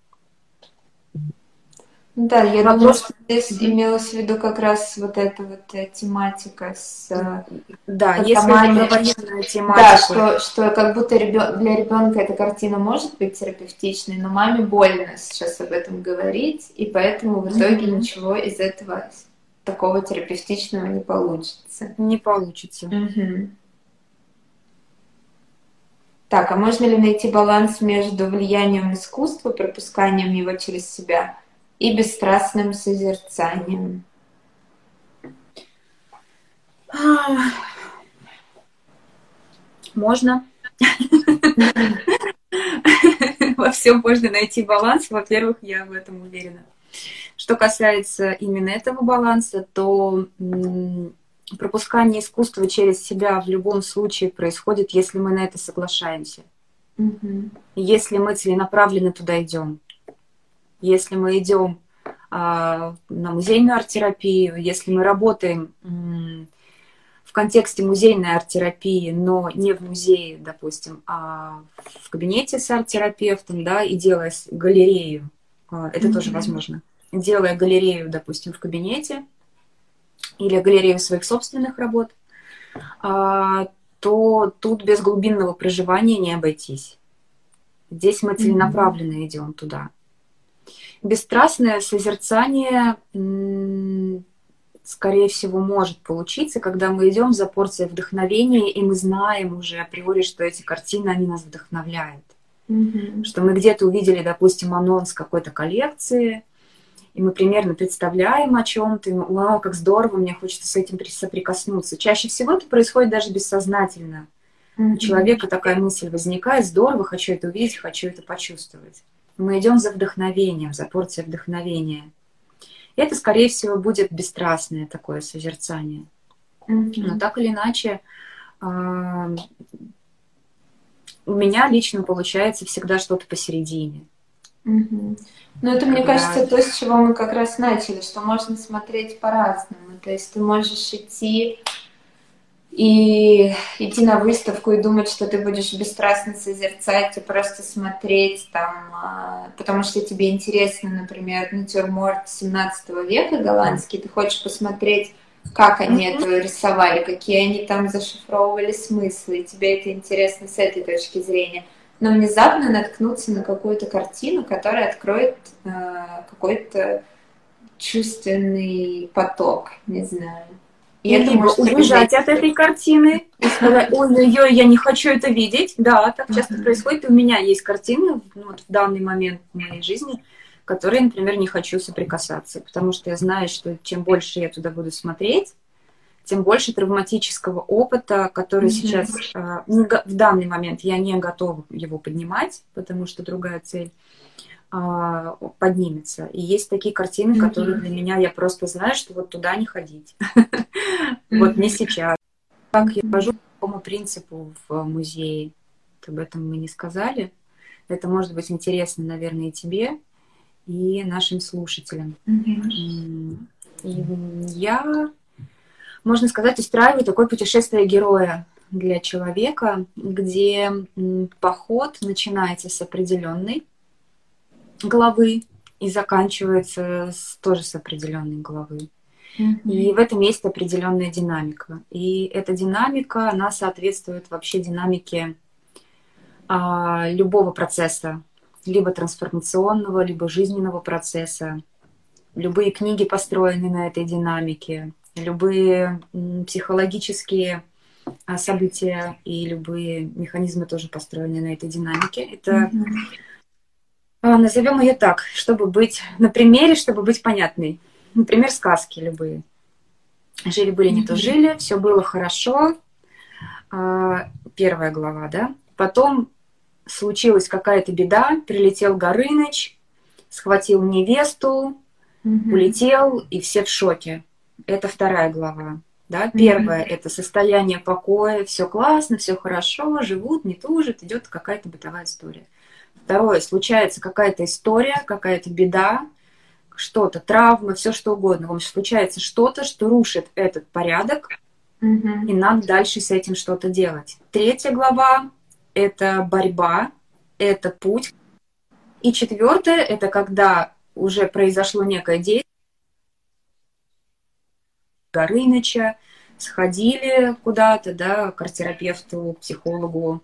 Да, 2.17 2.43
я 2.43 2.63
Вопрос... 2.63 2.79
думаю, 2.79 2.95
что 2.95 3.15
здесь 3.29 3.53
имелось 3.61 4.11
в 4.11 4.13
виду 4.13 4.39
как 4.39 4.61
раз 4.61 4.97
вот 4.99 5.19
эта 5.19 5.43
вот 5.43 5.75
э, 5.75 5.91
тематика 5.93 6.73
с... 6.77 7.11
Э, 7.11 7.43
да, 7.89 8.17
если 8.17 8.49
военная 8.49 8.87
тематика. 9.43 9.75
Да, 9.75 9.97
что, 9.99 10.39
что 10.39 10.71
как 10.71 10.95
будто 10.95 11.17
ребен... 11.17 11.59
для 11.59 11.75
ребенка 11.75 12.21
эта 12.21 12.35
картина 12.35 12.79
может 12.79 13.19
быть 13.19 13.37
терапевтичной, 13.37 14.19
но 14.19 14.29
маме 14.29 14.65
больно 14.65 15.17
сейчас 15.17 15.61
об 15.61 15.73
этом 15.73 16.03
говорить, 16.03 16.71
и 16.77 16.87
поэтому 16.87 17.41
в 17.41 17.49
итоге 17.49 17.87
mm-hmm. 17.87 17.97
ничего 17.99 18.37
из 18.37 18.61
этого 18.61 19.11
такого 19.65 20.01
терапевтичного 20.01 20.87
не 20.87 21.01
получится. 21.01 21.95
Не 21.99 22.19
получится. 22.19 22.87
Mm-hmm. 22.87 23.49
Так, 26.35 26.51
а 26.51 26.57
можно 26.57 26.85
ли 26.85 26.97
найти 26.97 27.31
баланс 27.31 27.81
между 27.81 28.27
влиянием 28.27 28.93
искусства, 28.93 29.51
пропусканием 29.51 30.33
его 30.33 30.57
через 30.57 30.91
себя 30.91 31.39
и 31.79 31.97
бесстрастным 31.97 32.73
созерцанием? 32.73 34.03
Можно. 39.95 40.45
Во 43.57 43.71
всем 43.71 44.01
можно 44.01 44.29
найти 44.29 44.65
баланс. 44.65 45.11
Во-первых, 45.11 45.59
я 45.63 45.85
в 45.85 45.93
этом 45.93 46.23
уверена. 46.23 46.65
Что 47.37 47.55
касается 47.55 48.33
именно 48.33 48.71
этого 48.71 49.03
баланса, 49.03 49.69
то 49.73 50.27
пропускание 51.59 52.21
искусства 52.21 52.67
через 52.69 53.03
себя 53.03 53.41
в 53.41 53.49
любом 53.49 53.83
случае 53.83 54.31
происходит, 54.31 54.91
если 54.93 55.19
мы 55.19 55.31
на 55.31 55.45
это 55.45 55.59
соглашаемся. 55.59 56.43
Угу. 56.99 57.51
Если 57.77 58.19
мы 58.19 58.35
целенаправленно 58.35 59.13
туда 59.13 59.43
идем. 59.43 59.81
Если 60.81 61.17
мы 61.17 61.39
идем 61.39 61.81
а, 62.31 62.97
на 63.09 63.33
музейную 63.33 63.77
арт-терапию, 63.77 64.57
если 64.57 64.93
мы 64.93 65.03
работаем 65.03 65.73
м, 65.83 66.49
в 67.25 67.33
контексте 67.33 67.85
музейной 67.85 68.35
арт-терапии, 68.35 69.11
но 69.11 69.51
не 69.55 69.73
в 69.73 69.81
музее, 69.81 70.37
допустим, 70.39 71.03
а 71.07 71.63
в 72.01 72.11
кабинете 72.11 72.59
с 72.59 72.71
арт-терапевтом, 72.71 73.65
да, 73.65 73.83
и 73.83 73.97
делая 73.97 74.33
галерею, 74.51 75.31
а, 75.71 75.89
это 75.89 76.09
mm 76.09 76.13
тоже 76.13 76.31
возможно. 76.33 76.83
Делая 77.13 77.57
галерею, 77.57 78.11
допустим, 78.11 78.53
в 78.53 78.59
кабинете, 78.59 79.25
или 80.39 80.61
галерею 80.61 80.99
своих 80.99 81.25
собственных 81.25 81.79
работ, 81.79 82.11
а, 83.01 83.69
то 84.01 84.53
тут 84.61 84.85
без 84.85 85.01
глубинного 85.01 85.53
проживания 85.53 86.19
не 86.19 86.35
обойтись. 86.35 86.99
Здесь 87.91 88.23
мы 88.23 88.35
целенаправленно 88.35 89.13
mm-hmm. 89.13 89.27
идем 89.27 89.53
туда. 89.53 89.91
Бесстрастное 91.03 91.81
созерцание, 91.81 92.97
скорее 94.83 95.29
всего, 95.29 95.61
может 95.61 95.99
получиться, 95.99 96.61
когда 96.61 96.91
мы 96.91 97.09
идем 97.09 97.33
за 97.33 97.47
порцией 97.47 97.89
вдохновения, 97.89 98.71
и 98.73 98.83
мы 98.83 98.95
знаем 98.95 99.57
уже 99.57 99.79
априори, 99.79 100.23
что 100.23 100.45
эти 100.45 100.63
картины, 100.63 101.11
они 101.11 101.27
нас 101.27 101.43
вдохновляют. 101.43 102.25
Mm-hmm. 102.69 103.25
Что 103.25 103.43
мы 103.43 103.53
где-то 103.53 103.87
увидели, 103.87 104.23
допустим, 104.23 104.75
анонс 104.75 105.13
какой-то 105.13 105.51
коллекции, 105.51 106.45
и 107.15 107.23
мы 107.23 107.31
примерно 107.31 107.75
представляем 107.75 108.57
о 108.57 108.65
чем-то, 108.65 109.09
и 109.09 109.13
вау, 109.13 109.61
как 109.61 109.75
здорово, 109.75 110.17
мне 110.17 110.35
хочется 110.35 110.67
с 110.67 110.75
этим 110.75 110.99
соприкоснуться. 111.07 111.97
Чаще 111.97 112.29
всего 112.29 112.55
это 112.55 112.67
происходит 112.67 113.11
даже 113.11 113.33
бессознательно. 113.33 114.27
Mm-hmm. 114.77 114.95
У 114.95 114.97
человека 114.99 115.47
такая 115.47 115.77
мысль 115.77 116.11
возникает, 116.11 116.67
здорово, 116.67 117.05
хочу 117.05 117.35
это 117.35 117.49
увидеть, 117.49 117.77
хочу 117.77 118.09
это 118.09 118.23
почувствовать. 118.23 119.05
Мы 119.37 119.61
идем 119.61 119.79
за 119.79 119.93
вдохновением, 119.93 120.75
за 120.75 120.87
порцией 120.87 121.27
вдохновения. 121.27 122.11
И 122.97 123.01
это, 123.01 123.15
скорее 123.15 123.49
всего, 123.49 123.77
будет 123.77 124.11
бесстрастное 124.11 124.87
такое 124.87 125.21
созерцание. 125.21 126.07
Mm-hmm. 126.69 126.95
Но 126.97 127.19
так 127.21 127.39
или 127.39 127.49
иначе, 127.49 128.01
а, 128.61 129.31
у 131.27 131.35
меня 131.35 131.69
лично 131.69 132.03
получается 132.03 132.65
всегда 132.65 132.99
что-то 132.99 133.27
посередине. 133.27 134.05
Угу. 134.65 135.17
Ну, 135.63 135.75
это, 135.75 135.87
мне 135.87 136.03
Когда... 136.03 136.15
кажется, 136.15 136.47
то, 136.47 136.61
с 136.61 136.77
чего 136.77 136.97
мы 136.97 137.15
как 137.15 137.33
раз 137.33 137.59
начали, 137.59 138.01
что 138.01 138.21
можно 138.21 138.57
смотреть 138.57 139.21
по-разному. 139.21 139.99
То 140.03 140.11
есть 140.11 140.33
ты 140.33 140.41
можешь 140.41 140.93
идти 140.93 141.59
и 142.71 143.53
идти 143.79 144.05
на 144.05 144.19
выставку 144.19 144.73
и 144.73 144.83
думать, 144.83 145.09
что 145.09 145.29
ты 145.29 145.39
будешь 145.39 145.73
бесстрастно 145.75 146.35
созерцать 146.35 147.17
и 147.17 147.21
просто 147.21 147.63
смотреть 147.63 148.49
там, 148.53 148.75
а, 148.93 149.53
потому 149.57 149.85
что 149.85 150.01
тебе 150.01 150.31
интересно, 150.31 150.91
например, 150.91 151.49
натюрморт 151.53 152.29
17 152.29 152.89
века 153.09 153.39
голландский, 153.39 154.01
ты 154.01 154.09
хочешь 154.09 154.43
посмотреть, 154.43 155.15
как 155.53 155.81
они 155.81 156.07
это 156.07 156.39
рисовали, 156.39 157.05
какие 157.05 157.47
они 157.47 157.65
там 157.65 157.89
зашифровывали 157.89 158.73
смыслы, 158.73 159.39
и 159.39 159.45
тебе 159.45 159.79
это 159.79 159.93
интересно 159.93 160.49
с 160.49 160.59
этой 160.59 160.83
точки 160.83 161.23
зрения. 161.23 161.65
Но 162.01 162.11
внезапно 162.11 162.71
наткнуться 162.71 163.33
на 163.33 163.43
какую-то 163.43 163.87
картину, 163.87 164.45
которая 164.45 164.89
откроет 164.89 165.37
э, 165.65 165.71
какой-то 166.29 167.03
чувственный 167.79 169.11
поток, 169.15 169.71
не 169.87 170.05
знаю. 170.05 170.47
И 171.05 171.11
это 171.11 171.33
может 171.33 171.59
убежать 171.59 172.15
от 172.15 172.29
этой 172.29 172.53
картины 172.53 173.27
и 173.39 173.47
сказать, 173.47 173.93
ой-ой-ой, 173.93 174.55
я 174.55 174.65
не 174.65 174.79
хочу 174.79 175.11
это 175.11 175.31
видеть. 175.31 175.75
Да, 175.77 176.11
так 176.13 176.35
часто 176.35 176.55
происходит. 176.55 177.05
И 177.05 177.09
у 177.09 177.13
меня 177.13 177.39
есть 177.39 177.61
картины 177.61 178.23
ну, 178.35 178.47
вот 178.47 178.61
в 178.61 178.73
данный 178.73 179.01
момент 179.01 179.43
в 179.53 179.59
моей 179.59 179.83
жизни, 179.83 180.25
которые, 180.65 181.03
например, 181.03 181.37
не 181.37 181.47
хочу 181.47 181.79
соприкасаться, 181.79 182.63
потому 182.63 182.93
что 182.93 183.11
я 183.11 183.19
знаю, 183.19 183.49
что 183.49 183.77
чем 183.83 184.03
больше 184.03 184.41
я 184.41 184.49
туда 184.49 184.71
буду 184.71 184.91
смотреть, 184.91 185.53
тем 186.25 186.43
больше 186.43 186.73
травматического 186.73 187.61
опыта, 187.61 188.31
который 188.33 188.69
mm-hmm. 188.69 188.73
сейчас 188.73 189.11
э, 189.35 189.65
в 189.67 190.15
данный 190.15 190.47
момент 190.47 190.81
я 190.81 190.99
не 190.99 191.17
готова 191.17 191.65
его 191.71 191.99
поднимать, 191.99 192.63
потому 192.75 193.07
что 193.07 193.23
другая 193.23 193.61
цель 193.61 193.93
а, 194.71 195.37
поднимется. 195.59 196.27
И 196.27 196.41
есть 196.41 196.69
такие 196.69 196.93
картины, 196.95 197.35
mm-hmm. 197.35 197.41
которые 197.41 197.77
для 197.77 197.91
меня, 197.91 198.17
я 198.17 198.31
просто 198.31 198.67
знаю, 198.67 198.95
что 198.95 199.15
вот 199.15 199.31
туда 199.31 199.55
не 199.57 199.67
ходить. 199.67 200.17
Вот 201.31 201.57
не 201.57 201.69
сейчас. 201.69 202.17
Как 202.71 202.93
я 202.93 203.03
хожу 203.11 203.33
по 203.33 203.39
такому 203.55 203.81
принципу 203.81 204.53
в 204.69 204.83
музее, 204.85 205.51
об 206.07 206.19
этом 206.19 206.49
мы 206.49 206.57
не 206.59 206.69
сказали. 206.69 207.33
Это 207.89 208.09
может 208.09 208.35
быть 208.35 208.51
интересно, 208.51 209.05
наверное, 209.05 209.49
и 209.49 209.53
тебе, 209.53 209.99
и 210.67 211.03
нашим 211.05 211.41
слушателям. 211.41 212.17
И 212.27 213.37
я, 213.83 215.11
можно 216.05 216.29
сказать, 216.29 216.59
устраиваю 216.59 217.05
такое 217.05 217.27
путешествие 217.27 217.87
героя 217.87 218.47
для 218.71 219.01
человека, 219.01 219.87
где 219.97 220.71
поход 221.41 221.99
начинается 222.03 222.69
с 222.69 222.81
определенной 222.81 223.65
главы 224.83 225.43
и 225.81 225.91
заканчивается 225.91 227.11
с, 227.13 227.39
тоже 227.41 227.63
с 227.63 227.75
определенной 227.75 228.41
главы. 228.41 228.89
Mm-hmm. 229.39 229.71
И 229.71 229.93
в 229.93 229.99
этом 229.99 230.21
есть 230.21 230.45
определенная 230.45 231.11
динамика. 231.11 231.83
И 231.91 232.25
эта 232.27 232.53
динамика, 232.53 233.31
она 233.31 233.51
соответствует 233.51 234.31
вообще 234.31 234.61
динамике 234.61 235.37
а, 236.47 237.09
любого 237.11 237.51
процесса, 237.51 238.23
либо 238.65 238.93
трансформационного, 238.93 240.05
либо 240.05 240.29
жизненного 240.29 240.81
процесса. 240.81 241.61
Любые 242.35 242.71
книги 242.71 243.05
построены 243.05 243.71
на 243.71 243.87
этой 243.87 244.05
динамике, 244.05 244.93
любые 245.17 246.01
психологические 246.47 247.63
а, 248.27 248.37
события 248.39 249.19
и 249.25 249.47
любые 249.47 250.11
механизмы 250.15 250.67
тоже 250.67 250.89
построены 250.89 251.41
на 251.41 251.53
этой 251.53 251.69
динамике. 251.69 252.23
Это 252.23 252.71
mm-hmm 252.73 253.19
назовем 254.25 254.81
ее 254.81 254.95
так, 254.95 255.23
чтобы 255.35 255.67
быть 255.67 256.03
на 256.19 256.29
примере, 256.29 256.75
чтобы 256.75 257.03
быть 257.03 257.23
понятной. 257.23 257.79
Например, 258.15 258.51
сказки 258.51 259.01
любые. 259.01 259.43
Жили-были, 260.45 260.89
не 260.89 261.05
то 261.05 261.17
жили, 261.17 261.57
все 261.59 261.79
было 261.79 262.03
хорошо. 262.03 262.77
А, 263.71 264.31
первая 264.55 264.91
глава, 264.91 265.29
да. 265.29 265.55
Потом 265.77 266.31
случилась 266.87 267.49
какая-то 267.49 267.93
беда, 267.93 268.41
прилетел 268.47 268.97
Горыныч, 268.97 269.79
схватил 270.29 270.83
невесту, 270.83 271.77
mm-hmm. 272.25 272.53
улетел, 272.53 273.19
и 273.31 273.41
все 273.41 273.65
в 273.65 273.69
шоке. 273.69 274.25
Это 274.67 274.89
вторая 274.89 275.31
глава. 275.31 275.81
Да? 276.09 276.31
Первое 276.31 276.83
mm-hmm. 276.83 276.89
это 276.89 277.09
состояние 277.09 277.79
покоя, 277.79 278.45
все 278.45 278.69
классно, 278.69 279.17
все 279.17 279.37
хорошо, 279.37 280.03
живут, 280.03 280.45
не 280.45 280.55
тужат, 280.55 281.03
идет 281.03 281.29
какая-то 281.29 281.69
бытовая 281.69 282.05
история. 282.05 282.47
Второе, 283.05 283.41
случается 283.41 284.01
какая-то 284.01 284.45
история, 284.45 285.03
какая-то 285.07 285.51
беда, 285.51 286.07
что-то, 286.77 287.21
травма, 287.21 287.75
все 287.75 287.93
что 287.93 288.15
угодно. 288.15 288.49
В 288.49 288.53
общем, 288.53 288.69
случается 288.69 289.21
что-то, 289.21 289.65
что 289.65 289.89
рушит 289.89 290.29
этот 290.35 290.67
порядок, 290.69 291.29
mm-hmm. 291.81 292.27
и 292.29 292.33
надо 292.35 292.67
дальше 292.67 293.01
с 293.01 293.11
этим 293.11 293.35
что-то 293.35 293.69
делать. 293.69 294.19
Третья 294.31 294.73
глава— 294.73 295.31
это 295.75 296.27
борьба, 296.31 296.91
это 297.39 297.71
путь. 297.71 298.15
И 299.03 299.13
четвертое— 299.13 299.77
это 299.77 300.09
когда 300.09 300.73
уже 300.95 301.27
произошло 301.27 301.85
некое 301.85 302.19
действие, 302.19 302.45
Горыныча, 305.15 305.97
сходили 306.39 307.37
куда-то, 307.45 307.95
да, 307.95 308.33
к 308.33 308.43
арт-терапевту, 308.43 309.37
психологу, 309.41 310.23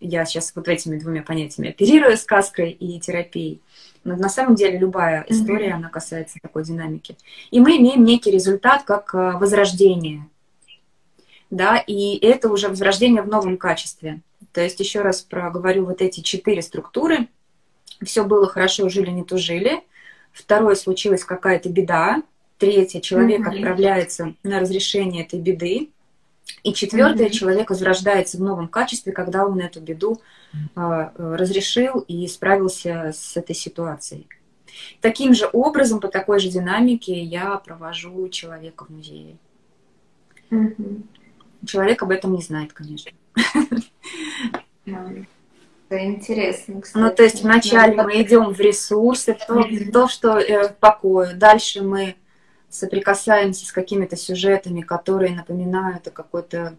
я 0.00 0.24
сейчас 0.24 0.52
вот 0.54 0.68
этими 0.68 0.98
двумя 0.98 1.22
понятиями 1.22 1.70
оперирую, 1.70 2.16
сказкой 2.16 2.70
и 2.70 2.98
терапией. 3.00 3.62
Но 4.04 4.16
на 4.16 4.28
самом 4.28 4.54
деле 4.54 4.78
любая 4.78 5.24
история, 5.28 5.70
mm-hmm. 5.70 5.74
она 5.74 5.88
касается 5.88 6.38
такой 6.40 6.64
динамики. 6.64 7.16
И 7.50 7.60
мы 7.60 7.76
имеем 7.76 8.04
некий 8.04 8.30
результат 8.30 8.84
как 8.84 9.14
э, 9.14 9.32
возрождение. 9.32 10.28
Да, 11.50 11.78
и 11.78 12.16
это 12.18 12.48
уже 12.48 12.68
возрождение 12.68 13.22
в 13.22 13.28
новом 13.28 13.56
качестве. 13.56 14.20
То 14.52 14.60
есть 14.60 14.78
еще 14.80 15.02
раз 15.02 15.22
проговорю 15.22 15.86
вот 15.86 16.02
эти 16.02 16.20
четыре 16.20 16.62
структуры. 16.62 17.28
Все 18.02 18.24
было 18.24 18.48
хорошо, 18.48 18.88
жили, 18.88 19.10
не 19.10 19.24
тужили. 19.24 19.82
Второе, 20.32 20.74
случилась 20.74 21.24
какая-то 21.24 21.68
беда. 21.68 22.22
Третье, 22.58 23.00
человек 23.00 23.40
mm-hmm. 23.40 23.56
отправляется 23.56 24.34
на 24.42 24.60
разрешение 24.60 25.24
этой 25.24 25.40
беды. 25.40 25.90
И 26.62 26.72
четвертое, 26.72 27.26
mm-hmm. 27.26 27.30
человек 27.30 27.70
возрождается 27.70 28.38
в 28.38 28.40
новом 28.40 28.68
качестве, 28.68 29.12
когда 29.12 29.44
он 29.44 29.58
эту 29.60 29.80
беду 29.80 30.20
э, 30.54 31.10
разрешил 31.16 32.00
и 32.00 32.26
справился 32.28 33.12
с 33.14 33.36
этой 33.36 33.54
ситуацией. 33.54 34.28
Таким 35.00 35.34
же 35.34 35.48
образом, 35.52 36.00
по 36.00 36.08
такой 36.08 36.38
же 36.38 36.48
динамике 36.48 37.20
я 37.20 37.56
провожу 37.56 38.28
человека 38.28 38.84
в 38.84 38.90
музее. 38.90 39.36
Mm-hmm. 40.50 41.02
Человек 41.66 42.02
об 42.02 42.10
этом 42.10 42.34
не 42.34 42.42
знает, 42.42 42.72
конечно. 42.72 43.10
Это 44.84 46.04
интересно, 46.04 46.80
кстати. 46.80 47.02
Ну, 47.02 47.14
то 47.14 47.22
есть 47.22 47.42
вначале 47.42 48.02
мы 48.02 48.22
идем 48.22 48.52
в 48.52 48.60
ресурсы, 48.60 49.36
то, 49.46 49.60
mm-hmm. 49.60 49.90
то 49.92 50.08
что 50.08 50.38
э, 50.38 50.68
в 50.68 50.76
покое. 50.76 51.34
Дальше 51.34 51.82
мы 51.82 52.16
соприкасаемся 52.68 53.66
с 53.66 53.72
какими-то 53.72 54.16
сюжетами, 54.16 54.80
которые 54.80 55.34
напоминают 55.34 56.08
о 56.08 56.10
какой-то 56.10 56.76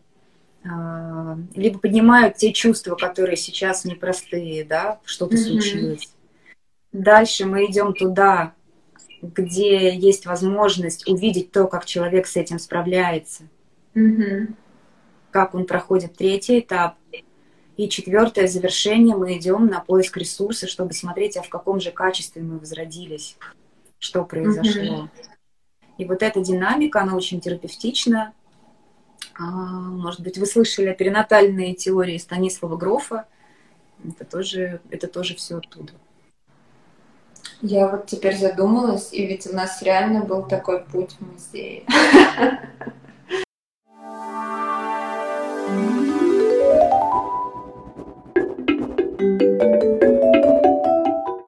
а, 0.69 1.37
либо 1.55 1.79
поднимают 1.79 2.37
те 2.37 2.51
чувства, 2.51 2.95
которые 2.95 3.37
сейчас 3.37 3.85
непростые, 3.85 4.65
да, 4.65 4.99
что-то 5.05 5.35
mm-hmm. 5.35 5.39
случилось. 5.39 6.09
Дальше 6.91 7.45
мы 7.45 7.65
идем 7.65 7.93
туда, 7.93 8.53
где 9.21 9.95
есть 9.95 10.25
возможность 10.25 11.07
увидеть 11.07 11.51
то, 11.51 11.67
как 11.67 11.85
человек 11.85 12.27
с 12.27 12.35
этим 12.35 12.59
справляется, 12.59 13.43
mm-hmm. 13.93 14.53
как 15.31 15.53
он 15.53 15.65
проходит 15.65 16.17
третий 16.17 16.59
этап. 16.59 16.95
И 17.77 17.87
четвертое 17.89 18.47
завершение 18.47 19.15
мы 19.15 19.37
идем 19.37 19.67
на 19.67 19.79
поиск 19.81 20.17
ресурса, 20.17 20.67
чтобы 20.67 20.93
смотреть, 20.93 21.37
а 21.37 21.43
в 21.43 21.49
каком 21.49 21.79
же 21.79 21.91
качестве 21.91 22.41
мы 22.41 22.57
возродились, 22.57 23.37
что 23.99 24.25
произошло. 24.25 25.05
Mm-hmm. 25.05 25.36
И 25.97 26.05
вот 26.05 26.21
эта 26.21 26.41
динамика, 26.41 27.01
она 27.01 27.15
очень 27.15 27.41
терапевтична. 27.41 28.33
А, 29.39 29.43
может 29.43 30.21
быть, 30.21 30.37
вы 30.37 30.45
слышали 30.45 30.87
о 30.87 30.93
перинатальной 30.93 31.73
теории 31.73 32.17
Станислава 32.17 32.77
Грофа. 32.77 33.25
Это 34.07 34.25
тоже, 34.25 34.81
это 34.89 35.07
тоже 35.07 35.35
все 35.35 35.57
оттуда. 35.57 35.93
Я 37.61 37.87
вот 37.87 38.05
теперь 38.05 38.37
задумалась, 38.37 39.11
и 39.13 39.25
ведь 39.25 39.47
у 39.47 39.55
нас 39.55 39.81
реально 39.81 40.23
был 40.23 40.43
такой 40.43 40.83
путь 40.83 41.13
в 41.13 41.33
музее. 41.33 41.83